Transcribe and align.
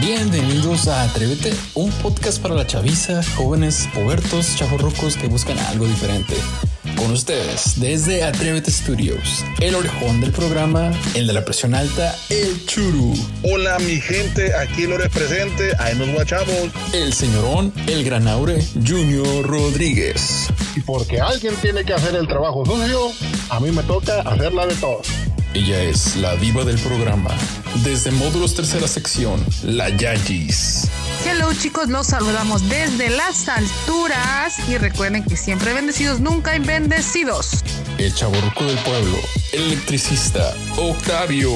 Bienvenidos 0.00 0.88
a 0.88 1.04
Atrévete, 1.04 1.54
un 1.74 1.90
podcast 1.92 2.42
para 2.42 2.56
la 2.56 2.66
chaviza, 2.66 3.22
jóvenes, 3.36 3.88
pubertos, 3.94 4.56
chavorrucos 4.56 5.16
que 5.16 5.28
buscan 5.28 5.56
algo 5.58 5.86
diferente. 5.86 6.34
Con 6.96 7.12
ustedes, 7.12 7.80
desde 7.80 8.24
Atrévete 8.24 8.72
Studios, 8.72 9.44
el 9.60 9.76
orejón 9.76 10.20
del 10.20 10.32
programa, 10.32 10.90
el 11.14 11.28
de 11.28 11.32
la 11.32 11.44
presión 11.44 11.76
alta, 11.76 12.14
el 12.28 12.66
churu. 12.66 13.14
Hola 13.44 13.78
mi 13.78 14.00
gente, 14.00 14.52
aquí 14.56 14.86
lo 14.88 14.98
presente, 15.10 15.72
ahí 15.78 15.96
nos 15.96 16.08
guachamos. 16.08 16.70
El 16.92 17.12
señorón, 17.12 17.72
el 17.86 18.04
granaure, 18.04 18.64
Junior 18.86 19.46
Rodríguez. 19.46 20.48
Y 20.74 20.80
porque 20.80 21.20
alguien 21.20 21.54
tiene 21.62 21.84
que 21.84 21.94
hacer 21.94 22.16
el 22.16 22.26
trabajo 22.26 22.66
sucio, 22.66 23.12
a 23.48 23.60
mí 23.60 23.70
me 23.70 23.84
toca 23.84 24.22
hacerla 24.22 24.66
de 24.66 24.74
todos. 24.74 25.06
Ella 25.54 25.80
es 25.84 26.16
la 26.16 26.34
diva 26.34 26.64
del 26.64 26.78
programa. 26.80 27.30
Desde 27.82 28.12
módulos 28.12 28.54
tercera 28.54 28.86
sección, 28.86 29.44
la 29.64 29.88
Yayis. 29.88 30.88
Hello 31.26 31.52
chicos, 31.52 31.88
los 31.88 32.06
saludamos 32.06 32.68
desde 32.68 33.10
las 33.10 33.48
alturas 33.48 34.56
y 34.68 34.78
recuerden 34.78 35.24
que 35.24 35.36
siempre 35.36 35.72
bendecidos, 35.72 36.20
nunca 36.20 36.56
bendecidos. 36.58 37.64
El 37.98 38.14
chaborruco 38.14 38.64
del 38.64 38.78
pueblo, 38.78 39.18
el 39.52 39.62
electricista, 39.64 40.54
Octavio. 40.76 41.50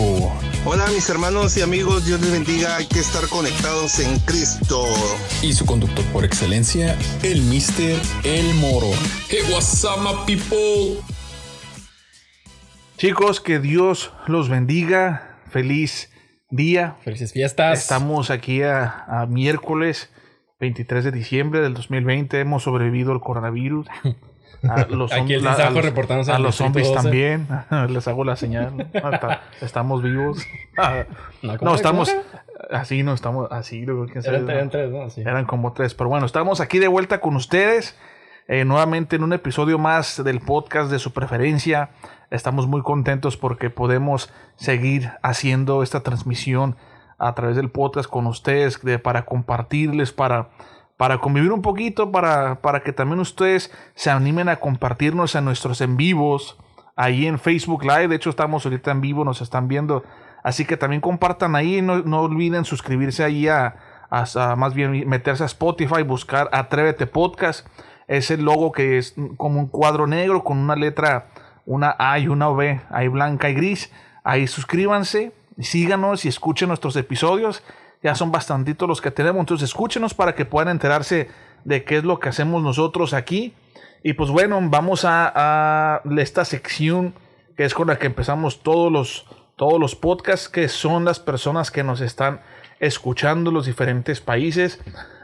Hola 0.65 0.87
mis 0.89 1.09
hermanos 1.09 1.57
y 1.57 1.63
amigos, 1.63 2.05
Dios 2.05 2.21
les 2.21 2.33
bendiga, 2.33 2.77
hay 2.77 2.87
que 2.87 2.99
estar 2.99 3.27
conectados 3.29 4.01
en 4.01 4.19
Cristo. 4.21 4.87
Y 5.43 5.53
su 5.53 5.65
conductor 5.67 6.05
por 6.07 6.25
excelencia, 6.25 6.99
el 7.23 7.43
Mister 7.43 7.99
El 8.25 8.55
Moro. 8.55 8.91
Hey, 9.29 9.43
what's 9.51 9.85
up, 9.85 10.01
my 10.01 10.27
people? 10.27 11.01
Chicos, 12.99 13.41
que 13.41 13.61
Dios 13.61 14.11
los 14.27 14.49
bendiga. 14.49 15.28
Feliz 15.51 16.13
día. 16.51 16.97
Felices 17.03 17.33
fiestas. 17.33 17.79
Estamos 17.81 18.31
aquí 18.31 18.63
a, 18.63 19.05
a 19.07 19.27
miércoles 19.27 20.13
23 20.61 21.05
de 21.05 21.13
diciembre 21.13 21.61
del 21.61 21.75
2020. 21.75 22.41
Hemos 22.41 22.63
sobrevivido 22.65 23.13
al 23.13 23.21
coronavirus. 23.21 23.87
A 24.69 24.87
los, 24.91 25.13
Aquí 25.13 25.35
el 25.35 25.43
zom- 25.45 25.59
a- 25.61 25.71
los- 25.71 25.85
reportándose 25.85 26.33
a 26.33 26.39
los 26.39 26.57
zombies 26.57 26.89
12. 26.89 27.01
también. 27.03 27.47
Les 27.91 28.09
hago 28.09 28.25
la 28.25 28.37
señal. 28.37 28.89
Estamos 29.61 30.03
vivos. 30.03 30.45
No, 30.77 31.53
No, 31.53 31.59
¿cómo 31.59 31.75
estamos 31.75 32.15
así, 32.71 33.03
no 33.03 33.15
estamos 33.15 33.49
así. 33.53 33.85
Eran, 34.25 34.49
eran 34.51 34.71
tres, 34.71 34.91
¿no? 34.91 35.09
Sí. 35.11 35.21
Eran 35.23 35.45
como 35.47 35.73
tres. 35.73 35.95
Pero 35.95 36.09
bueno, 36.11 36.27
estamos 36.27 36.61
aquí 36.61 36.79
de 36.79 36.89
vuelta 36.89 37.21
con 37.21 37.37
ustedes. 37.37 37.97
Eh, 38.49 38.65
nuevamente 38.65 39.17
en 39.17 39.23
un 39.25 39.33
episodio 39.33 39.79
más 39.79 40.23
del 40.25 40.41
podcast 40.41 40.91
de 40.91 40.99
su 40.99 41.13
preferencia. 41.13 41.91
Estamos 42.31 42.67
muy 42.67 42.83
contentos 42.83 43.37
porque 43.37 43.71
podemos 43.71 44.33
seguir 44.57 45.13
haciendo 45.23 45.83
esta 45.83 46.01
transmisión 46.03 46.77
a 47.19 47.35
través 47.35 47.57
del 47.57 47.71
podcast 47.71 48.09
con 48.09 48.27
ustedes 48.27 48.81
de- 48.83 48.99
para 48.99 49.25
compartirles, 49.25 50.13
para, 50.13 50.49
para 50.97 51.19
convivir 51.19 51.53
un 51.53 51.63
poquito, 51.63 52.11
para, 52.13 52.61
para 52.61 52.81
que 52.83 52.93
también 52.93 53.21
ustedes 53.21 53.73
se 53.95 54.11
animen 54.11 54.49
a 54.49 54.57
compartirnos 54.57 55.37
a 55.37 55.41
nuestros 55.41 55.81
en 55.81 55.97
vivos 55.97 56.59
ahí 56.97 57.27
en 57.27 57.39
Facebook 57.39 57.83
Live. 57.85 58.09
De 58.09 58.17
hecho, 58.17 58.31
estamos 58.31 58.65
ahorita 58.65 58.91
en 58.91 59.01
vivo, 59.01 59.25
nos 59.25 59.41
están 59.41 59.69
viendo. 59.69 60.05
Así 60.43 60.65
que 60.65 60.77
también 60.77 61.01
compartan 61.01 61.55
ahí. 61.57 61.83
No, 61.83 61.99
no 61.99 62.23
olviden 62.23 62.65
suscribirse 62.65 63.25
ahí 63.25 63.47
a- 63.49 63.77
más 64.57 64.73
bien 64.75 65.07
meterse 65.09 65.43
a 65.43 65.47
Spotify, 65.47 66.03
buscar 66.03 66.49
Atrévete 66.53 67.07
Podcast. 67.07 67.67
Es 68.09 68.31
el 68.31 68.43
logo 68.43 68.73
que 68.73 68.99
es 68.99 69.15
como 69.37 69.61
un 69.61 69.69
cuadro 69.69 70.07
negro 70.07 70.43
con 70.43 70.59
una 70.59 70.75
letra, 70.75 71.29
una 71.67 71.95
A 71.99 72.19
y 72.19 72.29
una 72.29 72.49
V, 72.49 72.81
ahí 72.91 73.09
blanca 73.09 73.51
y 73.51 73.55
gris. 73.55 73.93
Ahí 74.25 74.47
suscríbanse, 74.47 75.33
síganos 75.61 76.25
y 76.25 76.29
escuchen 76.29 76.69
nuestros 76.69 76.97
episodios. 76.97 77.63
Ya 78.03 78.15
son 78.15 78.33
bastantitos 78.33 78.89
los 78.89 79.01
que 79.01 79.11
tenemos, 79.11 79.41
entonces 79.41 79.69
escúchenos 79.69 80.15
para 80.15 80.35
que 80.35 80.45
puedan 80.45 80.69
enterarse 80.69 81.29
de 81.65 81.85
qué 81.85 81.99
es 81.99 82.05
lo 82.05 82.19
que 82.19 82.29
hacemos 82.29 82.63
nosotros 82.63 83.13
aquí. 83.13 83.55
Y 84.03 84.15
pues 84.15 84.31
bueno, 84.31 84.61
vamos 84.63 85.05
a, 85.05 85.33
a 85.35 86.03
esta 86.19 86.45
sección 86.45 87.15
que 87.57 87.65
es 87.65 87.75
con 87.75 87.89
la 87.89 87.99
que 87.99 88.07
empezamos 88.07 88.63
todos 88.63 88.91
los, 88.91 89.27
todos 89.57 89.81
los 89.81 89.97
podcasts, 89.97 90.49
que 90.49 90.69
son 90.69 91.05
las 91.05 91.19
personas 91.19 91.73
que 91.73 91.83
nos 91.83 92.01
están 92.01 92.41
escuchando 92.79 93.51
los 93.51 93.67
diferentes 93.67 94.21
países. 94.21 94.81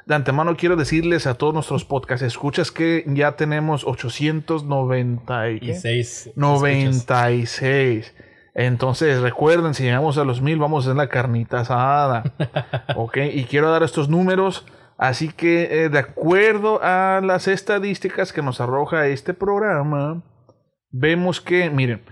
De 0.06 0.14
antemano 0.14 0.56
quiero 0.56 0.76
decirles 0.76 1.26
a 1.26 1.34
todos 1.34 1.54
nuestros 1.54 1.84
podcast 1.84 2.22
escuchas 2.22 2.70
que 2.70 3.04
ya 3.06 3.36
tenemos 3.36 3.84
890 3.84 5.50
y, 5.50 5.54
Y 5.56 5.60
¿qué? 5.60 5.74
seis. 5.74 6.26
escuchas. 6.26 6.36
96. 6.36 8.14
Entonces 8.54 9.20
recuerden, 9.20 9.74
si 9.74 9.82
llegamos 9.82 10.16
a 10.18 10.24
los 10.24 10.40
mil, 10.40 10.58
vamos 10.58 10.84
a 10.84 10.90
hacer 10.90 10.96
la 10.96 11.08
carnita 11.08 11.60
asada. 11.60 12.34
ok, 12.96 13.16
y 13.32 13.44
quiero 13.44 13.70
dar 13.70 13.82
estos 13.82 14.08
números. 14.08 14.66
Así 14.96 15.28
que, 15.28 15.84
eh, 15.84 15.88
de 15.88 15.98
acuerdo 15.98 16.78
a 16.82 17.20
las 17.22 17.48
estadísticas 17.48 18.32
que 18.32 18.42
nos 18.42 18.60
arroja 18.60 19.08
este 19.08 19.34
programa, 19.34 20.22
vemos 20.90 21.40
que, 21.40 21.68
miren, 21.70 22.02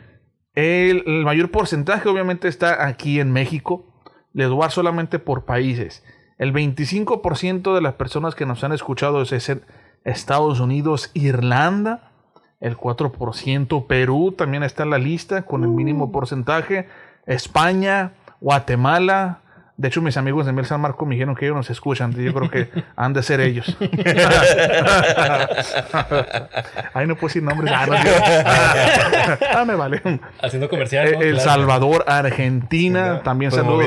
el, 0.55 1.05
el 1.07 1.25
mayor 1.25 1.51
porcentaje 1.51 2.09
obviamente 2.09 2.49
está 2.49 2.87
aquí 2.87 3.21
en 3.21 3.31
México. 3.31 3.87
Les 4.33 4.49
voy 4.49 4.59
a 4.59 4.63
dar 4.63 4.73
solamente 4.73 5.21
por 5.21 5.45
países. 5.45 6.03
El 6.43 6.53
25% 6.53 7.73
de 7.73 7.81
las 7.81 7.95
personas 7.95 8.35
que 8.35 8.47
nos 8.47 8.65
han 8.65 8.73
escuchado 8.73 9.23
es 9.23 9.49
en 9.49 9.63
Estados 10.03 10.59
Unidos, 10.59 11.13
Irlanda. 11.15 12.11
El 12.59 12.77
4% 12.77 13.87
Perú 13.87 14.35
también 14.37 14.65
está 14.65 14.83
en 14.83 14.91
la 14.91 14.99
lista 14.99 15.43
con 15.43 15.63
el 15.63 15.69
mínimo 15.69 16.11
porcentaje. 16.11 16.89
España, 17.27 18.15
Guatemala. 18.41 19.39
De 19.77 19.87
hecho, 19.87 20.03
mis 20.03 20.17
amigos 20.17 20.45
de 20.45 20.53
Mel 20.53 20.67
San 20.67 20.81
Marco 20.81 21.07
me 21.07 21.15
dijeron 21.15 21.37
que 21.37 21.45
ellos 21.45 21.57
nos 21.57 21.71
escuchan. 21.71 22.13
Yo 22.13 22.35
creo 22.35 22.51
que 22.51 22.69
han 22.97 23.13
de 23.13 23.23
ser 23.23 23.39
ellos. 23.41 23.77
Ay, 26.93 27.07
no 27.07 27.15
puedo 27.15 27.29
decir 27.29 27.45
nombres. 27.45 27.73
Ah, 27.73 27.87
no. 27.87 27.95
Ah, 29.61 29.65
me 29.65 29.77
vale. 29.77 30.03
Haciendo 30.43 30.69
comercial. 30.69 31.13
¿no? 31.13 31.21
El 31.21 31.35
Claro. 31.35 31.51
Salvador, 31.51 32.05
Argentina, 32.09 33.23
también 33.23 33.53
saludos. 33.53 33.87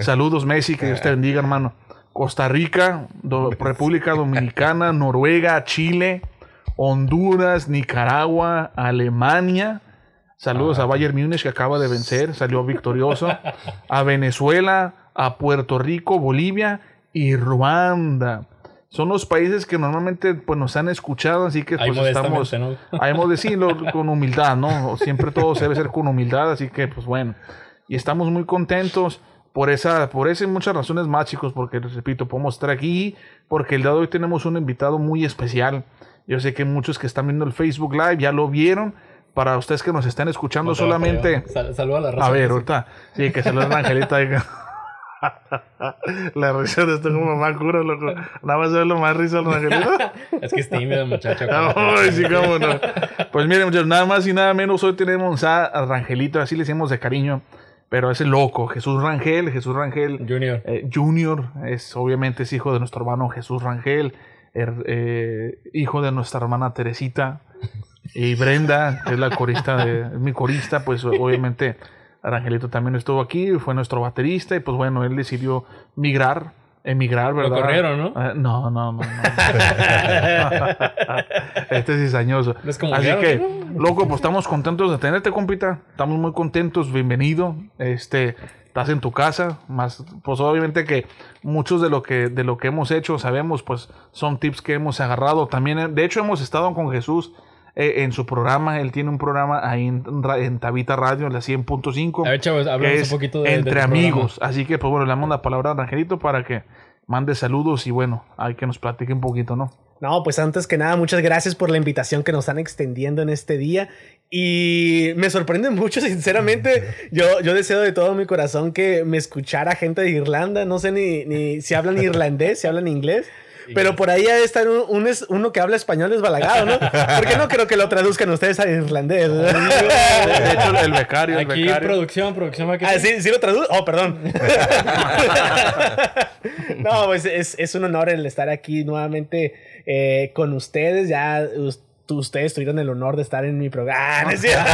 Saludos, 0.00 0.44
Messi, 0.44 0.76
que 0.76 0.86
Dios 0.86 1.00
te 1.00 1.08
bendiga, 1.08 1.38
hermano. 1.38 1.74
Costa 2.12 2.48
Rica, 2.48 3.06
Do- 3.22 3.50
República 3.58 4.12
Dominicana, 4.12 4.92
Noruega, 4.92 5.64
Chile, 5.64 6.22
Honduras, 6.76 7.68
Nicaragua, 7.68 8.72
Alemania. 8.76 9.80
Saludos 10.36 10.78
a 10.78 10.86
Bayern 10.86 11.16
Múnich 11.16 11.42
que 11.42 11.48
acaba 11.48 11.78
de 11.78 11.88
vencer, 11.88 12.34
salió 12.34 12.64
victorioso. 12.64 13.28
A 13.88 14.02
Venezuela, 14.02 14.94
a 15.14 15.36
Puerto 15.36 15.78
Rico, 15.78 16.18
Bolivia 16.18 16.80
y 17.12 17.36
Ruanda. 17.36 18.46
Son 18.88 19.08
los 19.08 19.24
países 19.24 19.66
que 19.66 19.78
normalmente 19.78 20.34
pues, 20.34 20.58
nos 20.58 20.76
han 20.76 20.88
escuchado, 20.88 21.46
así 21.46 21.62
que 21.62 21.78
pues 21.78 21.96
estamos, 21.96 22.54
decirlo 23.30 23.76
con 23.92 24.08
humildad, 24.08 24.56
¿no? 24.56 24.96
Siempre 24.96 25.30
todo 25.30 25.54
se 25.54 25.62
debe 25.64 25.76
ser 25.76 25.88
con 25.88 26.08
humildad, 26.08 26.50
así 26.50 26.68
que 26.68 26.88
pues 26.88 27.06
bueno. 27.06 27.34
Y 27.88 27.94
estamos 27.94 28.30
muy 28.30 28.44
contentos 28.44 29.20
por 29.52 29.70
esa, 29.70 30.08
por 30.10 30.28
esas 30.28 30.48
y 30.48 30.50
muchas 30.50 30.74
razones 30.74 31.06
más, 31.06 31.26
chicos, 31.26 31.52
porque 31.52 31.78
les 31.80 31.94
repito, 31.94 32.26
podemos 32.28 32.54
estar 32.54 32.70
aquí, 32.70 33.16
porque 33.48 33.74
el 33.74 33.82
día 33.82 33.90
de 33.90 33.96
hoy 33.98 34.08
tenemos 34.08 34.46
un 34.46 34.56
invitado 34.56 34.98
muy 34.98 35.24
especial. 35.24 35.84
Yo 36.26 36.40
sé 36.40 36.54
que 36.54 36.64
muchos 36.64 36.98
que 36.98 37.06
están 37.06 37.26
viendo 37.26 37.44
el 37.44 37.52
Facebook 37.52 37.92
Live 37.94 38.18
ya 38.18 38.32
lo 38.32 38.48
vieron. 38.48 38.94
Para 39.34 39.56
ustedes 39.56 39.82
que 39.82 39.92
nos 39.94 40.04
están 40.04 40.28
escuchando 40.28 40.70
No 40.70 40.72
a 40.72 40.76
solamente. 40.76 41.42
Sal- 41.48 41.74
Saluda 41.74 41.98
a 41.98 42.00
la 42.02 42.10
raza. 42.10 42.26
A 42.26 42.30
ver, 42.30 42.50
ahorita. 42.50 42.86
Sí, 43.14 43.30
que 43.32 43.42
se 43.42 43.50
lo 43.52 43.62
Angelita. 43.62 44.18
diga. 44.18 44.44
La 46.34 46.52
risa 46.52 46.84
de 46.84 46.96
esto 46.96 47.10
como 47.12 47.36
más 47.36 47.56
cura, 47.56 47.82
loco. 47.82 48.06
Nada 48.42 48.58
más 48.58 48.68
es 48.68 48.86
lo 48.86 48.98
más 48.98 49.16
risa 49.16 49.38
de 49.38 49.44
la 49.44 49.56
Angelita. 49.56 50.12
Es 50.42 50.52
que 50.52 50.60
es 50.60 50.68
tímida, 50.68 51.04
muchacha. 51.04 51.46
Ay, 51.76 52.10
sí, 52.12 52.24
cómo 52.24 52.58
no. 52.58 52.78
Pues 53.30 53.46
miren, 53.46 53.64
muchachos, 53.66 53.86
nada 53.86 54.04
más 54.04 54.26
y 54.26 54.32
nada 54.32 54.52
menos 54.54 54.82
hoy 54.84 54.94
tenemos 54.94 55.44
a 55.44 55.64
a 55.64 55.86
Rangelito, 55.86 56.40
así 56.40 56.54
le 56.56 56.60
decimos 56.64 56.90
de 56.90 56.98
cariño, 56.98 57.40
pero 57.92 58.10
es 58.10 58.22
el 58.22 58.30
loco, 58.30 58.68
Jesús 58.68 59.02
Rangel, 59.02 59.50
Jesús 59.52 59.76
Rangel 59.76 60.24
Junior. 60.26 60.62
eh, 60.64 60.88
Junior, 60.90 61.44
es 61.66 61.94
obviamente 61.94 62.44
es 62.44 62.52
hijo 62.54 62.72
de 62.72 62.78
nuestro 62.78 63.02
hermano 63.02 63.28
Jesús 63.28 63.62
Rangel, 63.62 64.14
er- 64.54 64.82
eh, 64.86 65.58
hijo 65.74 66.00
de 66.00 66.10
nuestra 66.10 66.40
hermana 66.40 66.72
Teresita 66.72 67.42
y 68.14 68.34
Brenda, 68.34 69.02
que 69.06 69.12
es 69.12 69.18
la 69.18 69.28
corista 69.36 69.84
de, 69.84 70.04
mi 70.18 70.32
corista, 70.32 70.86
pues 70.86 71.04
obviamente 71.04 71.76
Rangelito 72.22 72.70
también 72.70 72.96
estuvo 72.96 73.20
aquí, 73.20 73.52
fue 73.58 73.74
nuestro 73.74 74.00
baterista 74.00 74.56
y 74.56 74.60
pues 74.60 74.74
bueno, 74.74 75.04
él 75.04 75.14
decidió 75.14 75.64
migrar, 75.94 76.52
emigrar, 76.84 77.34
¿verdad? 77.34 77.60
corrieron, 77.60 77.98
¿no? 77.98 78.08
Eh, 78.08 78.32
no, 78.34 78.70
no, 78.70 78.92
no, 78.92 79.02
no. 79.02 79.02
este 81.70 81.94
es 81.94 82.00
cizañoso. 82.00 82.56
¿Ves 82.62 82.78
cómo 82.78 82.94
Así 82.94 83.08
que, 83.20 83.38
no? 83.38 83.80
loco, 83.80 84.06
pues 84.08 84.16
estamos 84.16 84.48
contentos 84.48 84.90
de 84.90 84.98
tenerte, 84.98 85.30
compita. 85.30 85.80
Estamos 85.90 86.18
muy 86.18 86.32
contentos, 86.32 86.92
bienvenido. 86.92 87.54
Este, 87.78 88.36
estás 88.66 88.88
en 88.88 89.00
tu 89.00 89.12
casa, 89.12 89.58
más, 89.68 90.04
pues 90.24 90.40
obviamente 90.40 90.84
que 90.84 91.06
muchos 91.42 91.80
de 91.82 91.90
lo 91.90 92.02
que, 92.02 92.28
de 92.28 92.42
lo 92.42 92.58
que 92.58 92.68
hemos 92.68 92.90
hecho, 92.90 93.18
sabemos, 93.18 93.62
pues 93.62 93.88
son 94.10 94.38
tips 94.38 94.62
que 94.62 94.74
hemos 94.74 95.00
agarrado. 95.00 95.46
También, 95.46 95.94
de 95.94 96.04
hecho, 96.04 96.20
hemos 96.20 96.40
estado 96.40 96.74
con 96.74 96.90
Jesús 96.90 97.32
eh, 97.74 98.02
en 98.02 98.12
su 98.12 98.26
programa. 98.26 98.80
Él 98.80 98.92
tiene 98.92 99.10
un 99.10 99.18
programa 99.18 99.68
ahí 99.68 99.86
en, 99.86 100.58
Tabita 100.60 100.96
Radio, 100.96 101.26
en 101.26 101.32
la 101.32 101.40
100.5. 101.40 102.26
A 102.26 102.30
ver, 102.30 102.40
chavos, 102.40 102.64
que 102.64 102.70
hablamos 102.70 102.98
es 102.98 103.10
un 103.10 103.16
poquito 103.16 103.42
de, 103.42 103.54
Entre 103.54 103.80
amigos. 103.80 104.38
Así 104.42 104.64
que, 104.64 104.78
pues 104.78 104.90
bueno, 104.90 105.06
le 105.06 105.10
damos 105.10 105.28
la 105.28 105.42
palabra 105.42 105.70
a 105.70 105.74
Rangelito 105.74 106.18
para 106.18 106.44
que 106.44 106.62
mande 107.06 107.34
saludos 107.34 107.86
y 107.86 107.90
bueno, 107.90 108.24
hay 108.36 108.54
que 108.54 108.66
nos 108.66 108.78
platique 108.78 109.12
un 109.12 109.20
poquito, 109.20 109.56
¿no? 109.56 109.70
No, 110.02 110.24
pues 110.24 110.40
antes 110.40 110.66
que 110.66 110.76
nada, 110.76 110.96
muchas 110.96 111.22
gracias 111.22 111.54
por 111.54 111.70
la 111.70 111.76
invitación 111.76 112.24
que 112.24 112.32
nos 112.32 112.44
están 112.44 112.58
extendiendo 112.58 113.22
en 113.22 113.28
este 113.28 113.56
día. 113.56 113.88
Y 114.28 115.12
me 115.16 115.30
sorprende 115.30 115.70
mucho, 115.70 116.00
sinceramente. 116.02 116.82
Yo, 117.12 117.40
yo 117.40 117.54
deseo 117.54 117.80
de 117.80 117.92
todo 117.92 118.12
mi 118.14 118.26
corazón 118.26 118.72
que 118.72 119.04
me 119.04 119.16
escuchara 119.16 119.76
gente 119.76 120.02
de 120.02 120.10
Irlanda. 120.10 120.64
No 120.64 120.80
sé 120.80 120.90
ni, 120.90 121.24
ni 121.24 121.60
si 121.60 121.74
hablan 121.74 122.02
irlandés, 122.02 122.60
si 122.60 122.66
hablan 122.66 122.88
inglés. 122.88 123.28
Pero 123.74 123.96
por 123.96 124.10
ahí 124.10 124.26
ha 124.26 124.34
de 124.36 124.44
estar 124.44 124.68
un, 124.68 124.84
un 124.88 125.06
es- 125.06 125.24
uno 125.28 125.52
que 125.52 125.60
habla 125.60 125.76
español 125.76 126.10
desbalagado, 126.10 126.66
¿no? 126.66 126.78
Porque 126.80 127.36
no 127.36 127.48
creo 127.48 127.66
que 127.66 127.76
lo 127.76 127.88
traduzcan 127.88 128.28
ustedes 128.30 128.58
a 128.60 128.68
irlandés. 128.68 129.30
De 129.32 129.50
hecho, 129.50 130.78
el 130.84 130.92
becario, 130.92 131.38
el 131.38 131.50
Aquí, 131.50 131.62
becario. 131.62 131.88
producción, 131.88 132.34
producción. 132.34 132.68
¿va 132.70 132.78
que 132.78 132.86
Ah, 132.86 132.98
sí? 132.98 133.20
sí, 133.22 133.30
lo 133.30 133.40
traduzco. 133.40 133.72
Oh, 133.72 133.84
perdón. 133.84 134.18
no, 136.78 137.06
pues 137.06 137.24
es, 137.24 137.54
es 137.58 137.74
un 137.74 137.84
honor 137.84 138.08
el 138.08 138.24
estar 138.26 138.48
aquí 138.48 138.84
nuevamente 138.84 139.54
eh, 139.86 140.30
con 140.34 140.52
ustedes. 140.52 141.08
Ya 141.08 141.46
ustedes 142.08 142.54
tuvieron 142.54 142.78
el 142.78 142.88
honor 142.90 143.16
de 143.16 143.22
estar 143.22 143.44
en 143.44 143.58
mi 143.58 143.70
programa. 143.70 144.20
Ah, 144.20 144.22
¿no 144.24 144.30
es 144.30 144.40
cierto? 144.40 144.70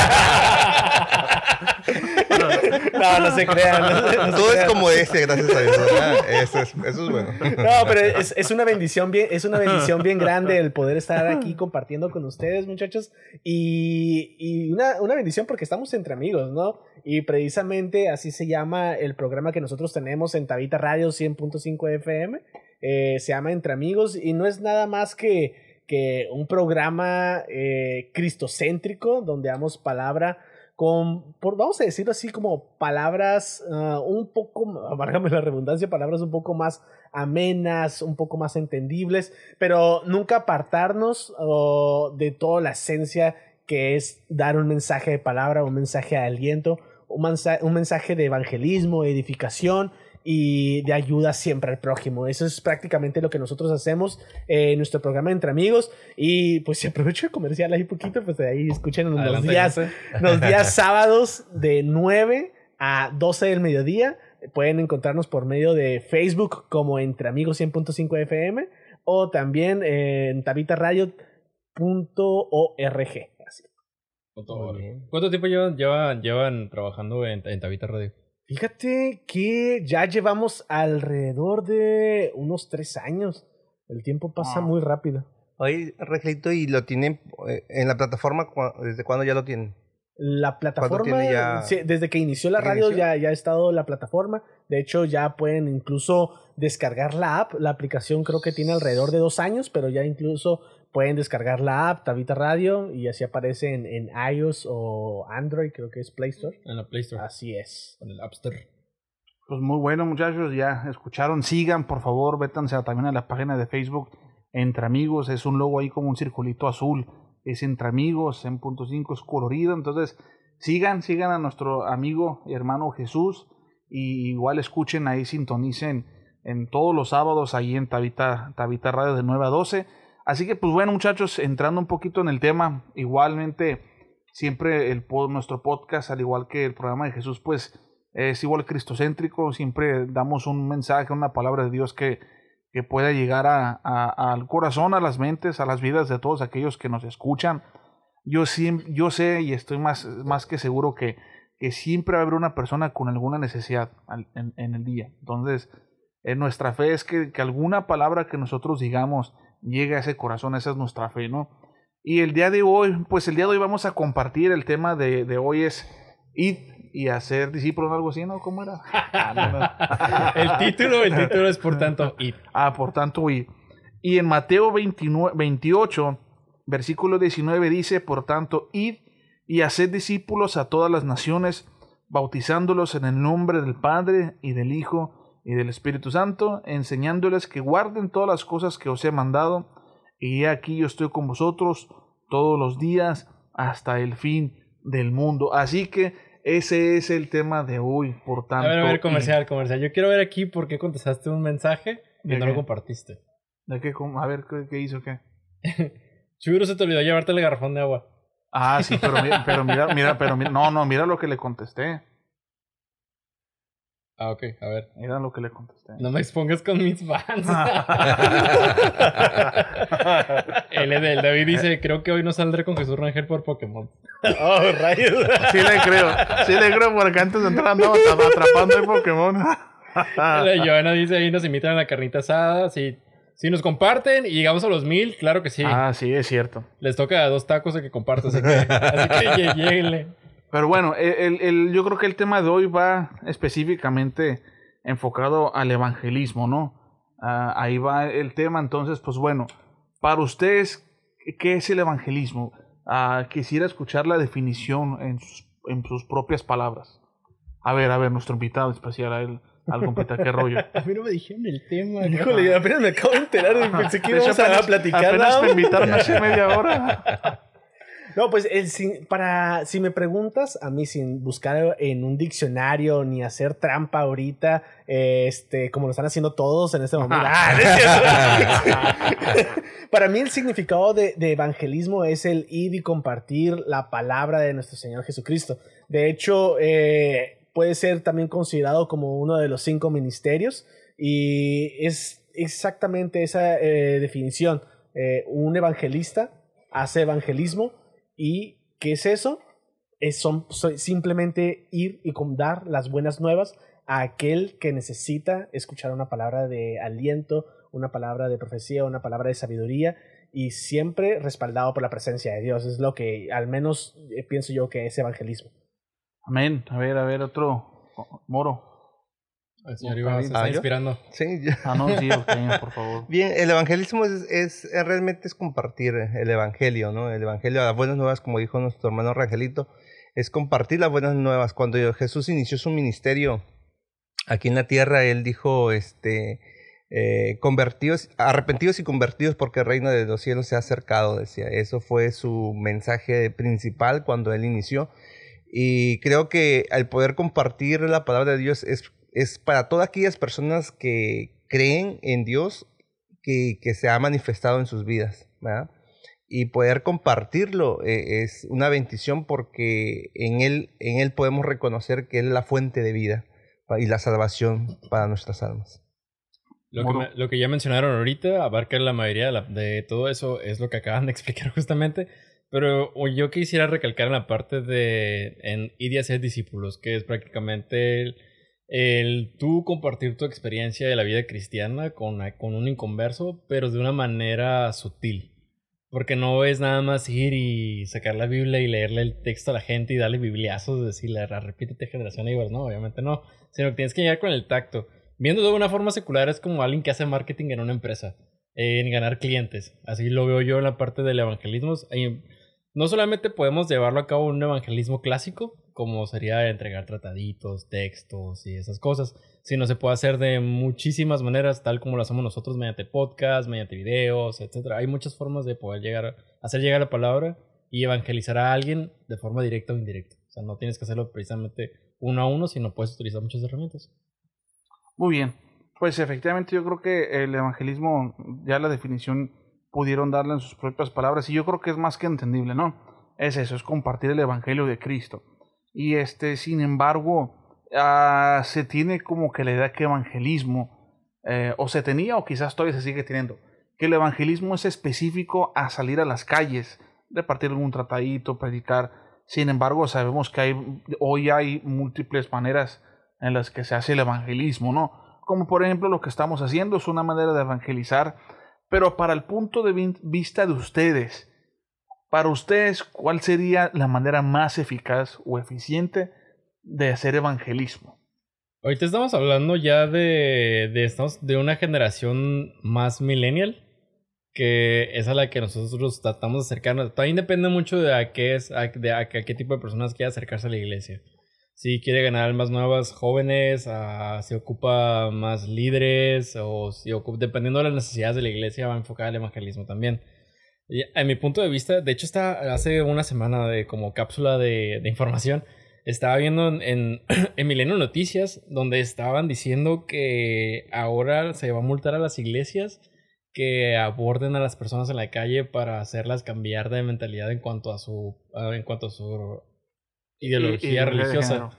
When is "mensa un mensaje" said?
47.22-48.14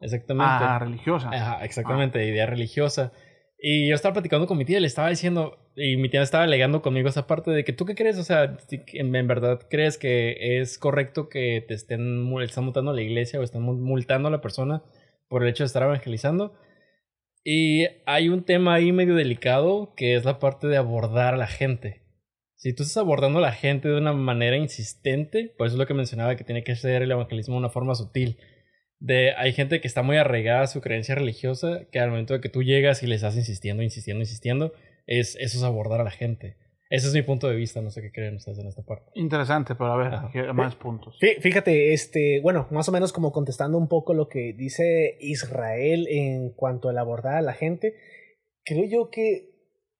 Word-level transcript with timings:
Exactamente. 0.00 0.52
Ah, 0.52 0.78
religiosa. 0.78 1.30
Ajá, 1.32 1.64
exactamente, 1.64 2.26
idea 2.26 2.46
religiosa. 2.46 3.12
Y 3.58 3.88
yo 3.88 3.94
estaba 3.94 4.12
platicando 4.12 4.46
con 4.46 4.58
mi 4.58 4.66
tía 4.66 4.76
y 4.76 4.80
le 4.80 4.86
estaba 4.86 5.08
diciendo, 5.08 5.56
y 5.74 5.96
mi 5.96 6.10
tía 6.10 6.20
estaba 6.20 6.44
alegando 6.44 6.82
conmigo 6.82 7.08
esa 7.08 7.26
parte 7.26 7.50
de 7.50 7.64
que 7.64 7.72
tú 7.72 7.86
qué 7.86 7.94
crees, 7.94 8.18
o 8.18 8.22
sea, 8.22 8.58
en, 8.92 9.26
verdad 9.26 9.60
crees 9.70 9.96
que 9.96 10.58
es 10.60 10.78
correcto 10.78 11.30
que 11.30 11.64
te 11.66 11.72
estén, 11.72 12.30
están 12.42 12.64
multando 12.64 12.90
a 12.90 12.94
la 12.94 13.00
iglesia 13.00 13.40
o 13.40 13.42
están 13.42 13.62
mul- 13.62 13.80
multando 13.80 14.28
a 14.28 14.30
la 14.30 14.42
persona 14.42 14.82
por 15.28 15.42
el 15.42 15.48
hecho 15.48 15.62
de 15.64 15.66
estar 15.66 15.82
evangelizando. 15.82 16.54
Y 17.42 17.86
hay 18.04 18.28
un 18.28 18.44
tema 18.44 18.74
ahí 18.74 18.92
medio 18.92 19.14
delicado 19.14 19.94
que 19.96 20.14
es 20.14 20.24
la 20.26 20.38
parte 20.38 20.66
de 20.66 20.76
abordar 20.76 21.34
a 21.34 21.38
la 21.38 21.46
gente. 21.46 22.03
Si 22.64 22.72
tú 22.72 22.82
estás 22.82 22.96
abordando 22.96 23.40
a 23.40 23.42
la 23.42 23.52
gente 23.52 23.88
de 23.88 23.98
una 23.98 24.14
manera 24.14 24.56
insistente, 24.56 25.52
por 25.58 25.66
eso 25.66 25.76
es 25.76 25.78
lo 25.78 25.86
que 25.86 25.92
mencionaba 25.92 26.34
que 26.34 26.44
tiene 26.44 26.64
que 26.64 26.74
ser 26.76 27.02
el 27.02 27.10
evangelismo 27.10 27.56
de 27.56 27.58
una 27.58 27.68
forma 27.68 27.94
sutil 27.94 28.38
de 29.00 29.34
hay 29.36 29.52
gente 29.52 29.82
que 29.82 29.86
está 29.86 30.02
muy 30.02 30.16
arraigada 30.16 30.62
a 30.62 30.66
su 30.66 30.80
creencia 30.80 31.14
religiosa 31.14 31.86
que 31.92 32.00
al 32.00 32.08
momento 32.08 32.32
de 32.32 32.40
que 32.40 32.48
tú 32.48 32.62
llegas 32.62 33.02
y 33.02 33.06
les 33.06 33.16
estás 33.16 33.36
insistiendo, 33.36 33.82
insistiendo, 33.82 34.22
insistiendo, 34.22 34.72
es 35.06 35.36
eso 35.38 35.58
es 35.58 35.62
abordar 35.62 36.00
a 36.00 36.04
la 36.04 36.10
gente. 36.10 36.56
Ese 36.88 37.08
es 37.08 37.12
mi 37.12 37.20
punto 37.20 37.50
de 37.50 37.54
vista, 37.56 37.82
no 37.82 37.90
sé 37.90 38.00
qué 38.00 38.10
creen 38.10 38.36
ustedes 38.36 38.58
en 38.58 38.66
esta 38.68 38.82
parte. 38.82 39.10
Interesante, 39.14 39.74
pero 39.74 39.92
a 39.92 39.96
ver, 39.98 40.14
Ajá. 40.14 40.30
¿qué 40.32 40.50
más 40.54 40.74
puntos. 40.74 41.18
Fí- 41.20 41.38
Fíjate, 41.42 41.92
este, 41.92 42.40
bueno, 42.40 42.66
más 42.70 42.88
o 42.88 42.92
menos 42.92 43.12
como 43.12 43.30
contestando 43.30 43.76
un 43.76 43.88
poco 43.88 44.14
lo 44.14 44.28
que 44.30 44.54
dice 44.56 45.18
Israel 45.20 46.06
en 46.08 46.48
cuanto 46.54 46.88
al 46.88 46.96
abordar 46.96 47.34
a 47.34 47.42
la 47.42 47.52
gente, 47.52 47.92
creo 48.64 48.86
yo 48.88 49.10
que 49.10 49.50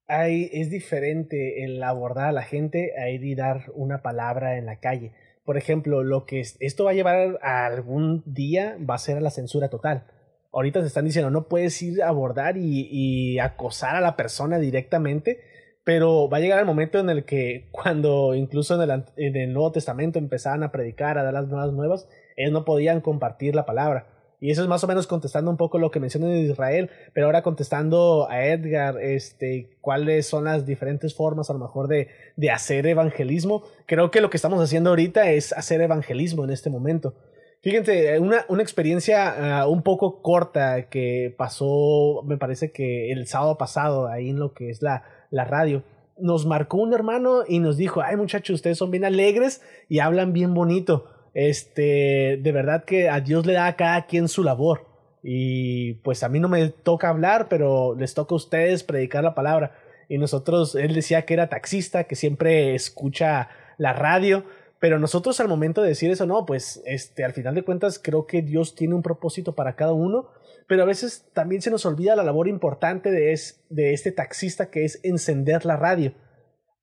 hay, 0.07 0.51
es 0.53 0.71
diferente 0.71 1.65
el 1.65 1.83
abordar 1.83 2.29
a 2.29 2.33
la 2.33 2.43
gente 2.43 2.93
a 2.99 3.09
ir 3.11 3.25
y 3.25 3.35
dar 3.35 3.65
una 3.75 4.03
palabra 4.03 4.59
en 4.59 4.67
la 4.67 4.81
calle. 4.81 5.13
Por 5.45 5.57
ejemplo, 5.57 6.03
lo 6.03 6.27
que 6.27 6.41
es- 6.41 6.57
esto 6.61 6.85
va 6.85 6.93
a 6.93 6.95
llevar 6.95 7.39
a 7.43 7.67
algún 7.67 8.23
día 8.27 8.77
va 8.89 8.95
a 8.95 8.99
ser 8.99 9.17
a 9.19 9.21
la 9.21 9.31
censura 9.31 9.69
total. 9.69 10.05
Ahorita 10.53 10.81
se 10.81 10.87
están 10.87 11.05
diciendo, 11.05 11.31
no 11.31 11.49
puedes 11.49 11.81
ir 11.83 12.03
a 12.03 12.09
abordar 12.09 12.57
y, 12.57 13.39
acosar 13.41 13.97
a 13.97 14.01
la 14.01 14.17
persona 14.17 14.59
directamente, 14.59 15.41
pero 15.85 16.29
va 16.31 16.39
a 16.39 16.41
llegar 16.41 16.61
el 16.61 16.67
momento 16.67 16.99
en 16.99 17.11
el 17.11 17.25
que 17.25 17.69
cuando 17.73 18.35
incluso 18.35 18.81
en 18.81 18.91
el, 18.91 19.05
en 19.17 19.37
el 19.37 19.53
Nuevo 19.53 19.73
Testamento 19.73 20.19
empezaban 20.19 20.63
a 20.63 20.71
predicar, 20.71 21.19
a 21.19 21.25
dar 21.25 21.35
las 21.35 21.49
nuevas 21.49 21.73
nuevas, 21.73 22.09
ellos 22.37 22.53
no 22.53 22.65
podían 22.65 23.01
compartir 23.01 23.55
la 23.55 23.67
palabra. 23.67 24.14
Y 24.45 24.51
eso 24.51 24.61
es 24.61 24.69
más 24.69 24.85
o 24.85 24.87
menos 24.87 25.07
contestando 25.07 25.51
un 25.51 25.57
poco 25.57 25.79
lo 25.79 25.91
que 25.91 26.01
mencionan 26.01 26.29
de 26.29 26.41
Israel, 26.41 26.91
pero 27.15 27.25
ahora 27.25 27.41
contestando 27.41 28.29
a 28.29 28.45
Edgar, 28.45 29.01
este, 29.01 29.71
cuáles 29.81 30.27
son 30.27 30.45
las 30.45 30.67
diferentes 30.67 31.15
formas 31.15 31.49
a 31.49 31.55
lo 31.55 31.61
mejor 31.61 31.89
de, 31.89 32.09
de 32.37 32.51
hacer 32.51 32.87
evangelismo. 32.87 33.63
Creo 33.87 34.11
que 34.11 34.21
lo 34.21 34.29
que 34.29 34.37
estamos 34.37 34.63
haciendo 34.63 34.91
ahorita 34.91 35.31
es 35.31 35.55
hacer 35.55 35.81
evangelismo 35.81 36.45
en 36.45 36.51
este 36.51 36.69
momento. 36.69 37.15
Fíjense, 37.63 38.21
una, 38.21 38.45
una 38.51 38.63
experiencia 38.63 39.61
ah, 39.61 39.67
un 39.67 39.83
poco 39.83 40.21
corta 40.21 40.91
que 40.91 41.35
pasó, 41.39 42.23
me 42.27 42.37
parece 42.37 42.71
que 42.71 43.13
el 43.13 43.27
sábado 43.27 43.57
pasado, 43.57 44.09
ahí 44.09 44.29
en 44.29 44.39
lo 44.39 44.53
que 44.53 44.69
es 44.69 44.83
la, 44.83 45.05
la 45.31 45.47
radio. 45.47 45.85
Nos 46.19 46.45
marcó 46.45 46.77
un 46.77 46.93
hermano 46.93 47.45
y 47.49 47.61
nos 47.61 47.79
dijo, 47.79 48.03
ay 48.03 48.19
muchachos, 48.19 48.57
ustedes 48.57 48.77
son 48.77 48.91
bien 48.91 49.07
alegres 49.07 49.63
y 49.89 50.01
hablan 50.01 50.35
bien 50.35 50.53
bonito. 50.53 51.14
Este, 51.35 52.39
de 52.41 52.53
verdad 52.53 52.85
que 52.85 53.11
a 53.11 53.21
Dios 53.21 53.45
le 53.45 53.55
da 53.55 53.67
a 53.67 53.77
cada 53.77 54.07
quien 54.07 54.29
su 54.29 54.43
labor. 54.43 54.87
Y 55.23 55.95
pues 55.95 56.23
a 56.23 56.29
mí 56.29 56.39
no 56.39 56.49
me 56.49 56.69
toca 56.69 57.09
hablar, 57.09 57.49
pero 57.49 57.95
les 57.97 58.15
toca 58.15 58.35
a 58.35 58.37
ustedes 58.37 58.85
predicar 58.85 59.25
la 59.25 59.35
palabra. 59.35 59.77
Y 60.09 60.19
nosotros, 60.19 60.75
él 60.75 60.95
decía 60.95 61.25
que 61.25 61.35
era 61.35 61.49
taxista, 61.49 62.05
que 62.05 62.15
siempre 62.15 62.75
escucha 62.75 63.49
la 63.79 63.93
radio, 63.93 64.45
pero 64.79 64.99
nosotros 64.99 65.41
al 65.41 65.49
momento 65.49 65.83
de 65.83 65.89
decir 65.89 66.11
eso, 66.11 66.27
no, 66.27 66.45
pues 66.45 66.83
este, 66.85 67.25
al 67.25 67.33
final 67.33 67.55
de 67.55 67.65
cuentas 67.65 67.99
creo 67.99 68.27
que 68.27 68.43
Dios 68.43 68.75
tiene 68.75 68.95
un 68.95 69.03
propósito 69.03 69.55
para 69.55 69.77
cada 69.77 69.95
uno, 69.95 70.29
pero 70.69 70.83
a 70.83 70.87
veces 70.87 71.27
también 71.33 71.63
se 71.63 71.71
nos 71.71 71.87
olvida 71.87 72.17
la 72.17 72.23
labor 72.23 72.49
importante 72.49 73.11
de, 73.11 73.33
es, 73.33 73.65
de 73.71 73.95
este 73.95 74.13
taxista 74.13 74.71
que 74.71 74.85
es 74.85 75.01
encender 75.03 75.65
la 75.65 75.77
radio. 75.77 76.13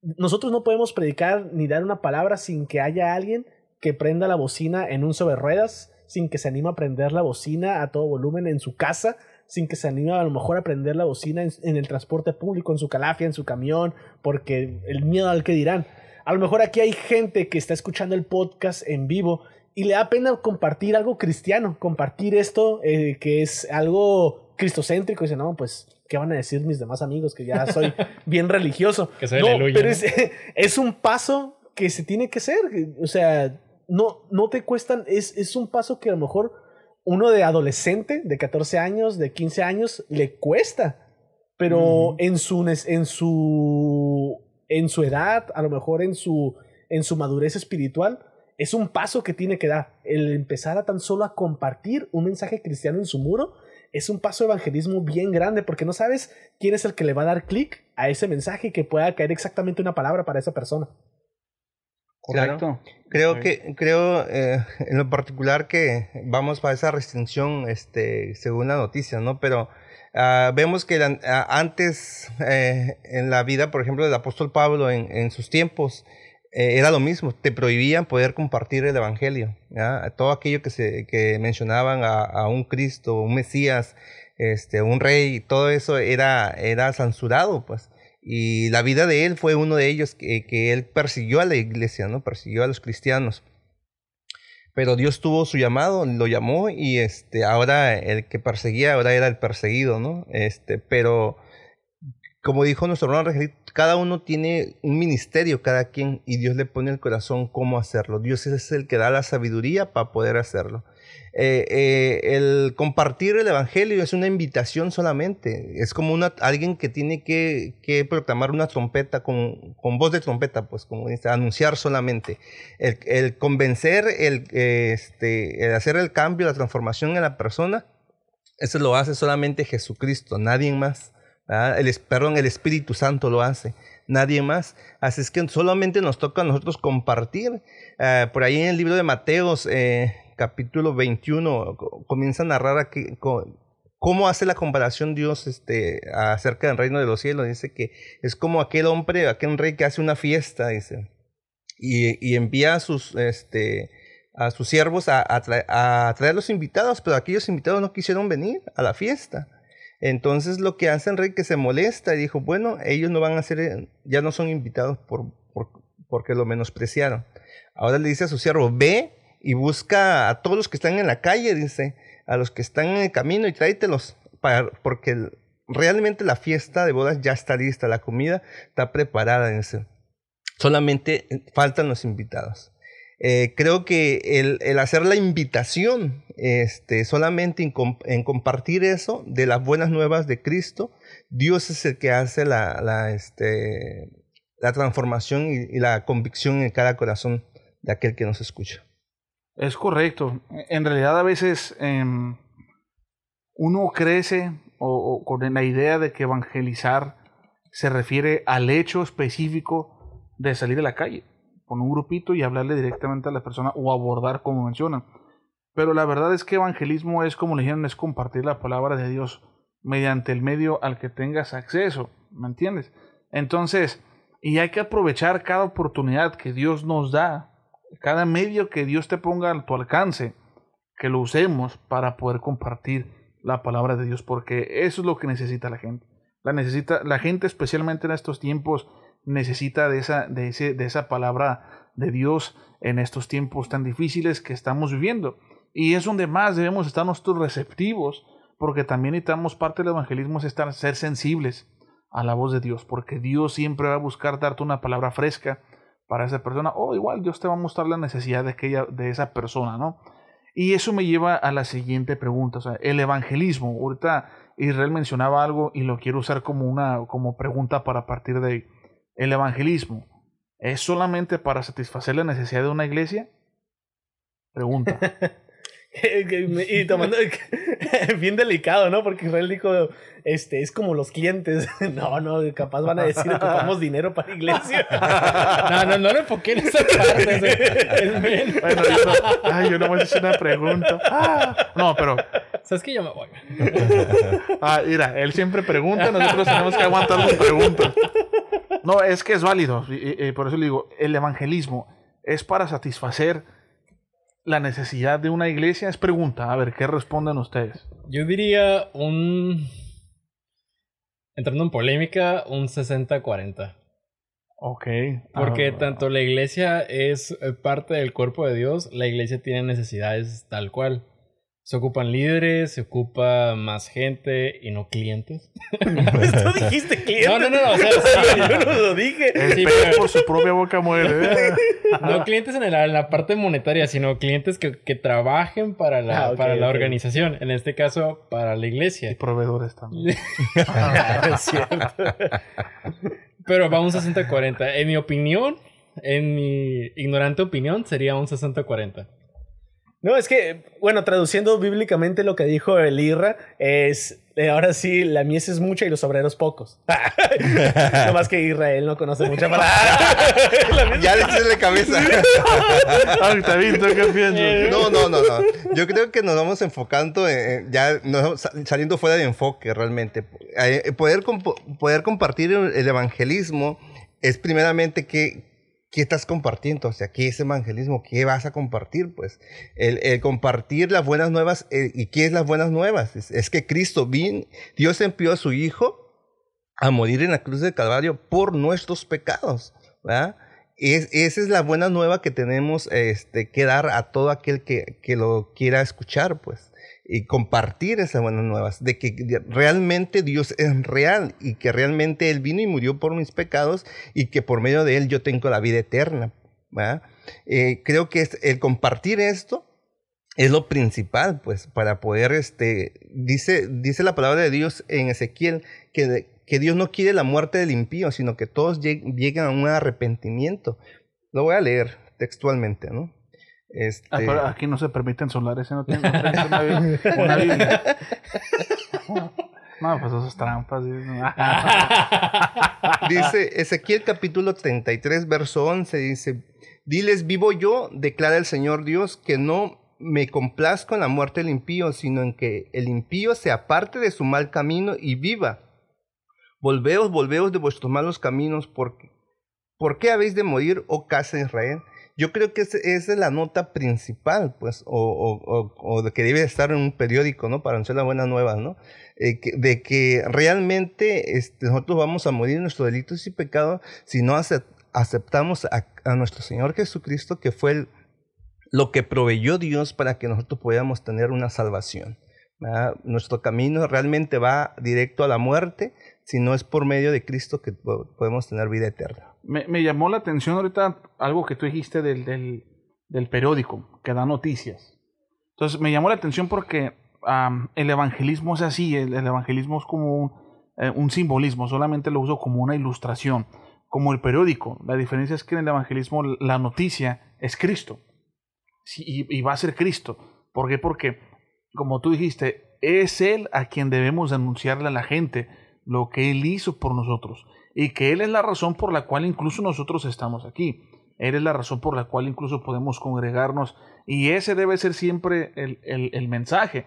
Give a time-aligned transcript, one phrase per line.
[0.02, 3.46] Nosotros no podemos predicar ni dar una palabra sin que haya alguien
[3.82, 7.20] que prenda la bocina en un sobre ruedas, sin que se anime a prender la
[7.20, 10.62] bocina a todo volumen en su casa, sin que se anime a lo mejor a
[10.62, 14.78] prender la bocina en, en el transporte público, en su calafia, en su camión, porque
[14.86, 15.84] el miedo al que dirán.
[16.24, 19.42] A lo mejor aquí hay gente que está escuchando el podcast en vivo
[19.74, 25.24] y le da pena compartir algo cristiano, compartir esto eh, que es algo cristocéntrico.
[25.24, 27.34] Y dice, no, pues, ¿qué van a decir mis demás amigos?
[27.34, 27.92] Que ya soy
[28.26, 29.10] bien religioso.
[29.18, 29.92] Que soy no, aleluya, pero ¿no?
[29.92, 30.04] es,
[30.54, 32.60] es un paso que se tiene que hacer.
[33.00, 33.58] O sea,
[33.92, 36.54] no, no te cuestan, es, es un paso que a lo mejor
[37.04, 41.10] uno de adolescente, de 14 años, de 15 años, le cuesta.
[41.58, 46.56] Pero en, su, en, su, en su edad, a lo mejor en su,
[46.88, 48.20] en su madurez espiritual,
[48.56, 50.00] es un paso que tiene que dar.
[50.04, 53.52] El empezar a tan solo a compartir un mensaje cristiano en su muro
[53.92, 57.12] es un paso de evangelismo bien grande porque no sabes quién es el que le
[57.12, 60.38] va a dar clic a ese mensaje y que pueda caer exactamente una palabra para
[60.38, 60.88] esa persona.
[62.34, 62.52] Claro.
[63.08, 68.76] Creo que, creo eh, en lo particular que vamos para esa restricción, este, según la
[68.76, 69.38] noticia, ¿no?
[69.40, 69.68] Pero
[70.14, 74.90] ah, vemos que la- ah, antes eh, en la vida, por ejemplo, del apóstol Pablo
[74.90, 76.04] en, en sus tiempos,
[76.52, 80.10] eh, era lo mismo, te prohibían poder compartir el evangelio, ¿ya?
[80.16, 83.96] Todo aquello que se, que mencionaban a, a un Cristo, un Mesías,
[84.38, 87.90] este, un rey, todo eso era, era censurado, pues.
[88.22, 91.56] Y la vida de él fue uno de ellos que, que él persiguió a la
[91.56, 92.22] iglesia, ¿no?
[92.22, 93.42] Persiguió a los cristianos.
[94.74, 99.26] Pero Dios tuvo su llamado, lo llamó y este, ahora el que perseguía ahora era
[99.26, 100.26] el perseguido, ¿no?
[100.30, 101.36] Este, pero
[102.42, 103.38] como dijo nuestro hermano
[103.72, 108.18] cada uno tiene un ministerio, cada quien, y Dios le pone el corazón cómo hacerlo.
[108.18, 110.84] Dios es el que da la sabiduría para poder hacerlo.
[111.34, 115.80] Eh, eh, el compartir el evangelio es una invitación solamente.
[115.82, 121.08] Es como alguien que tiene que, proclamar una trompeta con, voz de trompeta, pues como
[121.08, 122.38] dice, anunciar solamente.
[122.78, 127.86] El, convencer, el, este, el hacer el cambio, la transformación en la persona,
[128.58, 131.12] eso lo hace solamente Jesucristo, nadie más.
[131.48, 133.74] El, perdón, el Espíritu Santo lo hace,
[134.06, 134.76] nadie más.
[135.00, 137.62] Así es que solamente nos toca a nosotros compartir.
[137.98, 142.78] Eh, por ahí en el libro de Mateos, eh, capítulo 21, co- comienza a narrar
[142.78, 143.18] aquí,
[143.98, 147.46] cómo hace la comparación Dios este, acerca del reino de los cielos.
[147.46, 151.10] Dice que es como aquel hombre, aquel rey que hace una fiesta, dice,
[151.78, 153.90] y, y envía a sus, este,
[154.34, 155.24] a sus siervos a
[156.16, 159.48] traer los invitados, pero aquellos invitados no quisieron venir a la fiesta.
[160.04, 163.38] Entonces lo que hace el rey que se molesta y dijo, bueno, ellos no van
[163.38, 165.70] a ser, ya no son invitados por, por-
[166.08, 167.24] porque lo menospreciaron.
[167.76, 171.06] Ahora le dice a su siervo, ve y busca a todos los que están en
[171.06, 171.94] la calle, dice,
[172.26, 175.30] a los que están en el camino y tráetelos, para, porque
[175.68, 179.86] realmente la fiesta de bodas ya está lista, la comida está preparada, dice.
[180.58, 182.71] Solamente eh, faltan los invitados.
[183.24, 184.16] Eh, creo que
[184.60, 190.26] el, hacer la invitación, este, solamente en, com- en compartir eso de las buenas nuevas
[190.26, 190.90] de Cristo,
[191.30, 194.10] Dios es el que hace la, este,
[194.74, 197.44] transformación y, la convicción en cada corazón
[197.82, 198.84] de aquel que nos escucha.
[199.54, 200.42] Es correcto.
[200.68, 202.36] En realidad a veces em,
[203.54, 207.18] uno crece o, con la idea de que evangelizar
[207.70, 211.22] se refiere al hecho específico de salir a la calle
[211.72, 215.06] con un grupito y hablarle directamente a la persona o abordar como mencionan.
[215.74, 219.08] Pero la verdad es que evangelismo es, como le dijeron, es compartir la palabra de
[219.08, 219.42] Dios
[219.82, 222.92] mediante el medio al que tengas acceso, ¿me entiendes?
[223.30, 224.04] Entonces,
[224.42, 227.54] y hay que aprovechar cada oportunidad que Dios nos da,
[228.02, 230.34] cada medio que Dios te ponga a tu alcance,
[230.98, 233.10] que lo usemos para poder compartir
[233.42, 236.06] la palabra de Dios, porque eso es lo que necesita la gente.
[236.42, 238.90] La, necesita, la gente, especialmente en estos tiempos,
[239.24, 244.40] necesita de esa, de, ese, de esa palabra de Dios en estos tiempos tan difíciles
[244.40, 245.38] que estamos viviendo.
[245.72, 248.26] Y es donde más debemos estar nosotros receptivos,
[248.58, 251.68] porque también necesitamos parte del evangelismo es estar, ser sensibles
[252.10, 255.60] a la voz de Dios, porque Dios siempre va a buscar darte una palabra fresca
[256.06, 259.08] para esa persona, o igual Dios te va a mostrar la necesidad de, aquella, de
[259.08, 259.98] esa persona, ¿no?
[260.54, 265.42] Y eso me lleva a la siguiente pregunta, o sea, el evangelismo, ahorita Israel mencionaba
[265.42, 268.64] algo y lo quiero usar como una como pregunta para partir de ahí.
[269.14, 270.06] ¿El evangelismo
[270.58, 273.28] es solamente para satisfacer la necesidad de una iglesia?
[274.52, 274.98] Pregunta.
[276.68, 277.16] y tomando
[278.18, 279.02] bien delicado, ¿no?
[279.02, 279.90] Porque Israel dijo,
[280.24, 281.68] este, es como los clientes.
[281.92, 284.86] No, no, capaz van a decir ocupamos dinero para la iglesia.
[285.70, 288.60] No, no, no le enfoqué en esa parte.
[288.60, 289.12] bueno, yo no,
[289.44, 290.98] ay, yo no voy a hacer una pregunta.
[291.10, 292.16] Ah, no, pero.
[292.62, 293.28] ¿Sabes que yo me voy?
[294.62, 297.92] Ah, mira, él siempre pregunta, nosotros tenemos que aguantar las preguntas.
[298.84, 299.84] No, es que es válido.
[299.88, 301.88] Y, por eso le digo, el evangelismo
[302.22, 303.44] es para satisfacer
[304.44, 305.88] la necesidad de una iglesia?
[305.88, 306.52] Es pregunta.
[306.52, 307.86] A ver, ¿qué responden ustedes?
[308.08, 309.68] Yo diría un...
[311.34, 313.74] Entrando en polémica, un 60-40.
[314.56, 314.86] Ok.
[315.32, 315.78] Porque ah.
[315.78, 321.04] tanto la iglesia es parte del cuerpo de Dios, la iglesia tiene necesidades tal cual.
[321.64, 325.52] Se ocupan líderes, se ocupa más gente y no clientes.
[325.80, 327.30] tú dijiste clientes.
[327.30, 327.90] No, no, no, o sea,
[328.34, 329.32] sí, yo no lo dije.
[329.54, 329.96] Sí, pero...
[329.96, 331.54] por su propia boca muere.
[332.00, 336.56] no clientes en, la parte monetaria, sino clientes que, que trabajen para la, ah, para
[336.56, 337.38] la organización.
[337.40, 339.12] En este caso, para la iglesia.
[339.12, 340.16] Y proveedores también.
[341.32, 341.78] es cierto.
[343.46, 344.68] pero va un 60-40.
[344.74, 345.58] En mi opinión,
[346.02, 349.06] en mi ignorante opinión, sería un 60-40.
[350.02, 355.04] No, es que, bueno, traduciendo bíblicamente lo que dijo el Irra, es eh, ahora sí,
[355.04, 356.78] la mies es mucha y los obreros pocos.
[358.06, 360.98] no más que Israel no conoce mucha palabra.
[361.00, 362.00] ya le la cabeza.
[364.70, 365.74] No, no, no, no.
[365.74, 367.26] Yo creo que nos vamos enfocando,
[367.70, 368.00] ya
[368.64, 370.24] saliendo fuera de enfoque realmente.
[370.56, 371.20] Eh, poder,
[371.78, 373.78] poder compartir el evangelismo
[374.22, 375.42] es primeramente que
[375.92, 376.88] ¿qué estás compartiendo?
[376.88, 378.02] O sea, ¿qué es evangelismo?
[378.02, 379.14] ¿Qué vas a compartir?
[379.14, 379.38] Pues
[379.76, 383.14] el, compartir las buenas nuevas, eh, ¿y qué es las buenas nuevas?
[383.14, 385.98] Es, que Cristo vino, Dios envió a su Hijo
[386.76, 390.36] a morir en la cruz del Calvario por nuestros pecados, ¿verdad?
[390.78, 394.98] Es, esa es la buena nueva que tenemos este, que dar a todo aquel que,
[395.02, 396.71] que lo quiera escuchar, pues
[397.04, 399.14] y compartir esas buenas nuevas, de que
[399.48, 403.84] realmente Dios es real y que realmente Él vino y murió por mis pecados
[404.14, 406.32] y que por medio de Él yo tengo la vida eterna.
[407.46, 409.66] Eh, creo que el compartir esto
[410.36, 415.62] es lo principal, pues, para poder, este, dice, dice la palabra de Dios en Ezequiel
[415.92, 419.66] que, que Dios no quiere la muerte del impío, sino que todos lleguen a un
[419.68, 420.78] arrepentimiento.
[421.32, 423.12] Lo voy a leer textualmente, ¿no?
[423.72, 424.08] Este...
[424.10, 426.08] Ah, aquí no se permiten solares, no tiene
[426.46, 427.82] una, Biblia.
[429.80, 430.84] No, pues esas trampas.
[433.08, 436.44] dice Ezequiel capítulo 33, verso 11, dice,
[436.84, 441.50] diles, vivo yo, declara el Señor Dios, que no me complazco en la muerte del
[441.50, 445.60] impío, sino en que el impío se aparte de su mal camino y viva.
[446.60, 449.10] Volveos, volveos de vuestros malos caminos, porque
[449.78, 451.80] ¿por qué habéis de morir, oh casa de Israel?
[452.16, 456.76] Yo creo que esa es la nota principal, pues, o, o, que debe estar en
[456.76, 457.62] un periódico, ¿no?
[457.62, 458.76] Para anunciar las buenas nuevas, ¿no?
[459.16, 464.22] Eh, de que realmente este, nosotros vamos a morir en nuestros delitos y pecados si
[464.22, 464.36] no
[464.92, 467.86] aceptamos a, nuestro Señor Jesucristo, que fue
[468.70, 472.18] lo que proveyó Dios para que nosotros podamos tener una salvación.
[473.04, 475.94] Nuestro camino realmente va directo a la muerte,
[476.24, 479.31] si no es por medio de Cristo que podemos tener vida eterna.
[479.44, 482.24] Me, llamó la atención ahorita algo que tú dijiste del,
[483.08, 484.98] del, periódico, que da noticias.
[485.50, 486.92] Entonces me llamó la atención porque
[487.74, 490.32] el evangelismo es así, el, evangelismo es como un,
[490.76, 493.46] eh, un, simbolismo, solamente lo uso como una ilustración,
[493.88, 494.78] como el periódico.
[494.86, 497.98] La diferencia es que en el evangelismo la noticia es Cristo.
[498.96, 500.18] y, y va a ser Cristo.
[500.52, 500.78] ¿Por qué?
[500.78, 501.18] Porque,
[501.74, 505.48] como tú dijiste, es Él a quien debemos anunciarle a la gente
[505.84, 507.46] lo que Él hizo por nosotros.
[507.74, 510.82] Y que Él es la razón por la cual incluso nosotros estamos aquí.
[511.18, 515.52] Él es la razón por la cual incluso podemos congregarnos y ese debe ser siempre
[515.56, 516.86] el, el mensaje.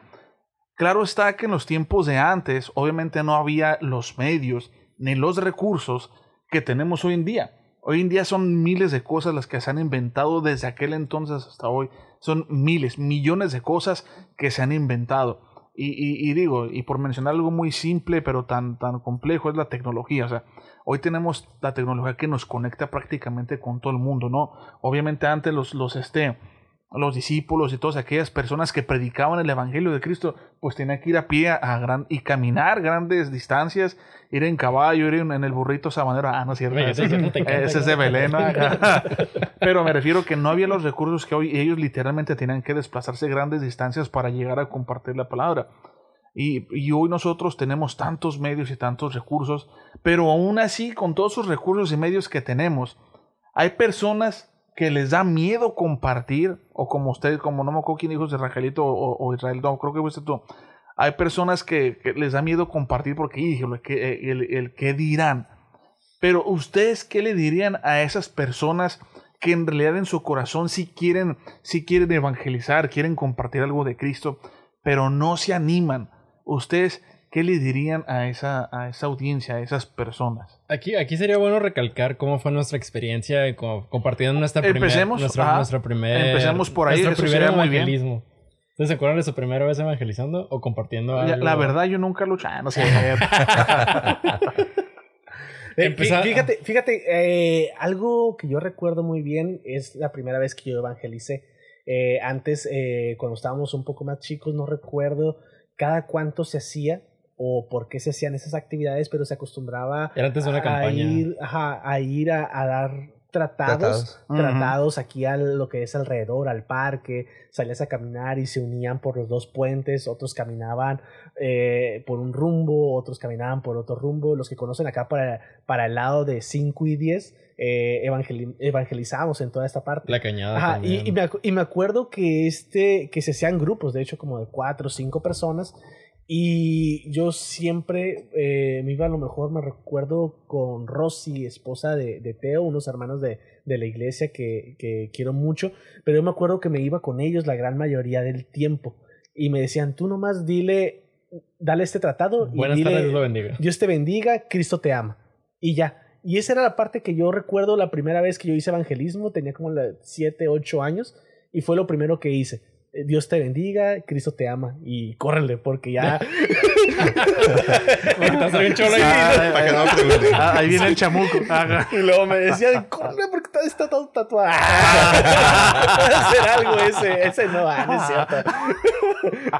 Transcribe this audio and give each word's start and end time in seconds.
Claro 0.76 1.04
está 1.04 1.38
que 1.38 1.45
en 1.45 1.52
los 1.52 1.65
tiempos 1.65 2.06
de 2.06 2.17
antes 2.17 2.71
obviamente 2.76 3.24
no 3.24 3.36
había 3.36 3.78
los 3.82 4.17
medios 4.17 4.71
ni 4.98 5.15
los 5.15 5.38
recursos 5.38 6.12
que 6.50 6.62
tenemos 6.62 7.06
hoy 7.06 7.13
en 7.13 7.26
día. 7.26 7.52
Hoy 7.82 8.02
en 8.02 8.10
día 8.10 8.26
son 8.26 8.63
miles 8.63 8.91
de 8.91 9.04
cosas 9.04 9.36
las 9.36 9.48
que 9.48 9.62
se 9.62 9.69
han 9.69 9.78
inventado 9.78 10.41
desde 10.41 10.67
aquel 10.67 10.93
entonces 10.93 11.45
hasta 11.48 11.69
hoy. 11.69 11.89
Son 12.19 12.48
miles, 12.50 12.98
millones 12.98 13.52
de 13.52 13.62
cosas 13.62 14.08
que 14.38 14.50
se 14.50 14.63
han 14.63 14.71
inventado. 14.71 15.39
Y, 15.77 16.33
digo, 16.33 16.67
y 16.67 16.83
por 16.83 16.99
mencionar 16.99 17.33
algo 17.33 17.51
muy 17.51 17.71
simple 17.73 18.21
pero 18.21 18.45
tan, 18.45 18.77
tan 18.79 18.99
complejo 18.99 19.49
es 19.49 19.57
la 19.57 19.67
tecnología. 19.67 20.25
O 20.25 20.29
sea, 20.29 20.43
hoy 20.85 20.99
tenemos 20.99 21.49
la 21.61 21.73
tecnología 21.73 22.15
que 22.15 22.27
nos 22.27 22.45
conecta 22.45 22.89
prácticamente 22.89 23.59
con 23.59 23.81
todo 23.81 23.91
el 23.91 23.99
mundo, 23.99 24.29
¿no? 24.29 24.53
Obviamente 24.81 25.27
antes 25.27 25.53
los, 25.53 25.73
los 25.73 25.97
este, 25.97 26.38
los 26.97 27.15
discípulos 27.15 27.73
y 27.73 27.77
todas 27.77 27.97
aquellas 27.97 28.31
personas 28.31 28.71
que 28.71 28.84
predicaban 28.84 29.39
el 29.39 29.49
Evangelio 29.49 29.91
de 29.91 30.01
Cristo, 30.01 30.36
pues 30.60 30.75
tenían 30.75 31.01
que 31.01 31.10
ir 31.10 31.17
a 31.17 31.27
pie 31.27 31.49
a 31.49 31.79
gran, 31.79 32.05
y 32.10 32.19
caminar 32.19 32.81
grandes 32.81 33.31
distancias, 33.31 33.97
ir 34.31 34.43
en 34.43 34.58
caballo, 34.58 35.08
ir 35.08 35.15
en, 35.15 35.43
el 35.43 35.51
burrito 35.51 35.91
sabanero. 35.91 36.29
Ah, 36.29 36.45
no 36.45 36.53
es 36.53 36.60
cierto. 36.60 36.79
Ese, 36.79 37.05
es 37.05 37.86
de 37.86 37.95
Belén. 37.95 38.31
Pero 39.60 39.84
me 39.84 39.93
refiero 39.93 40.25
que 40.25 40.36
no 40.36 40.49
había 40.49 40.67
los 40.67 40.84
recursos 40.84 41.25
que 41.25 41.36
hoy 41.36 41.58
ellos 41.58 41.77
literalmente 41.77 42.36
tenían 42.36 42.62
que 42.62 42.73
desplazarse 42.73 43.27
grandes 43.27 43.62
distancias 43.62 44.10
para 44.10 44.29
llegar 44.29 44.60
a 44.60 44.69
compartir 44.69 45.15
la 45.15 45.29
palabra. 45.29 45.67
Y, 46.34 46.67
y, 46.77 46.91
hoy 46.91 47.08
nosotros 47.08 47.55
tenemos 47.55 47.95
tantos 47.95 48.39
medios 48.39 48.69
y 48.69 48.75
tantos 48.75 49.13
recursos, 49.15 49.69
pero 50.03 50.29
aún 50.29 50.60
así, 50.60 50.91
con 50.91 51.15
todos 51.15 51.31
esos 51.31 51.47
recursos 51.47 51.93
y 51.93 51.97
medios 51.97 52.27
que 52.27 52.41
tenemos, 52.41 52.97
hay 53.53 53.69
personas 53.71 54.53
que 54.75 54.91
les 54.91 55.09
da 55.09 55.23
miedo 55.23 55.73
compartir, 55.73 56.59
o 56.73 56.89
como 56.89 57.11
usted, 57.11 57.39
como 57.39 57.63
no 57.63 57.71
me 57.71 57.79
acuerdo 57.79 57.97
quién 57.97 58.09
dijo, 58.09 58.25
Rajelito 58.27 58.85
o, 58.85 59.33
Israel, 59.33 59.61
no, 59.61 59.77
creo 59.77 59.93
que 59.93 60.01
fuiste 60.01 60.21
tú. 60.21 60.41
Hay 60.97 61.11
personas 61.11 61.63
que, 61.63 61.97
les 62.15 62.33
da 62.33 62.41
miedo 62.41 62.69
compartir 62.69 63.15
porque 63.15 63.59
el, 63.59 63.81
el, 64.29 64.53
el 64.53 64.73
que 64.73 64.93
dirán. 64.93 65.47
Pero 66.19 66.43
ustedes, 66.45 67.03
¿qué 67.03 67.21
le 67.21 67.33
dirían 67.33 67.77
a 67.83 68.01
esas 68.01 68.29
personas 68.29 68.99
que 69.39 69.51
en 69.51 69.67
realidad 69.67 69.97
en 69.97 70.05
su 70.05 70.23
corazón 70.23 70.69
sí 70.69 70.88
quieren, 70.88 71.38
sí 71.61 71.85
quieren 71.85 72.11
evangelizar, 72.11 72.89
quieren 72.89 73.15
compartir 73.15 73.61
algo 73.61 73.83
de 73.83 73.95
Cristo, 73.95 74.39
pero 74.83 75.09
no 75.09 75.38
se 75.38 75.53
animan? 75.53 76.09
Ustedes, 76.43 77.03
¿qué 77.36 77.43
le 77.43 77.60
dirían 77.60 78.06
a 78.08 78.30
esa, 78.30 78.69
a 78.71 78.88
esa 78.88 79.08
audiencia, 79.08 79.56
a 79.56 79.60
esas 79.60 79.86
personas? 79.86 80.62
Aquí, 80.69 80.95
aquí 80.95 81.17
sería 81.17 81.38
bueno 81.38 81.60
recalcar 81.60 82.15
cómo 82.15 82.39
fue 82.39 82.54
nuestra 82.54 82.78
experiencia 82.78 83.54
compartiendo 83.58 84.39
nuestra 84.39 84.62
primera... 84.62 84.86
Empecemos, 84.86 85.19
nuestra, 85.19 85.56
nuestra 85.58 85.80
empecemos 85.80 86.69
por 86.69 86.88
ahí, 86.88 87.04
nuestro 87.04 87.26
primer 87.26 87.41
evangelismo. 87.41 88.24
¿Ustedes 88.69 88.88
se 88.88 88.93
acuerdan 88.93 89.17
de 89.17 89.24
su 89.24 89.36
primera 89.36 89.65
vez 89.65 89.78
evangelizando 89.78 90.48
o 90.50 90.62
compartiendo 90.62 91.19
algo? 91.19 91.43
La, 91.43 91.58
verdad, 91.58 91.84
yo 91.84 91.98
nunca 91.98 92.26
luché. 92.26 92.48
Ah, 92.48 92.62
no 92.62 92.71
sé. 92.71 92.84
Eh, 95.78 95.91
fíjate, 95.91 96.60
fíjate 96.63 97.04
eh, 97.06 97.74
algo 97.78 98.38
que 98.38 98.48
yo 98.48 98.62
recuerdo 98.62 99.04
muy 99.04 99.21
bien 99.21 99.60
es 99.65 99.93
la 99.98 100.13
primera 100.13 100.39
vez 100.39 100.56
que 100.56 100.71
yo 100.71 100.78
evangelicé. 100.78 101.43
Eh, 101.86 102.17
antes, 102.21 102.65
cuando 103.17 103.36
estábamos 103.36 103.74
un 103.74 103.84
poco 103.84 104.06
más 104.06 104.19
chicos, 104.19 104.56
no 104.56 104.65
recuerdo 104.65 105.41
cada 105.76 106.06
cuánto 106.06 106.45
se 106.45 106.60
hacía, 106.60 107.02
o 107.38 107.67
por 107.69 107.88
qué 107.89 108.00
se 108.00 108.12
hacían 108.12 108.36
esas 108.36 108.54
actividades, 108.54 109.10
pero 109.10 109.26
se 109.26 109.34
acostumbraba 109.34 110.12
a, 110.15 110.91
ir, 110.91 111.36
a 111.41 112.00
ir 112.00 112.32
a, 112.32 112.65
dar 112.65 113.10
tratados, 113.36 114.24
tratados, 114.28 114.98
aquí 114.98 115.26
a 115.26 115.36
lo 115.36 115.67
que 115.67 115.84
es 115.84 115.93
alrededor, 115.93 116.48
al 116.48 116.63
parque, 116.63 117.28
salías 117.50 117.82
a 117.82 117.88
caminar 117.88 118.39
y 118.39 118.48
se 118.48 118.62
unían 118.62 119.00
por 119.00 119.17
los 119.17 119.28
dos 119.28 119.45
puentes, 119.45 120.08
otros 120.08 120.34
caminaban 120.34 121.02
eh, 121.38 122.02
por 122.08 122.19
un 122.19 122.32
rumbo, 122.32 122.95
otros 122.95 123.19
caminaban 123.19 123.62
por 123.62 123.76
otro 123.76 123.98
rumbo, 123.98 124.38
los 124.38 124.48
que 124.48 124.56
conocen 124.56 124.88
acá 124.88 125.10
para, 125.10 125.41
para 125.65 125.88
el 125.88 125.95
lado 125.95 126.24
de 126.24 126.41
5 126.41 126.88
y 126.88 126.95
10, 126.95 127.36
eh, 127.58 128.10
evangelizamos 128.60 129.41
en 129.41 129.52
toda 129.52 129.65
esta 129.65 129.84
parte. 129.84 130.10
La 130.10 130.21
cañada. 130.21 130.80
y, 130.82 131.12
me, 131.12 131.30
y, 131.41 131.52
me, 131.52 131.60
acuerdo 131.60 132.10
que, 132.10 132.48
este, 132.48 133.10
que 133.10 133.21
se 133.21 133.32
hacían 133.32 133.60
grupos, 133.60 133.91
de 133.93 134.02
hecho 134.02 134.17
como 134.17 134.39
de 134.39 134.45
4 134.45 134.88
o 134.88 134.89
5 134.89 135.21
personas, 135.21 135.74
y 136.27 137.09
yo 137.11 137.31
siempre 137.31 138.29
eh, 138.33 138.81
me 138.83 138.93
iba 138.93 139.05
a 139.05 139.09
lo 139.09 139.19
mejor, 139.19 139.51
me 139.51 139.61
recuerdo 139.61 140.39
con 140.47 140.88
Rosy, 140.88 141.45
esposa 141.45 141.95
de, 141.95 142.19
de 142.19 142.33
Teo, 142.33 142.63
unos 142.63 142.88
hermanos 142.88 143.21
de, 143.21 143.39
de 143.65 143.77
la 143.77 143.85
iglesia 143.85 144.31
que, 144.31 144.75
que, 144.79 145.11
quiero 145.13 145.33
mucho, 145.33 145.71
pero 146.03 146.17
yo 146.17 146.23
me 146.23 146.31
acuerdo 146.31 146.59
que 146.59 146.69
me 146.69 146.81
iba 146.81 147.01
con 147.01 147.19
ellos 147.19 147.45
la 147.45 147.55
gran 147.55 147.77
mayoría 147.77 148.23
del 148.23 148.45
tiempo 148.45 148.95
y 149.35 149.51
me 149.51 149.61
decían, 149.61 149.95
tú 149.95 150.07
nomás 150.07 150.47
dile, 150.47 151.03
dale 151.59 151.83
este 151.83 151.99
tratado 151.99 152.49
y 152.51 152.57
Buenas 152.57 152.77
dile, 152.77 152.89
tardes, 152.89 153.03
Dios 153.03 153.13
lo 153.13 153.21
bendiga. 153.21 153.55
Dios 153.59 153.77
te 153.77 153.85
bendiga, 153.85 154.43
Cristo 154.49 154.79
te 154.79 154.93
ama. 154.93 155.19
Y 155.59 155.75
ya. 155.75 156.01
Y 156.23 156.38
esa 156.38 156.53
era 156.53 156.63
la 156.63 156.75
parte 156.75 157.03
que 157.03 157.13
yo 157.13 157.31
recuerdo 157.31 157.77
la 157.77 157.91
primera 157.91 158.21
vez 158.21 158.39
que 158.39 158.47
yo 158.47 158.55
hice 158.55 158.71
evangelismo, 158.71 159.31
tenía 159.31 159.53
como 159.53 159.71
7, 160.01 160.47
8 160.47 160.81
años 160.81 161.15
y 161.51 161.61
fue 161.61 161.75
lo 161.75 161.85
primero 161.85 162.19
que 162.19 162.31
hice 162.31 162.61
Dios 163.03 163.27
te 163.27 163.39
bendiga, 163.39 164.01
Cristo 164.01 164.31
te 164.31 164.47
ama 164.47 164.75
y 164.84 165.15
córrele 165.15 165.58
porque 165.58 165.91
ya. 165.91 166.19
ahí 170.55 170.69
viene 170.69 170.88
el 170.88 170.95
chamuco. 170.95 171.39
Y 171.91 171.97
luego 171.97 172.25
me 172.25 172.38
decían, 172.38 172.86
corre 172.86 173.27
porque 173.29 173.49
está 173.65 173.89
todo 173.89 174.08
tatuado. 174.08 174.49
hacer 176.15 176.49
algo 176.58 176.77
ese. 176.79 177.27
Ese 177.27 177.47
no, 177.47 177.67
ah, 177.67 177.86
no 177.86 177.95
es 177.95 178.08
cierto. 178.08 178.36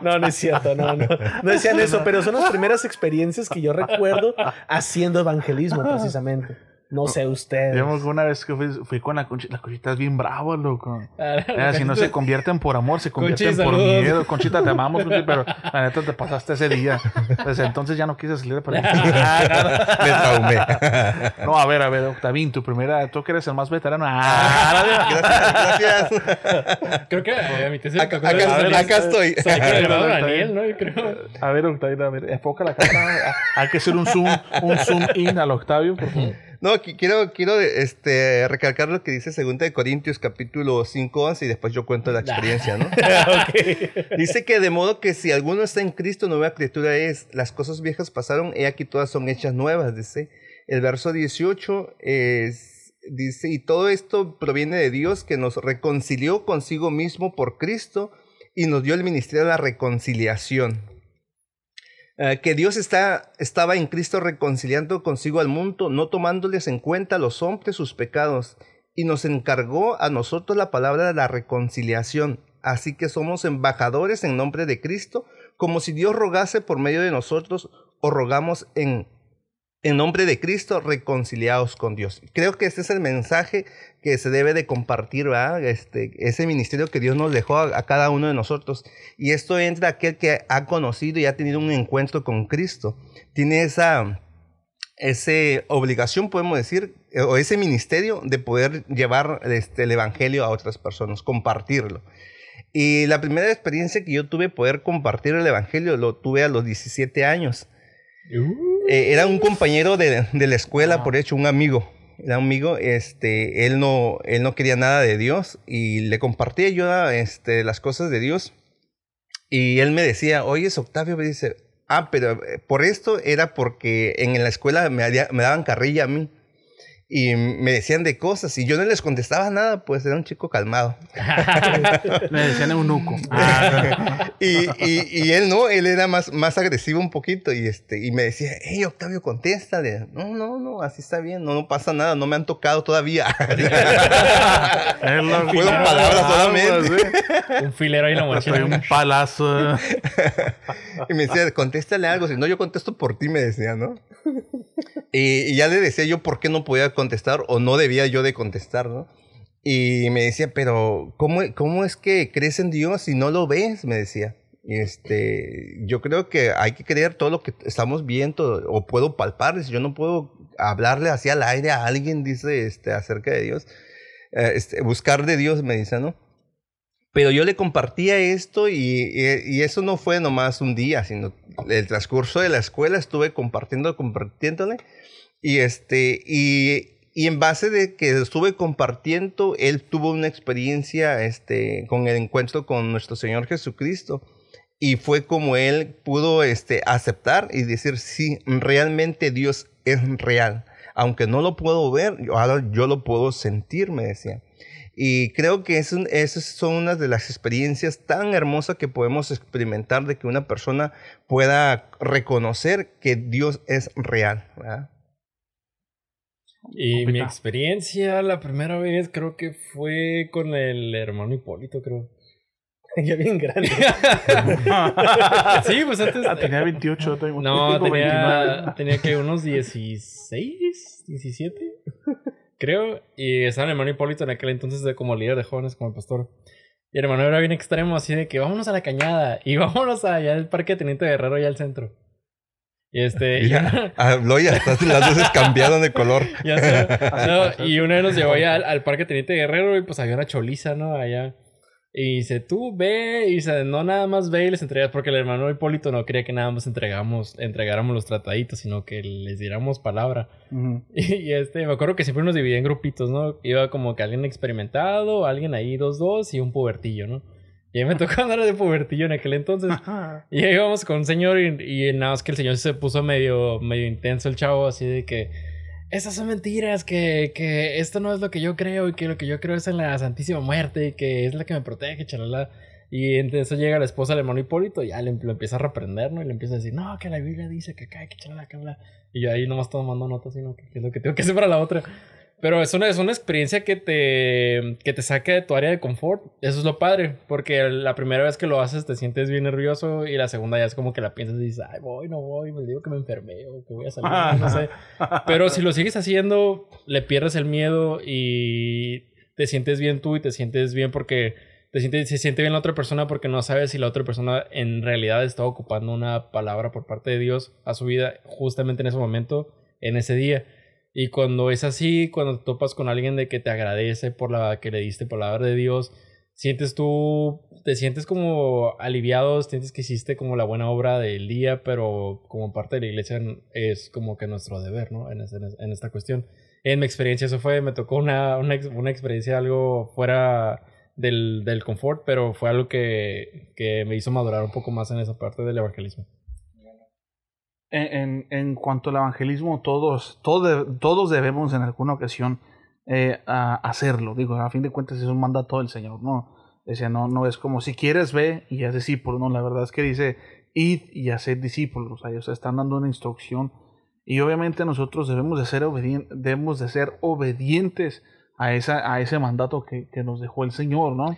No, 0.02 0.20
no 0.20 0.28
es 0.28 0.36
cierto, 0.36 0.76
no, 0.76 0.94
no. 0.94 1.08
No 1.44 1.52
decían 1.52 1.80
eso, 1.80 2.02
pero 2.04 2.22
son 2.24 2.36
las 2.36 2.50
primeras 2.50 2.86
experiencias 2.86 3.50
que 3.50 3.62
yo 3.62 3.74
recuerdo 3.74 4.36
haciendo 4.68 5.20
evangelismo 5.20 5.84
precisamente. 5.84 6.56
No 6.92 7.08
sé 7.08 7.28
usted. 7.28 7.74
Digamos 7.74 8.04
una 8.04 8.24
vez 8.24 8.46
que 8.46 8.56
fui, 8.56 9.00
con 9.00 9.16
la 9.16 9.28
conchita, 9.28 9.56
la 9.56 9.62
conchita 9.62 9.92
es 9.94 9.98
bien 9.98 10.18
bravo, 10.18 10.56
loco. 10.56 11.02
Ah, 11.18 11.74
si 11.74 11.84
no 11.84 11.96
se 11.96 12.12
convierten 12.12 12.60
por 12.60 12.76
amor, 12.76 13.00
se 13.00 13.12
convierten 13.12 13.58
por 13.58 13.76
miedo. 13.76 14.26
Conchita, 14.28 14.64
te 14.64 14.70
amamos, 14.70 15.04
pero 15.26 15.46
la 15.74 15.82
neta 15.82 16.02
te 16.04 16.14
pasaste 16.14 16.54
ese 16.54 16.70
día. 16.70 17.00
Desde 17.44 17.66
entonces 17.66 17.98
ya 17.98 18.06
no 18.06 18.16
quise 18.16 18.38
salir 18.38 18.62
para 18.64 18.80
allá. 18.80 19.98
Me 20.04 20.10
traumé. 20.12 21.46
No, 21.46 21.58
a 21.58 21.66
ver, 21.66 21.82
a 21.82 21.90
ver, 21.90 22.04
Octavín, 22.06 22.52
tu 22.52 22.64
primera, 22.64 23.08
tú 23.10 23.24
que 23.24 23.32
eres 23.32 23.48
el 23.48 23.56
más 23.56 23.70
veterano. 23.70 24.06
Ah, 24.08 24.84
gracias, 25.20 26.12
gracias. 26.12 27.08
Creo 27.10 27.24
que 27.24 27.34
a 27.34 27.70
mi 27.72 27.80
tesis 27.80 28.00
acá, 28.00 28.18
acá, 28.18 28.30
acá 28.78 28.98
estoy. 28.98 29.36
Daniel, 29.44 30.54
¿no? 30.54 30.66
Yo 30.66 30.78
creo. 30.78 31.16
A 31.42 31.52
ver, 31.52 31.66
Octavín, 31.66 32.02
a 32.02 32.10
ver, 32.10 32.30
enfoca 32.30 32.64
la 32.64 32.76
cámara. 32.76 33.36
Hay 33.56 33.70
que 33.70 33.78
hacer 33.78 33.96
un 33.96 34.06
zoom, 34.06 34.28
un 34.62 34.78
zoom 34.78 35.06
in 35.16 35.40
al 35.40 35.52
Octavio, 35.52 35.96
por 35.96 36.10
favor. 36.10 36.34
No, 36.66 36.82
quiero, 36.82 37.32
quiero 37.32 37.62
este, 37.62 38.48
recalcar 38.48 38.90
lo 38.90 39.04
que 39.04 39.12
dice 39.12 39.30
2 39.30 39.60
de 39.60 39.72
Corintios 39.72 40.18
capítulo 40.18 40.84
5, 40.84 41.24
11 41.24 41.46
y 41.46 41.48
después 41.48 41.72
yo 41.74 41.86
cuento 41.86 42.12
la 42.12 42.22
experiencia, 42.22 42.76
¿no? 42.76 42.90
Dice 44.18 44.46
que 44.46 44.60
de 44.60 44.72
modo 44.72 45.00
que 45.00 45.14
si 45.14 45.32
alguno 45.32 45.62
está 45.62 45.82
en 45.82 45.92
Cristo, 45.92 46.28
nueva 46.28 46.56
criatura 46.56 46.98
es, 46.98 47.28
las 47.34 47.52
cosas 47.52 47.82
viejas 47.82 48.10
pasaron, 48.10 48.52
y 48.58 48.64
aquí 48.64 48.84
todas 48.84 49.12
son 49.12 49.30
hechas 49.30 49.54
nuevas, 49.54 49.96
dice. 49.96 50.30
El 50.66 50.82
verso 50.82 51.14
18 51.14 51.98
es, 52.00 52.96
dice, 53.12 53.48
y 53.50 53.60
todo 53.60 53.88
esto 53.88 54.40
proviene 54.40 54.78
de 54.78 54.90
Dios 54.90 55.24
que 55.24 55.38
nos 55.38 55.58
reconcilió 55.58 56.46
consigo 56.46 56.90
mismo 56.90 57.36
por 57.36 57.60
Cristo 57.60 58.12
y 58.56 58.66
nos 58.66 58.82
dio 58.82 58.96
el 58.96 59.04
ministerio 59.04 59.44
de 59.44 59.50
la 59.50 59.58
reconciliación. 59.58 60.95
Eh, 62.18 62.40
que 62.42 62.56
Dios 62.56 62.78
está, 62.78 63.34
estaba 63.40 63.76
en 63.76 63.88
Cristo 63.88 64.22
reconciliando 64.22 65.04
consigo 65.04 65.42
al 65.42 65.50
mundo, 65.50 65.90
no 65.90 66.08
tomándoles 66.08 66.68
en 66.68 66.80
cuenta 66.80 67.18
a 67.18 67.20
los 67.20 67.42
hombres 67.42 67.76
sus 67.76 67.94
pecados, 67.94 68.58
y 68.94 69.04
nos 69.04 69.26
encargó 69.26 70.02
a 70.02 70.10
nosotros 70.10 70.58
la 70.58 70.72
palabra 70.72 71.08
de 71.08 71.14
la 71.14 71.28
reconciliación. 71.28 72.40
Así 72.62 72.96
que 72.96 73.10
somos 73.10 73.44
embajadores 73.44 74.24
en 74.24 74.38
nombre 74.38 74.66
de 74.66 74.80
Cristo, 74.80 75.26
como 75.58 75.82
si 75.82 75.92
Dios 75.92 76.16
rogase 76.16 76.62
por 76.62 76.80
medio 76.80 77.02
de 77.02 77.12
nosotros, 77.12 77.70
o 78.00 78.10
rogamos 78.10 78.68
en 78.76 79.08
en 79.86 79.98
nombre 79.98 80.26
de 80.26 80.40
Cristo, 80.40 80.80
reconciliados 80.80 81.76
con 81.76 81.96
Dios. 81.96 82.24
Creo 82.34 82.58
que 82.58 82.66
ese 82.66 82.82
es 82.82 82.90
el 82.90 83.00
mensaje 83.00 83.66
que 84.02 84.18
se 84.18 84.32
debe 84.32 84.56
de 84.56 84.66
compartir, 84.66 85.26
¿verdad? 85.26 85.64
Este, 85.64 86.12
ese 86.18 86.48
ministerio 86.48 86.88
que 86.88 87.00
Dios 87.00 87.16
nos 87.16 87.32
dejó 87.32 87.60
a, 87.60 87.86
cada 87.86 88.10
uno 88.10 88.28
de 88.28 88.34
nosotros. 88.34 88.84
Y 89.16 89.30
esto 89.30 89.60
entra 89.60 89.90
aquel 89.90 90.18
que 90.18 90.44
ha 90.50 90.66
conocido 90.66 91.20
y 91.20 91.28
ha 91.28 91.38
tenido 91.38 91.60
un 91.60 91.70
encuentro 91.70 92.24
con 92.24 92.48
Cristo. 92.48 92.98
Tiene 93.34 93.62
esa, 93.62 94.22
esa 94.98 95.64
obligación, 95.68 96.32
podemos 96.32 96.58
decir, 96.58 96.96
o 97.24 97.38
ese 97.38 97.56
ministerio 97.56 98.22
de 98.24 98.40
poder 98.40 98.88
llevar 98.88 99.42
este, 99.44 99.84
el 99.84 99.92
Evangelio 99.92 100.46
a 100.46 100.50
otras 100.50 100.80
personas, 100.80 101.22
compartirlo. 101.22 102.02
Y 102.74 103.06
la 103.06 103.22
primera 103.22 103.52
experiencia 103.52 104.04
que 104.04 104.14
yo 104.14 104.28
tuve 104.28 104.50
poder 104.50 104.82
compartir 104.82 105.36
el 105.36 105.46
Evangelio 105.46 105.96
lo 105.96 106.16
tuve 106.16 106.44
a 106.44 106.50
los 106.50 106.66
17 106.66 107.24
años. 107.24 107.68
Eh, 108.30 109.12
era 109.12 109.28
un 109.28 109.40
compañero 109.40 109.98
de, 109.98 110.28
de 110.32 110.48
la 110.48 110.56
escuela, 110.56 111.04
por 111.04 111.16
hecho, 111.16 111.36
un 111.36 111.46
amigo. 111.46 111.92
Era 112.18 112.38
un 112.38 112.46
amigo, 112.46 112.78
este, 112.78 113.66
él 113.66 113.80
no, 113.80 114.20
él 114.24 114.42
no 114.42 114.56
quería 114.56 114.76
nada 114.76 115.02
de 115.02 115.18
Dios 115.18 115.60
y 115.68 116.00
le 116.02 116.18
compartía 116.18 116.70
yo 116.70 117.10
este, 117.10 117.64
las 117.64 117.82
cosas 117.82 118.10
de 118.10 118.20
Dios. 118.20 118.54
Y 119.50 119.80
él 119.80 119.92
me 119.92 120.02
decía, 120.02 120.46
oye, 120.46 120.70
Octavio, 120.76 121.18
me 121.18 121.26
dice, 121.26 121.58
ah, 121.88 122.10
pero 122.12 122.44
eh, 122.46 122.60
por 122.60 122.84
esto 122.84 123.20
era 123.20 123.54
porque 123.54 124.16
en 124.20 124.42
la 124.42 124.50
escuela 124.50 124.90
me 124.90 125.12
daban 125.12 125.64
carrilla 125.64 126.06
a 126.06 126.08
mí. 126.08 126.30
Y 127.08 127.36
me 127.36 127.72
decían 127.72 128.04
de 128.04 128.18
cosas 128.18 128.58
y 128.58 128.66
yo 128.66 128.78
no 128.78 128.84
les 128.84 129.04
contestaba 129.04 129.52
nada, 129.52 129.86
pues 129.86 130.04
era 130.08 130.16
un 130.16 130.24
chico 130.24 130.50
calmado. 130.50 130.98
Le 132.32 132.48
decían 132.48 132.72
eunuco. 132.72 133.16
y, 134.40 134.66
y, 134.84 135.08
y 135.12 135.32
él 135.34 135.48
no, 135.48 135.70
él 135.70 135.86
era 135.86 136.08
más, 136.08 136.34
más 136.34 136.58
agresivo 136.58 137.00
un 137.00 137.12
poquito 137.12 137.54
y, 137.54 137.68
este, 137.68 138.04
y 138.04 138.12
me 138.12 138.24
decía, 138.24 138.54
hey 138.64 138.84
Octavio, 138.86 139.22
contéstale. 139.22 140.08
No, 140.14 140.30
no, 140.34 140.58
no, 140.58 140.82
así 140.82 141.02
está 141.02 141.20
bien, 141.20 141.44
no, 141.44 141.54
no 141.54 141.68
pasa 141.68 141.94
nada, 141.94 142.16
no 142.16 142.26
me 142.26 142.38
han 142.38 142.48
tocado 142.48 142.84
todavía. 142.84 143.28
Fueron 145.00 145.84
palabras 145.84 146.26
solamente. 146.28 146.92
Un 147.66 147.74
filero 147.74 148.08
ahí 148.08 148.14
en 148.14 148.28
la 148.28 148.42
Soy 148.42 148.52
mochila. 148.54 148.78
un 148.78 148.82
palazo. 148.90 149.78
Y 151.08 151.14
me 151.14 151.28
decía, 151.28 151.52
contéstale 151.52 152.08
algo, 152.08 152.28
si 152.28 152.36
no 152.36 152.48
yo 152.48 152.58
contesto 152.58 152.98
por 152.98 153.20
ti, 153.20 153.30
me 153.30 153.42
decía, 153.42 153.76
¿no? 153.76 153.94
Y, 155.12 155.52
y 155.52 155.56
ya 155.56 155.68
le 155.68 155.80
decía 155.80 156.04
yo 156.06 156.24
por 156.24 156.40
qué 156.40 156.50
no 156.50 156.64
podía 156.64 156.95
contestar 156.96 157.44
o 157.48 157.60
no 157.60 157.78
debía 157.78 158.08
yo 158.08 158.24
de 158.24 158.34
contestar, 158.34 158.88
¿no? 158.90 159.08
Y 159.64 160.10
me 160.12 160.24
decía, 160.24 160.52
pero 160.54 161.14
¿cómo, 161.18 161.42
cómo 161.56 161.86
es 161.86 161.96
que 161.96 162.32
crees 162.32 162.60
en 162.60 162.72
Dios 162.72 163.04
si 163.04 163.16
no 163.16 163.30
lo 163.32 163.48
ves? 163.48 163.86
Me 163.86 163.96
decía. 163.96 164.36
Este, 164.68 165.78
yo 165.86 166.02
creo 166.02 166.28
que 166.30 166.52
hay 166.58 166.72
que 166.72 166.84
creer 166.84 167.14
todo 167.14 167.30
lo 167.30 167.44
que 167.44 167.54
estamos 167.66 168.06
viendo 168.06 168.64
o 168.68 168.86
puedo 168.88 169.16
palpar. 169.16 169.58
Dice, 169.58 169.72
Yo 169.72 169.80
no 169.80 169.94
puedo 169.94 170.34
hablarle 170.58 171.10
así 171.10 171.30
al 171.30 171.44
aire 171.44 171.72
a 171.72 171.86
alguien, 171.86 172.24
dice, 172.24 172.66
este, 172.66 172.92
acerca 172.92 173.32
de 173.32 173.42
Dios. 173.42 173.68
Eh, 174.32 174.54
este, 174.56 174.82
buscar 174.82 175.26
de 175.26 175.38
Dios, 175.38 175.64
me 175.64 175.76
dice, 175.78 176.00
¿no? 176.00 176.16
Pero 177.14 177.32
yo 177.32 177.46
le 177.46 177.56
compartía 177.56 178.18
esto 178.18 178.68
y, 178.68 178.76
y- 178.76 179.42
y 179.46 179.62
eso 179.62 179.82
no 179.82 179.96
fue 179.98 180.20
nomás 180.20 180.60
un 180.62 180.76
día, 180.76 181.04
sino 181.06 181.34
el 181.70 181.88
transcurso 181.88 182.42
de 182.42 182.50
la 182.50 182.58
escuela 182.58 182.98
estuve 182.98 183.34
compartiendo, 183.34 183.96
compartiéndole. 183.96 184.78
Y 185.48 185.60
este, 185.60 186.24
y, 186.26 186.98
y 187.14 187.28
en 187.28 187.40
base 187.40 187.70
de 187.70 187.96
que 187.96 188.10
estuve 188.20 188.56
compartiendo, 188.56 189.56
él 189.60 189.84
tuvo 189.84 190.10
una 190.10 190.26
experiencia 190.26 191.24
este, 191.24 191.86
con 191.88 192.08
el 192.08 192.16
encuentro 192.16 192.66
con 192.66 192.92
nuestro 192.92 193.16
Señor 193.16 193.46
Jesucristo. 193.46 194.24
Y 194.80 194.96
fue 194.96 195.28
como 195.28 195.56
él 195.56 195.94
pudo 196.04 196.42
este, 196.42 196.82
aceptar 196.88 197.50
y 197.52 197.62
decir, 197.62 198.00
sí, 198.00 198.40
realmente 198.48 199.30
Dios 199.30 199.68
es 199.86 200.00
real. 200.18 200.66
Aunque 200.96 201.28
no 201.28 201.44
lo 201.44 201.56
puedo 201.56 201.92
ver, 201.92 202.18
ahora 202.34 202.66
yo 202.72 202.88
lo 202.88 203.04
puedo 203.04 203.32
sentir, 203.32 203.92
me 203.92 204.06
decía. 204.06 204.42
Y 204.96 205.30
creo 205.34 205.64
que 205.64 205.78
es 205.78 205.94
un- 205.94 206.08
esas 206.10 206.44
son 206.46 206.74
unas 206.74 206.98
de 206.98 207.08
las 207.08 207.30
experiencias 207.30 208.00
tan 208.00 208.34
hermosas 208.34 208.78
que 208.78 208.88
podemos 208.88 209.30
experimentar 209.30 210.06
de 210.06 210.18
que 210.18 210.26
una 210.26 210.48
persona 210.48 210.92
pueda 211.28 211.92
reconocer 212.00 212.96
que 213.00 213.16
Dios 213.16 213.62
es 213.68 213.92
real. 213.96 214.48
¿verdad? 214.58 214.90
Y 216.72 217.00
mi 217.00 217.06
Copita. 217.06 217.26
experiencia 217.26 218.22
la 218.22 218.40
primera 218.40 218.78
vez 218.80 219.10
creo 219.12 219.36
que 219.38 219.54
fue 219.74 220.30
con 220.32 220.56
el 220.56 220.94
hermano 220.96 221.34
Hipólito, 221.34 221.82
creo. 221.82 222.10
ya 223.04 223.16
bien 223.16 223.38
grande. 223.38 223.70
Sí, 225.66 225.84
pues 225.86 226.00
antes. 226.00 226.26
Ah, 226.26 226.36
tenía 226.36 226.64
28, 226.64 227.18
tengo 227.18 227.42
No, 227.42 227.80
tenía, 227.82 228.46
29. 228.46 228.74
tenía 228.78 228.98
que 229.00 229.18
unos 229.18 229.44
16, 229.44 231.04
17, 231.08 231.56
creo. 232.58 233.02
Y 233.18 233.44
estaba 233.44 233.66
el 233.66 233.72
hermano 233.72 233.90
Hipólito 233.92 234.24
en 234.24 234.30
aquel 234.32 234.50
entonces 234.50 234.84
de 234.84 234.96
como 234.96 235.16
líder 235.16 235.36
de 235.36 235.44
jóvenes, 235.44 235.76
como 235.76 235.90
el 235.90 235.96
pastor. 235.96 236.30
Y 236.92 237.00
el 237.00 237.06
hermano 237.06 237.24
era 237.24 237.40
bien 237.40 237.52
extremo, 237.52 237.96
así 237.96 238.16
de 238.16 238.28
que 238.28 238.40
vámonos 238.40 238.68
a 238.68 238.72
la 238.72 238.82
cañada 238.82 239.40
y 239.44 239.58
vámonos 239.58 240.06
allá 240.06 240.34
al 240.34 240.48
parque 240.50 240.74
de 240.74 240.78
Teniente 240.78 241.06
Guerrero, 241.06 241.36
allá 241.36 241.48
al 241.48 241.58
centro. 241.58 241.94
Y 242.98 243.02
este. 243.02 243.42
y 243.44 243.50
Ya, 243.50 243.60
una- 243.60 243.94
habló 243.98 244.40
y 244.40 244.48
hasta 244.48 244.78
las 244.86 245.10
luces 245.10 245.30
cambiaron 245.34 245.82
de 245.82 245.92
color. 245.92 246.24
ya 246.46 246.58
sé. 246.58 246.88
No, 247.28 247.66
y 247.66 247.80
una 247.82 247.96
vez 247.96 248.04
nos 248.06 248.16
llevó 248.16 248.32
allá 248.32 248.56
al, 248.56 248.64
al 248.64 248.84
parque 248.84 249.06
Teniente 249.06 249.34
Guerrero 249.36 249.76
y 249.78 249.82
pues 249.82 250.00
había 250.00 250.16
una 250.16 250.26
choliza, 250.26 250.76
¿no? 250.76 250.96
Allá. 250.96 251.36
Y 251.98 252.16
dice, 252.18 252.40
tú 252.42 252.76
ve, 252.76 253.26
y 253.28 253.36
dice, 253.36 253.64
no 253.66 253.84
nada 253.86 254.06
más 254.08 254.30
ve 254.30 254.46
y 254.46 254.52
les 254.52 254.62
entregas, 254.62 254.92
porque 254.92 255.10
el 255.12 255.16
hermano 255.16 255.50
Hipólito 255.50 255.92
no 255.94 256.06
quería 256.06 256.24
que 256.26 256.34
nada 256.34 256.52
más 256.52 256.68
entregamos, 256.68 257.40
entregáramos 257.40 257.94
los 257.94 258.06
trataditos, 258.06 258.60
sino 258.60 258.84
que 258.86 259.02
les 259.02 259.40
diéramos 259.40 259.80
palabra. 259.80 260.30
Ujú. 260.52 260.86
Y 260.96 261.34
este, 261.34 261.66
me 261.68 261.74
acuerdo 261.74 261.96
que 261.98 262.04
siempre 262.06 262.24
nos 262.24 262.36
dividía 262.36 262.58
en 262.58 262.64
grupitos, 262.66 263.10
¿no? 263.10 263.40
Iba 263.44 263.70
como 263.70 263.96
que 263.98 264.04
alguien 264.04 264.24
experimentado, 264.26 265.26
alguien 265.26 265.54
ahí, 265.54 265.76
dos, 265.78 266.00
dos, 266.00 266.34
y 266.34 266.40
un 266.40 266.52
pubertillo, 266.54 267.08
¿no? 267.08 267.22
Y 267.76 267.82
a 267.82 267.86
mí 267.86 267.90
me 267.90 267.96
tocó 267.98 268.14
andar 268.22 268.40
de 268.40 268.54
pubertillo 268.54 269.06
en 269.06 269.12
aquel 269.12 269.34
entonces. 269.34 269.70
Y 270.32 270.46
ahí 270.46 270.54
íbamos 270.54 270.86
con 270.86 270.96
un 270.96 271.06
señor 271.06 271.38
y, 271.38 271.90
y 271.90 271.92
nada 271.92 272.14
más 272.14 272.24
que 272.24 272.32
el 272.32 272.38
señor 272.38 272.56
se 272.56 272.74
puso 272.74 273.04
medio, 273.04 273.60
medio 273.60 273.86
intenso 273.86 274.30
el 274.30 274.38
chavo, 274.38 274.66
así 274.66 274.86
de 274.86 275.04
que 275.04 275.30
esas 275.90 276.16
son 276.16 276.28
mentiras, 276.28 276.86
que, 276.86 277.34
que 277.36 277.80
esto 277.80 278.00
no 278.00 278.14
es 278.14 278.22
lo 278.22 278.32
que 278.32 278.40
yo 278.40 278.56
creo 278.56 278.88
y 278.88 278.94
que 278.94 279.10
lo 279.10 279.18
que 279.18 279.28
yo 279.28 279.42
creo 279.42 279.58
es 279.58 279.68
en 279.68 279.76
la 279.76 279.98
Santísima 279.98 280.40
Muerte 280.40 280.88
y 280.88 280.92
que 280.94 281.26
es 281.26 281.36
la 281.36 281.44
que 281.44 281.54
me 281.54 281.60
protege, 281.60 282.06
chalala. 282.06 282.50
Y 282.92 283.16
entonces 283.16 283.60
llega 283.60 283.78
la 283.78 283.84
esposa 283.84 284.14
del 284.14 284.20
hermano 284.20 284.40
Hipólito 284.40 284.82
y 284.82 284.88
ya 284.88 285.02
le, 285.02 285.12
lo 285.12 285.32
empieza 285.32 285.58
a 285.58 285.60
reprender, 285.60 286.14
¿no? 286.14 286.22
Y 286.22 286.26
le 286.26 286.32
empieza 286.32 286.54
a 286.54 286.58
decir, 286.60 286.74
no, 286.74 286.98
que 286.98 287.10
la 287.10 287.20
Biblia 287.20 287.50
dice 287.50 287.76
que 287.76 287.86
acá, 287.86 288.08
que 288.08 288.16
chalala, 288.16 288.48
que 288.48 288.56
bla. 288.56 288.80
Y 289.12 289.20
yo 289.20 289.34
ahí 289.34 289.48
nomás 289.48 289.70
tomando 289.70 290.08
notas, 290.08 290.34
sino 290.34 290.56
que 290.56 290.64
qué 290.70 290.80
es 290.80 290.82
lo 290.82 290.94
que 290.94 291.02
tengo 291.02 291.14
que 291.14 291.24
hacer 291.24 291.36
para 291.36 291.48
la 291.48 291.58
otra. 291.58 291.84
Pero 292.42 292.62
es 292.62 292.74
una, 292.74 292.88
es 292.88 292.98
una 292.98 293.12
experiencia 293.12 293.64
que 293.64 293.76
te, 293.76 294.78
que 294.84 294.94
te 294.94 295.02
saca 295.02 295.34
de 295.34 295.42
tu 295.42 295.56
área 295.56 295.70
de 295.70 295.80
confort. 295.80 296.22
Eso 296.42 296.60
es 296.60 296.66
lo 296.66 296.78
padre, 296.80 297.16
porque 297.28 297.64
la 297.70 297.96
primera 297.96 298.24
vez 298.24 298.38
que 298.38 298.46
lo 298.46 298.62
haces 298.62 298.86
te 298.86 298.96
sientes 298.96 299.30
bien 299.30 299.46
nervioso 299.46 300.06
y 300.06 300.18
la 300.18 300.28
segunda 300.28 300.58
ya 300.58 300.66
es 300.66 300.76
como 300.76 300.94
que 300.94 301.02
la 301.02 301.16
piensas 301.16 301.38
y 301.38 301.46
dices, 301.46 301.66
ay, 301.70 301.80
voy, 301.80 302.10
no 302.10 302.22
voy, 302.22 302.52
me 302.52 302.64
digo 302.64 302.82
que 302.82 302.90
me 302.90 302.98
enfermé 302.98 303.48
o 303.48 303.64
que 303.66 303.74
voy 303.74 303.88
a 303.88 303.92
salir, 303.92 304.40
no 304.40 304.50
sé. 304.50 304.70
Pero 305.28 305.50
si 305.50 305.62
lo 305.62 305.72
sigues 305.72 305.96
haciendo, 305.96 306.70
le 306.86 307.02
pierdes 307.02 307.36
el 307.36 307.46
miedo 307.46 308.00
y 308.06 309.06
te 309.36 309.48
sientes 309.48 309.80
bien 309.80 310.02
tú 310.02 310.16
y 310.16 310.20
te 310.20 310.32
sientes 310.32 310.74
bien 310.74 310.92
porque 310.92 311.36
te 311.72 311.80
sientes, 311.80 312.08
se 312.08 312.18
siente 312.18 312.42
bien 312.42 312.54
la 312.54 312.60
otra 312.60 312.74
persona 312.74 313.08
porque 313.08 313.28
no 313.28 313.42
sabes 313.42 313.72
si 313.72 313.78
la 313.78 313.88
otra 313.88 314.04
persona 314.04 314.46
en 314.52 314.82
realidad 314.82 315.24
está 315.24 315.44
ocupando 315.44 315.94
una 315.94 316.32
palabra 316.32 316.72
por 316.72 316.86
parte 316.86 317.12
de 317.12 317.20
Dios 317.20 317.54
a 317.66 317.74
su 317.74 317.86
vida 317.86 318.16
justamente 318.24 318.82
en 318.82 318.88
ese 318.88 318.98
momento, 318.98 319.54
en 319.82 319.98
ese 319.98 320.16
día. 320.16 320.46
Y 320.98 321.10
cuando 321.10 321.52
es 321.52 321.64
así, 321.66 322.10
cuando 322.10 322.40
te 322.40 322.46
topas 322.46 322.74
con 322.74 322.88
alguien 322.90 323.18
de 323.18 323.28
que 323.28 323.42
te 323.42 323.50
agradece 323.50 324.12
por 324.12 324.32
la 324.32 324.62
que 324.62 324.72
le 324.72 324.80
diste 324.80 325.06
palabra 325.06 325.46
de 325.46 325.54
Dios, 325.56 325.92
sientes 326.34 326.74
tú, 326.74 327.42
te 327.66 327.76
sientes 327.76 328.06
como 328.06 328.76
aliviado, 328.80 329.42
sientes 329.44 329.74
que 329.74 329.82
hiciste 329.82 330.16
como 330.16 330.38
la 330.38 330.46
buena 330.46 330.70
obra 330.70 330.98
del 331.00 331.28
día, 331.28 331.64
pero 331.64 332.24
como 332.30 332.54
parte 332.54 332.78
de 332.78 332.82
la 332.82 332.88
iglesia 332.88 333.22
es 333.54 333.90
como 333.90 334.18
que 334.18 334.28
nuestro 334.28 334.62
deber, 334.62 334.94
¿no? 334.94 335.12
En, 335.12 335.20
este- 335.22 335.38
en 335.60 335.72
esta 335.74 335.90
cuestión. 335.92 336.26
En 336.64 336.80
mi 336.80 336.86
experiencia 336.86 337.26
eso 337.28 337.40
fue, 337.40 337.62
me 337.62 337.74
tocó 337.74 337.98
una, 337.98 338.38
una, 338.38 338.58
una 338.74 338.90
experiencia 338.90 339.38
algo 339.38 339.92
fuera 339.96 340.64
del, 340.96 341.44
del 341.44 341.64
confort, 341.66 342.04
pero 342.06 342.34
fue 342.34 342.50
algo 342.50 342.70
que, 342.70 343.52
que 343.58 343.84
me 343.86 343.98
hizo 343.98 344.12
madurar 344.12 344.44
un 344.46 344.52
poco 344.52 344.72
más 344.72 344.92
en 344.92 345.00
esa 345.00 345.18
parte 345.20 345.44
del 345.44 345.58
evangelismo. 345.58 346.06
En, 347.72 348.28
en, 348.30 348.56
cuanto 348.56 348.90
al 348.90 348.98
evangelismo, 348.98 349.62
todos, 349.62 350.20
todos, 350.24 350.80
todos 350.80 351.10
debemos 351.10 351.54
en 351.54 351.62
alguna 351.62 351.94
ocasión 351.94 352.40
eh, 352.86 353.22
a- 353.28 353.56
hacerlo. 353.56 354.16
Digo, 354.16 354.36
a 354.36 354.50
fin 354.50 354.62
de 354.62 354.70
cuentas 354.70 355.00
es 355.00 355.06
un 355.08 355.20
mandato 355.20 355.58
del 355.58 355.68
Señor, 355.70 356.02
¿no? 356.02 356.36
Dice, 356.66 356.90
no, 356.90 357.08
no 357.08 357.26
es 357.26 357.38
como 357.38 357.62
si 357.62 357.74
quieres 357.76 358.14
ve 358.14 358.46
y 358.50 358.64
haz 358.64 358.74
discípulos, 358.74 359.20
no, 359.20 359.30
la 359.30 359.42
verdad 359.42 359.64
es 359.64 359.72
que 359.72 359.82
dice 359.84 360.18
id 360.54 360.82
y 360.94 361.10
haced 361.12 361.38
discípulos, 361.42 361.92
o 361.92 361.98
sea, 361.98 362.12
ellos 362.12 362.28
están 362.30 362.56
dando 362.56 362.78
una 362.78 362.88
instrucción 362.88 363.52
y 364.06 364.20
obviamente 364.22 364.64
nosotros 364.66 365.08
debemos 365.08 365.38
de 365.38 365.46
ser, 365.46 365.64
obedien- 365.64 366.08
debemos 366.10 366.58
de 366.60 366.70
ser 366.70 366.98
obedientes 367.02 368.04
a, 368.38 368.54
esa, 368.54 368.92
a 368.92 369.00
ese 369.02 369.20
mandato 369.20 369.64
que, 369.66 369.90
que 369.90 370.04
nos 370.04 370.22
dejó 370.22 370.44
el 370.44 370.52
Señor, 370.52 370.96
¿no? 370.96 371.16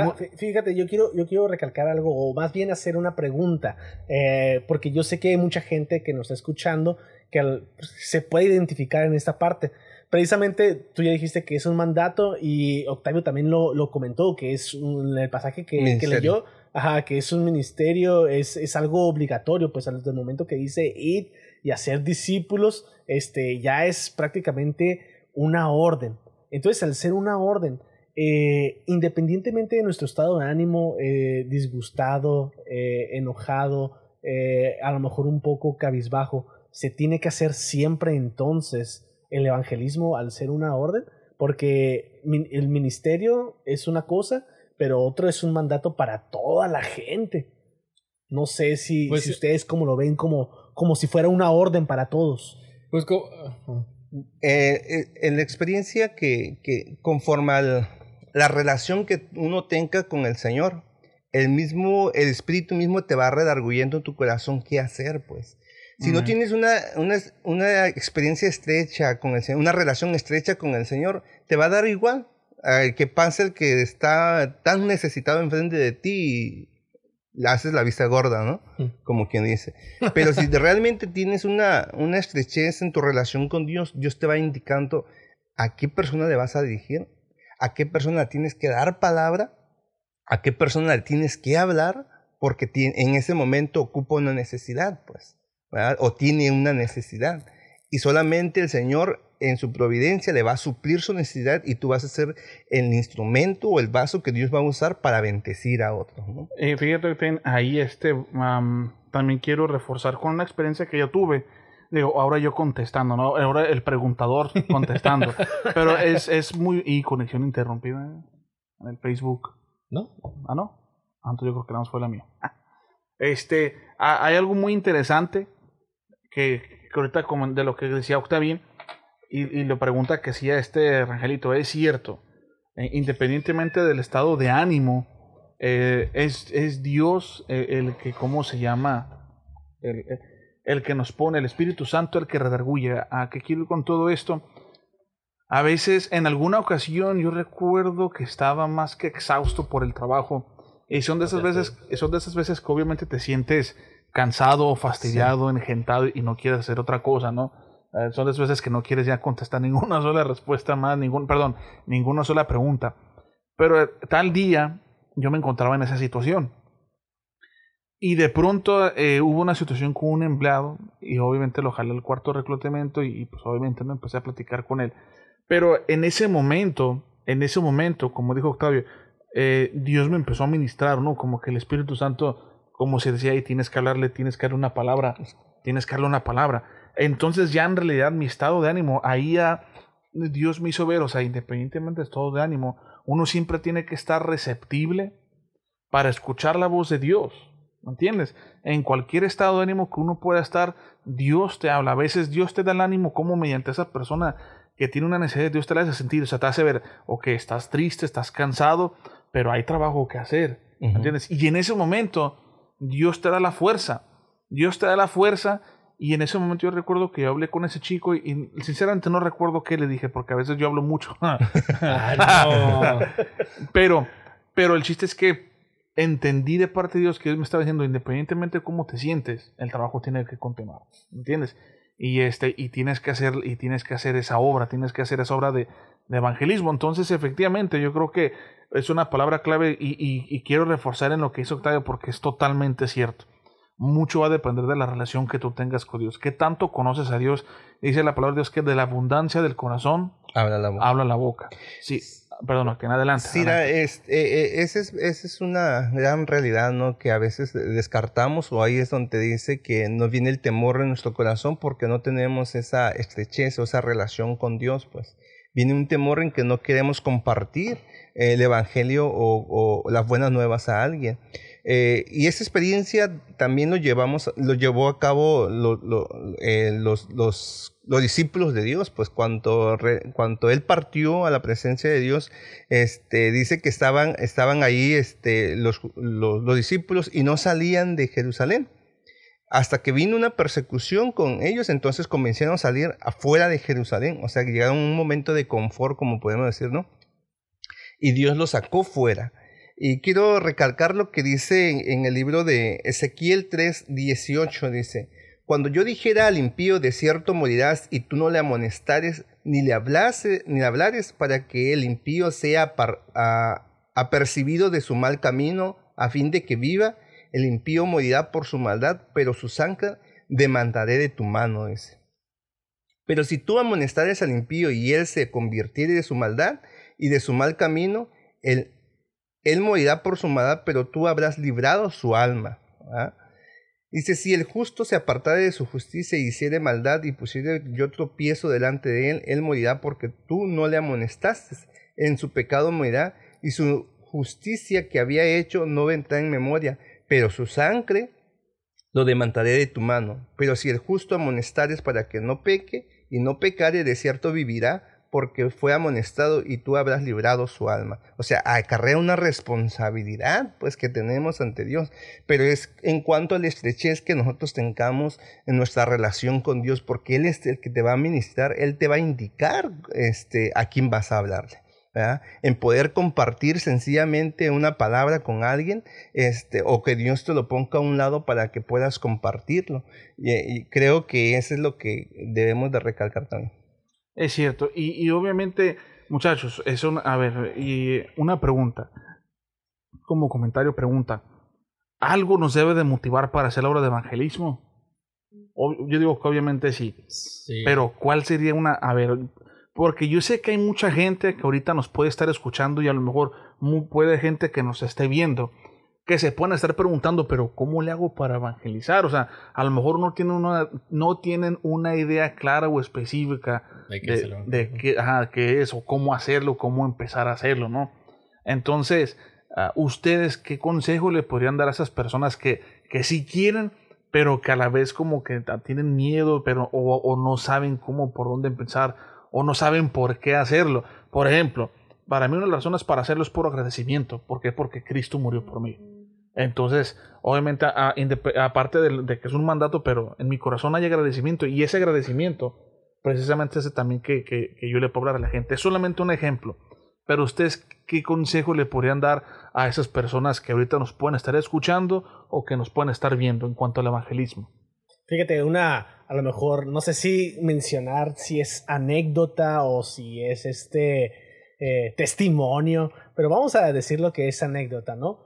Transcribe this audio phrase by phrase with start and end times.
[0.00, 3.76] Ah, fí- Fíjate, yo quiero, yo quiero recalcar algo, o más bien hacer una pregunta,
[4.08, 6.98] eh, porque yo sé que hay mucha gente que nos está escuchando
[7.30, 9.72] que al- pues, se puede identificar en esta parte.
[10.10, 14.52] Precisamente tú ya dijiste que es un mandato y Octavio también lo, lo comentó, que
[14.52, 19.08] es un- el pasaje que, que leyó, ajá, que es un ministerio, es, es algo
[19.08, 21.32] obligatorio, pues al el momento que dice ir
[21.64, 25.00] y hacer discípulos, este, ya es prácticamente
[25.34, 26.16] una orden.
[26.52, 27.80] Entonces, al ser una orden,
[28.16, 33.92] eh, independientemente de nuestro estado de ánimo, eh, disgustado, eh, enojado,
[34.22, 40.16] eh, a lo mejor un poco cabizbajo, se tiene que hacer siempre entonces el evangelismo
[40.16, 41.04] al ser una orden,
[41.38, 44.46] porque el ministerio es una cosa,
[44.78, 47.52] pero otro es un mandato para toda la gente.
[48.28, 51.86] No sé si, Pues, si ustedes como lo ven como, como si fuera una orden
[51.86, 52.60] para todos.
[52.90, 53.28] Pues co-
[54.40, 57.95] Eh, eh, en la experiencia que, que conforme a
[58.36, 60.82] la relación que uno tenga con el Señor,
[61.32, 65.56] el mismo, el Espíritu mismo te va redarguyendo en tu corazón qué hacer, pues.
[65.98, 70.74] Si no tienes una, una, una experiencia estrecha con el Señor, una relación estrecha con
[70.74, 72.28] el Señor, te va a dar igual
[72.62, 76.68] al que pase el que está tan necesitado enfrente de ti y
[77.32, 78.60] le haces la vista gorda, ¿no?
[79.02, 79.72] Como quien dice.
[80.12, 84.36] Pero si realmente tienes una, una estrechez en tu relación con Dios, Dios te va
[84.36, 85.06] indicando
[85.56, 87.08] a qué persona le vas a dirigir,
[87.58, 89.52] a qué persona tienes que dar palabra,
[90.26, 92.06] a qué persona tienes que hablar,
[92.38, 95.36] porque en ese momento ocupa una necesidad, pues,
[95.98, 97.46] o tiene una necesidad.
[97.90, 101.88] Y solamente el Señor en su providencia le va a suplir su necesidad y tú
[101.88, 102.34] vas a ser
[102.70, 106.26] el instrumento o el vaso que Dios va a usar para bendecir a otros.
[106.28, 106.48] ¿no?
[106.58, 111.44] Eh, fíjate que ahí este am, también quiero reforzar con una experiencia que yo tuve.
[111.90, 113.36] Digo, ahora yo contestando, ¿no?
[113.36, 115.32] Ahora el preguntador contestando.
[115.74, 116.82] Pero es, es muy.
[116.84, 117.98] Y conexión interrumpida
[118.80, 119.56] en el Facebook.
[119.90, 120.10] ¿no?
[120.48, 120.78] Ah, no.
[121.22, 122.24] Ah, Entonces yo creo que más fue la mía.
[122.40, 122.52] Ah.
[123.18, 125.48] Este, ah, hay algo muy interesante
[126.30, 126.62] que,
[126.92, 128.60] que ahorita como de lo que decía Octavio
[129.30, 132.22] y, y le pregunta que si a este Rangelito es cierto,
[132.76, 135.06] eh, independientemente del estado de ánimo,
[135.58, 139.30] eh, es, es Dios eh, el que, ¿cómo se llama?
[139.80, 140.04] El,
[140.66, 143.00] el que nos pone, el Espíritu Santo el que redarguye.
[143.10, 144.42] ¿A qué quiero ir con todo esto?
[145.48, 150.44] A veces, en alguna ocasión, yo recuerdo que estaba más que exhausto por el trabajo.
[150.88, 153.76] Y son de esas veces, son de esas veces que obviamente te sientes
[154.12, 157.52] cansado, fastidiado, engentado y no quieres hacer otra cosa, ¿no?
[157.92, 161.28] Eh, son de esas veces que no quieres ya contestar ninguna sola respuesta más, ningún,
[161.28, 161.54] perdón,
[161.86, 162.96] ninguna sola pregunta.
[163.56, 164.80] Pero eh, tal día
[165.14, 166.52] yo me encontraba en esa situación.
[167.98, 172.02] Y de pronto eh, hubo una situación con un empleado y obviamente lo jalé al
[172.02, 174.92] cuarto reclutamiento y, y, pues obviamente me empecé a platicar con él.
[175.48, 178.84] Pero en ese momento, en ese momento, como dijo Octavio,
[179.38, 181.14] eh, Dios me empezó a ministrar, ¿no?
[181.14, 184.56] Como que el Espíritu Santo, como se decía ahí, tienes que hablarle, tienes que darle
[184.56, 185.14] una palabra,
[185.62, 186.64] tienes que darle una palabra.
[186.96, 189.66] Entonces ya en realidad mi estado de ánimo, ahí ya
[190.14, 193.94] Dios me hizo ver, o sea, independientemente de estado de ánimo, uno siempre tiene que
[193.94, 195.20] estar receptible
[195.90, 197.34] para escuchar la voz de Dios.
[197.86, 198.34] ¿Me entiendes?
[198.64, 200.74] En cualquier estado de ánimo que uno pueda estar,
[201.04, 201.92] Dios te habla.
[201.92, 204.34] A veces Dios te da el ánimo como mediante esa persona
[204.76, 207.28] que tiene una necesidad, Dios te la hace sentir, o sea, te hace ver, ok,
[207.28, 208.94] estás triste, estás cansado,
[209.30, 210.96] pero hay trabajo que hacer, ¿me Ujú.
[210.96, 211.30] entiendes?
[211.30, 212.36] Y en ese momento,
[212.80, 214.02] Dios te da la fuerza,
[214.50, 215.62] Dios te da la fuerza,
[215.98, 219.08] y en ese momento yo recuerdo que yo hablé con ese chico y, y sinceramente
[219.08, 221.16] no recuerdo qué le dije, porque a veces yo hablo mucho.
[221.80, 222.98] Ah.
[223.72, 224.06] Pero,
[224.54, 225.55] pero el chiste es que
[225.96, 229.52] entendí de parte de Dios que Dios me estaba diciendo, independientemente de cómo te sientes,
[229.58, 230.80] el trabajo tiene que continuar,
[231.12, 231.56] ¿entiendes?
[231.98, 235.20] Y este, y tienes que hacer, y tienes que hacer esa obra, tienes que hacer
[235.20, 235.66] esa obra de,
[236.08, 236.70] de evangelismo.
[236.70, 238.32] Entonces, efectivamente, yo creo que
[238.72, 242.10] es una palabra clave y, y- y quiero reforzar en lo que hizo Octavio porque
[242.10, 243.24] es totalmente cierto.
[243.78, 246.18] Mucho va a depender de la relación que tú tengas con Dios.
[246.18, 247.46] ¿Qué tanto conoces a Dios?
[247.80, 250.86] Dice la palabra de Dios que de la abundancia del corazón Habla la boca.
[250.88, 251.48] habla la boca.
[251.80, 252.00] Sí,
[252.46, 253.28] perdón, que en adelante.
[253.44, 256.98] La- es, eh, eh, esa es, esa es una gran realidad, ¿no?
[256.98, 260.88] Que a veces descartamos o ahí es donde dice que nos viene el temor en
[260.88, 265.16] nuestro corazón porque no tenemos esa estrechez o esa relación con Dios, pues.
[265.54, 267.78] Viene un temor en que no queremos compartir
[268.14, 271.18] el Evangelio o, o las buenas nuevas a alguien.
[271.68, 275.48] Eh, y esa experiencia también lo llevamos, lo llevó a cabo
[276.38, 279.76] eh, los, los, los discípulos de Dios, pues cuando,
[280.12, 282.30] cuando él partió a la presencia de Dios,
[282.68, 288.06] este, dice que estaban, estaban ahí este, los, los, los discípulos y no salían de
[288.06, 288.68] Jerusalén.
[289.50, 294.20] Hasta que vino una persecución con ellos, entonces comenzaron a salir afuera de Jerusalén.
[294.22, 296.88] O sea, que llegaron a un momento de confort, como podemos decir, ¿no?
[297.98, 299.32] Y Dios los sacó fuera.
[299.76, 305.10] Y quiero recalcar lo que dice en, el libro de Ezequiel 3, 18, dice,
[305.44, 309.74] cuando yo dijera al impío, de cierto morirás, y tú no le amonestares, ni le
[309.74, 315.20] hablase, ni le hablares, para que el impío sea par- a- apercibido de su mal
[315.20, 316.98] camino, a fin de que viva,
[317.32, 319.96] el impío morirá por su maldad, pero su sangre
[320.28, 321.98] demandaré de tu mano, dice.
[323.04, 326.60] Pero si tú amonestares al impío y él se convirtiere de su maldad
[326.98, 328.10] y de su mal camino,
[328.42, 328.72] él,
[329.46, 332.58] él morirá por su maldad, pero tú habrás librado su alma.
[332.80, 333.14] ¿verdad?
[333.92, 337.92] Dice, si el justo se apartare de su justicia y hiciere maldad y pusiere yo
[337.92, 341.56] tropiezo delante de él, él morirá porque tú no le amonestaste.
[341.96, 347.30] En su pecado morirá y su justicia que había hecho no vendrá en memoria, pero
[347.30, 348.10] su sangre
[348.92, 350.28] lo demandaré de tu mano.
[350.36, 354.95] Pero si el justo amonestares para que no peque y no pecare, de cierto vivirá
[355.10, 358.00] porque fue amonestado y tú habrás librado su alma.
[358.16, 361.92] O sea, acarrea una responsabilidad pues que tenemos ante Dios,
[362.26, 366.82] pero es en cuanto a la estrechez que nosotros tengamos en nuestra relación con Dios,
[366.82, 370.52] porque Él es el que te va a ministrar, Él te va a indicar este,
[370.54, 371.58] a quién vas a hablarle.
[372.42, 375.82] en poder compartir sencillamente una palabra con alguien,
[376.12, 379.82] este, o que Dios te lo ponga a un lado para que puedas compartirlo.
[380.18, 383.55] Y, creo que eso es lo que debemos de recalcar también.
[384.16, 384.70] Es cierto.
[384.74, 385.76] Y, obviamente,
[386.08, 388.90] muchachos, es una, a ver, y una pregunta.
[390.02, 391.22] Como comentario, pregunta.
[392.00, 394.64] ¿Algo nos debe de motivar para hacer la obra de evangelismo?
[395.88, 397.62] yo digo que obviamente sí, sí.
[397.64, 398.72] Pero ¿cuál sería una...
[398.74, 399.18] A ver,
[399.72, 402.92] porque yo sé que hay mucha gente que ahorita nos puede estar escuchando y a
[402.92, 403.32] lo mejor
[403.90, 405.52] puede gente que nos esté viendo
[406.06, 409.04] que se pueden estar preguntando, pero ¿cómo le hago para evangelizar?
[409.04, 413.64] O sea, a lo mejor no tienen una, no tienen una idea clara o específica
[413.88, 414.70] de,
[415.32, 417.90] qué, es o cómo hacerlo, cómo empezar a hacerlo, ¿no?
[418.44, 419.18] Entonces,
[419.56, 423.72] ah, ¿ustedes qué consejo le podrían dar a esas personas que, que sí quieren,
[424.12, 428.12] pero que a la vez como que tienen miedo, pero o, o no saben cómo,
[428.12, 428.94] por dónde empezar,
[429.32, 430.84] o no saben por qué hacerlo?
[431.10, 431.72] Por ejemplo,
[432.08, 434.18] para mí una de las razones para hacerlo es por agradecimiento.
[434.18, 434.52] ¿Por qué?
[434.52, 435.95] Porque Cristo murió por mí.
[436.36, 441.62] Entonces, obviamente, aparte de, que es un mandato, pero en mi corazón hay agradecimiento y
[441.62, 442.56] ese agradecimiento
[443.02, 445.54] precisamente es también que, que, yo le puedo hablar a la gente.
[445.54, 446.58] Es solamente un ejemplo,
[447.06, 449.24] pero ustedes, ¿qué consejo le podrían dar
[449.54, 453.46] a esas personas que ahorita nos pueden estar escuchando o que nos pueden estar viendo
[453.46, 454.50] en cuanto al evangelismo?
[455.06, 460.44] Fíjate, una, a lo mejor, no sé si mencionar si es anécdota o si es
[460.44, 461.12] este
[461.58, 465.25] eh, testimonio, pero vamos a decir lo que es anécdota, ¿no?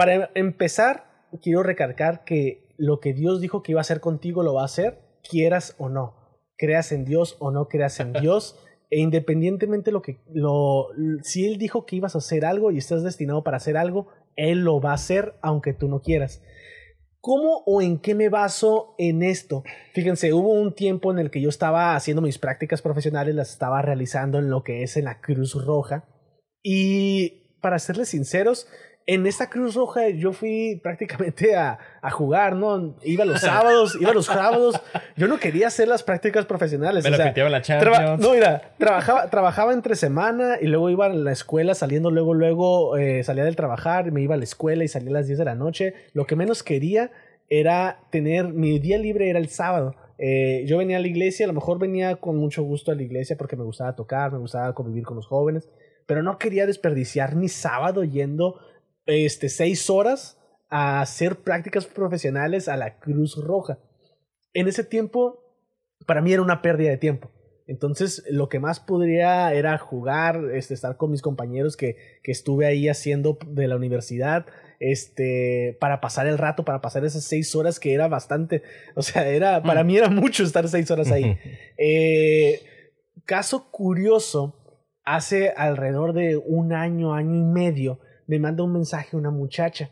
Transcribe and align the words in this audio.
Para 0.00 0.30
empezar, 0.34 1.28
quiero 1.42 1.62
recalcar 1.62 2.24
que 2.24 2.74
lo 2.78 3.00
que 3.00 3.12
Dios 3.12 3.42
dijo 3.42 3.62
que 3.62 3.72
iba 3.72 3.80
a 3.80 3.82
hacer 3.82 4.00
contigo 4.00 4.42
lo 4.42 4.54
va 4.54 4.62
a 4.62 4.64
hacer, 4.64 4.98
quieras 5.28 5.74
o 5.76 5.90
no. 5.90 6.40
Creas 6.56 6.90
en 6.92 7.04
Dios 7.04 7.36
o 7.38 7.50
no 7.50 7.68
creas 7.68 8.00
en 8.00 8.12
Dios. 8.22 8.58
E 8.88 8.98
independientemente 8.98 9.92
lo 9.92 10.00
que 10.00 10.22
lo 10.32 10.86
si 11.20 11.46
él 11.46 11.58
dijo 11.58 11.84
que 11.84 11.96
ibas 11.96 12.14
a 12.14 12.18
hacer 12.20 12.46
algo 12.46 12.70
y 12.70 12.78
estás 12.78 13.02
destinado 13.02 13.44
para 13.44 13.58
hacer 13.58 13.76
algo, 13.76 14.08
él 14.36 14.60
lo 14.60 14.80
va 14.80 14.92
a 14.92 14.94
hacer 14.94 15.34
aunque 15.42 15.74
tú 15.74 15.86
no 15.86 16.00
quieras. 16.00 16.42
¿Cómo 17.20 17.62
o 17.66 17.82
en 17.82 17.98
qué 17.98 18.14
me 18.14 18.30
baso 18.30 18.94
en 18.96 19.22
esto? 19.22 19.64
Fíjense, 19.92 20.32
hubo 20.32 20.54
un 20.54 20.74
tiempo 20.74 21.12
en 21.12 21.18
el 21.18 21.30
que 21.30 21.42
yo 21.42 21.50
estaba 21.50 21.94
haciendo 21.94 22.22
mis 22.22 22.38
prácticas 22.38 22.80
profesionales, 22.80 23.34
las 23.34 23.50
estaba 23.50 23.82
realizando 23.82 24.38
en 24.38 24.48
lo 24.48 24.62
que 24.62 24.82
es 24.82 24.96
en 24.96 25.04
la 25.04 25.20
Cruz 25.20 25.62
Roja. 25.62 26.08
Y 26.62 27.58
para 27.60 27.78
serles 27.78 28.08
sinceros, 28.08 28.66
en 29.06 29.26
esta 29.26 29.48
Cruz 29.50 29.74
Roja 29.74 30.08
yo 30.10 30.32
fui 30.32 30.80
prácticamente 30.82 31.56
a, 31.56 31.78
jugar, 32.10 32.54
¿no? 32.54 32.94
Iba 33.02 33.24
los 33.24 33.40
sábados, 33.40 33.96
iba 34.00 34.12
los 34.12 34.26
sábados. 34.26 34.80
Yo 35.16 35.26
no 35.26 35.38
quería 35.38 35.66
hacer 35.68 35.88
las 35.88 36.02
prácticas 36.02 36.46
profesionales. 36.46 37.04
Me 37.04 37.10
la 37.10 37.62
Champions. 37.62 38.20
no, 38.20 38.32
mira, 38.32 38.74
trabajaba, 38.78 39.28
trabajaba 39.30 39.72
entre 39.72 39.96
semana 39.96 40.58
y 40.60 40.66
luego 40.66 40.90
iba 40.90 41.06
a 41.06 41.08
la 41.08 41.32
escuela 41.32 41.74
saliendo, 41.74 42.10
luego, 42.10 42.34
luego 42.34 42.96
eh, 42.96 43.24
salía 43.24 43.44
del 43.44 43.56
trabajar, 43.56 44.12
me 44.12 44.22
iba 44.22 44.34
a 44.34 44.38
la 44.38 44.44
escuela 44.44 44.84
y 44.84 44.88
salía 44.88 45.10
a 45.10 45.14
las 45.14 45.26
10 45.26 45.38
de 45.38 45.44
la 45.44 45.54
noche. 45.54 45.94
Lo 46.12 46.26
que 46.26 46.36
menos 46.36 46.62
quería 46.62 47.10
era 47.48 47.98
tener, 48.10 48.48
mi 48.48 48.78
día 48.78 48.98
libre 48.98 49.28
era 49.28 49.38
el 49.38 49.48
sábado. 49.48 49.96
Eh, 50.18 50.64
yo 50.66 50.78
venía 50.78 50.98
a 50.98 51.00
la 51.00 51.08
iglesia, 51.08 51.46
a 51.46 51.48
lo 51.48 51.54
mejor 51.54 51.78
venía 51.78 52.16
con 52.16 52.36
mucho 52.36 52.62
gusto 52.62 52.92
a 52.92 52.94
la 52.94 53.02
iglesia 53.02 53.36
porque 53.36 53.56
me 53.56 53.64
gustaba 53.64 53.96
tocar, 53.96 54.30
me 54.30 54.38
gustaba 54.38 54.74
convivir 54.74 55.04
con 55.04 55.16
los 55.16 55.26
jóvenes, 55.26 55.68
pero 56.06 56.22
no 56.22 56.38
quería 56.38 56.66
desperdiciar 56.66 57.36
mi 57.36 57.48
sábado 57.48 58.04
yendo 58.04 58.60
este, 59.10 59.48
seis 59.48 59.90
horas 59.90 60.38
a 60.68 61.00
hacer 61.00 61.40
prácticas 61.40 61.86
profesionales 61.86 62.68
a 62.68 62.76
la 62.76 62.98
Cruz 62.98 63.36
Roja. 63.36 63.78
En 64.52 64.68
ese 64.68 64.84
tiempo, 64.84 65.44
para 66.06 66.22
mí 66.22 66.32
era 66.32 66.42
una 66.42 66.62
pérdida 66.62 66.90
de 66.90 66.96
tiempo. 66.96 67.30
Entonces, 67.66 68.24
lo 68.28 68.48
que 68.48 68.58
más 68.58 68.80
podría 68.80 69.52
era 69.54 69.78
jugar, 69.78 70.40
este, 70.54 70.74
estar 70.74 70.96
con 70.96 71.10
mis 71.12 71.22
compañeros 71.22 71.76
que, 71.76 71.96
que 72.22 72.32
estuve 72.32 72.66
ahí 72.66 72.88
haciendo 72.88 73.38
de 73.46 73.68
la 73.68 73.76
universidad, 73.76 74.46
este, 74.80 75.76
para 75.78 76.00
pasar 76.00 76.26
el 76.26 76.38
rato, 76.38 76.64
para 76.64 76.80
pasar 76.80 77.04
esas 77.04 77.22
seis 77.22 77.54
horas 77.54 77.78
que 77.78 77.92
era 77.92 78.08
bastante, 78.08 78.62
o 78.96 79.02
sea, 79.02 79.28
era, 79.28 79.62
para 79.62 79.84
mm. 79.84 79.86
mí 79.86 79.96
era 79.98 80.08
mucho 80.08 80.42
estar 80.42 80.66
seis 80.68 80.90
horas 80.90 81.12
ahí. 81.12 81.38
Eh, 81.82 82.60
caso 83.24 83.70
curioso, 83.70 84.56
hace 85.04 85.50
alrededor 85.56 86.12
de 86.12 86.36
un 86.36 86.74
año, 86.74 87.14
año 87.14 87.36
y 87.36 87.42
medio, 87.42 88.00
me 88.30 88.38
manda 88.38 88.62
un 88.62 88.72
mensaje 88.72 89.16
una 89.16 89.32
muchacha. 89.32 89.90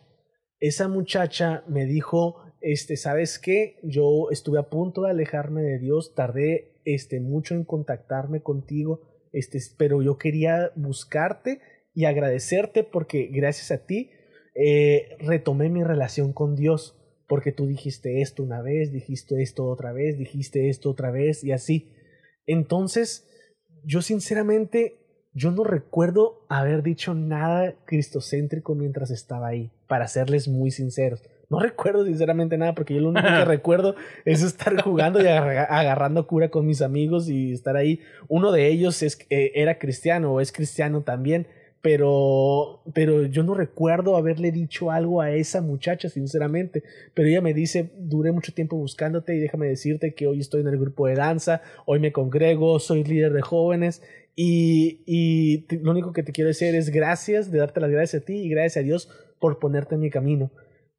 Esa 0.61 0.87
muchacha 0.87 1.65
me 1.67 1.87
dijo, 1.87 2.37
este, 2.61 2.97
¿sabes 2.97 3.41
qué? 3.41 3.81
Yo 3.83 4.31
estuve 4.31 4.61
a 4.61 4.71
punto 4.71 5.03
de 5.03 5.11
alejarme 5.11 5.61
de 5.63 5.81
Dios, 5.81 6.15
tardé 6.15 6.81
este, 6.85 7.19
mucho 7.19 7.57
en 7.57 7.65
contactarme 7.65 8.41
contigo, 8.41 9.01
este, 9.33 9.59
pero 9.77 10.03
yo 10.03 10.19
quería 10.19 10.71
buscarte 10.77 11.61
y 11.93 12.05
agradecerte 12.05 12.85
porque 12.85 13.27
gracias 13.27 13.73
a 13.73 13.85
ti 13.87 14.13
eh, 14.55 15.17
retomé 15.19 15.69
mi 15.69 15.83
relación 15.83 16.33
con 16.33 16.55
Dios, 16.55 16.97
porque 17.27 17.51
tú 17.51 17.67
dijiste 17.67 18.21
esto 18.21 18.45
una 18.45 18.63
vez, 18.63 18.93
dijiste 18.93 19.43
esto 19.43 19.67
otra 19.67 19.93
vez, 19.93 20.17
dijiste 20.17 20.69
esto 20.69 20.91
otra 20.91 21.11
vez 21.11 21.43
y 21.43 21.51
así. 21.51 21.93
Entonces, 22.47 23.29
yo 23.83 24.01
sinceramente 24.01 25.08
yo 25.39 25.53
no 25.53 25.63
recuerdo 25.63 26.43
haber 26.49 26.83
dicho 26.83 27.15
nada 27.15 27.75
cristocéntrico 27.85 28.75
mientras 28.75 29.13
estaba 29.13 29.47
ahí, 29.47 29.71
para 29.87 30.09
serles 30.09 30.49
muy 30.49 30.73
sinceros. 30.73 31.23
No 31.49 31.61
recuerdo 31.61 32.05
sinceramente 32.05 32.59
nada 32.59 32.75
porque 32.75 32.95
yo 32.95 33.01
lo 33.01 33.11
único 33.11 33.27
que 33.27 33.45
recuerdo 33.45 33.95
es 34.25 34.43
estar 34.43 34.81
jugando 34.83 35.23
y 35.23 35.29
agarrando 35.29 36.27
cura 36.27 36.51
con 36.51 36.67
mis 36.67 36.83
amigos 36.83 37.29
y 37.29 37.53
estar 37.53 37.77
ahí. 37.77 38.01
Uno 38.27 38.51
de 38.51 38.67
ellos 38.67 39.01
es, 39.03 39.19
eh, 39.31 39.53
era 39.55 39.79
cristiano 39.79 40.33
o 40.33 40.41
es 40.41 40.51
cristiano 40.51 41.03
también, 41.03 41.47
pero, 41.81 42.83
pero 42.93 43.27
yo 43.27 43.43
no 43.43 43.55
recuerdo 43.55 44.17
haberle 44.17 44.51
dicho 44.51 44.91
algo 44.91 45.21
a 45.21 45.31
esa 45.31 45.61
muchacha, 45.61 46.09
sinceramente. 46.09 46.83
Pero 47.15 47.29
ella 47.29 47.41
me 47.41 47.55
dice, 47.55 47.91
duré 47.99 48.33
mucho 48.33 48.53
tiempo 48.53 48.77
buscándote 48.77 49.37
y 49.37 49.39
déjame 49.39 49.69
decirte 49.69 50.15
que 50.15 50.27
hoy 50.27 50.41
estoy 50.41 50.63
en 50.63 50.69
el 50.69 50.79
grupo 50.79 51.07
de 51.07 51.15
danza, 51.15 51.63
hoy 51.87 52.01
me 52.01 52.13
congrego, 52.13 52.79
soy 52.81 53.05
líder 53.05 53.33
de 53.33 53.43
jóvenes 53.43 54.03
y, 54.35 55.03
y 55.07 55.67
lo 55.79 55.93
único 55.93 56.13
que 56.13 56.23
te 56.23 56.33
quiero 56.33 56.49
decir 56.49 56.75
es 56.75 56.91
gracias, 56.91 57.51
de 57.51 57.59
darte 57.59 57.81
las 57.81 57.91
gracias 57.91 58.23
a 58.23 58.25
ti 58.25 58.35
y 58.35 58.49
gracias 58.49 58.83
a 58.83 58.85
Dios 58.85 59.09
por 59.41 59.59
ponerte 59.59 59.95
en 59.95 60.01
mi 60.01 60.11
camino. 60.11 60.51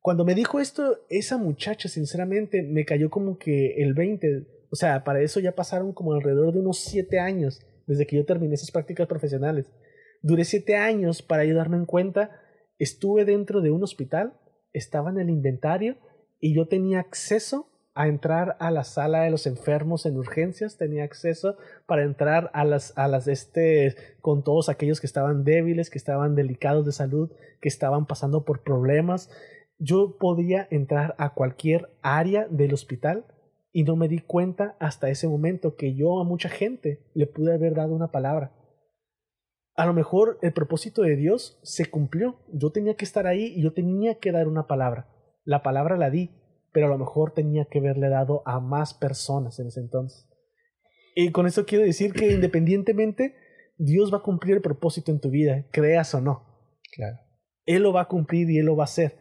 Cuando 0.02 0.24
me 0.24 0.34
dijo 0.34 0.60
esto, 0.60 1.00
esa 1.10 1.38
muchacha, 1.38 1.90
sinceramente, 1.90 2.64
me 2.64 2.86
cayó 2.86 3.10
como 3.10 3.38
que 3.38 3.82
el 3.84 3.94
20. 3.94 4.46
O 4.72 4.76
sea, 4.76 5.04
para 5.04 5.22
eso 5.22 5.40
ya 5.40 5.54
pasaron 5.54 5.94
como 5.94 6.14
alrededor 6.14 6.54
de 6.54 6.60
unos 6.60 6.80
7 6.80 7.20
años 7.20 7.62
desde 7.86 8.08
que 8.08 8.16
yo 8.16 8.26
terminé 8.26 8.56
esas 8.56 8.72
prácticas 8.72 9.08
profesionales. 9.08 9.66
Duré 10.22 10.44
7 10.44 10.76
años 10.76 11.22
para 11.22 11.44
ayudarme 11.44 11.78
en 11.78 11.86
cuenta. 11.86 12.32
Estuve 12.78 13.26
dentro 13.26 13.62
de 13.62 13.72
un 13.72 13.84
hospital, 13.84 14.34
estaba 14.74 15.10
en 15.10 15.20
el 15.20 15.30
inventario 15.30 15.98
y 16.40 16.54
yo 16.54 16.68
tenía 16.68 17.00
acceso 17.00 17.70
a 17.96 18.08
entrar 18.08 18.56
a 18.60 18.72
la 18.72 18.86
sala 18.86 19.24
de 19.24 19.30
los 19.30 19.46
enfermos 19.46 20.06
en 20.06 20.16
urgencias, 20.16 20.78
tenía 20.78 21.04
acceso 21.04 21.58
para 21.86 22.04
entrar 22.04 22.50
a 22.54 22.64
las, 22.64 22.98
a 22.98 23.08
las, 23.10 23.28
este, 23.28 23.96
con 24.22 24.44
todos 24.44 24.70
aquellos 24.70 25.02
que 25.02 25.08
estaban 25.08 25.44
débiles, 25.44 25.90
que 25.90 25.98
estaban 25.98 26.36
delicados 26.36 26.86
de 26.86 26.94
salud, 26.94 27.32
que 27.60 27.68
estaban 27.68 28.06
pasando 28.06 28.46
por 28.46 28.64
problemas. 28.64 29.30
Yo 29.80 30.18
podía 30.18 30.68
entrar 30.72 31.16
a 31.18 31.34
cualquier 31.34 31.90
área 32.02 32.48
del 32.50 32.74
hospital 32.74 33.26
y 33.74 33.84
no 33.84 33.96
me 33.96 34.08
di 34.08 34.20
cuenta 34.20 34.76
hasta 34.80 35.10
ese 35.10 35.28
momento 35.28 35.76
que 35.76 35.94
yo 35.94 36.20
a 36.20 36.24
mucha 36.24 36.50
gente 36.50 37.02
le 37.14 37.28
pude 37.28 37.54
haber 37.54 37.76
dado 37.76 37.94
una 37.94 38.12
palabra. 38.12 38.52
A 39.76 39.86
lo 39.86 39.94
mejor 39.94 40.40
el 40.42 40.52
propósito 40.54 41.04
de 41.04 41.16
Dios 41.16 41.60
se 41.64 41.86
cumplió. 41.86 42.40
Yo 42.52 42.72
tenía 42.72 42.96
que 42.96 43.06
estar 43.06 43.28
ahí 43.28 43.54
y 43.56 43.64
yo 43.64 43.74
tenía 43.74 44.20
que 44.20 44.32
dar 44.32 44.48
una 44.48 44.68
palabra. 44.68 45.08
La 45.46 45.64
palabra 45.64 45.98
la 45.98 46.10
di, 46.10 46.32
pero 46.72 46.88
a 46.88 46.90
lo 46.90 46.98
mejor 46.98 47.34
tenía 47.34 47.66
que 47.66 47.80
haberle 47.80 48.10
dado 48.10 48.44
a 48.46 48.60
más 48.60 48.94
personas 48.94 49.60
en 49.60 49.68
ese 49.68 49.80
entonces. 49.80 50.28
Y 51.16 51.32
con 51.32 51.48
eso 51.48 51.66
quiero 51.66 51.84
decir 51.84 52.14
que 52.14 52.32
independientemente, 52.34 53.36
Dios 53.78 54.14
va 54.14 54.18
a 54.18 54.24
cumplir 54.24 54.56
el 54.56 54.62
propósito 54.62 55.12
en 55.12 55.20
tu 55.20 55.30
vida, 55.30 55.66
creas 55.72 56.14
o 56.14 56.22
no. 56.22 56.72
Claro. 56.92 57.18
Él 57.66 57.84
lo 57.84 57.94
va 57.94 58.02
a 58.02 58.08
cumplir 58.08 58.50
y 58.50 58.58
Él 58.58 58.66
lo 58.66 58.76
va 58.76 58.84
a 58.84 58.86
hacer. 58.86 59.18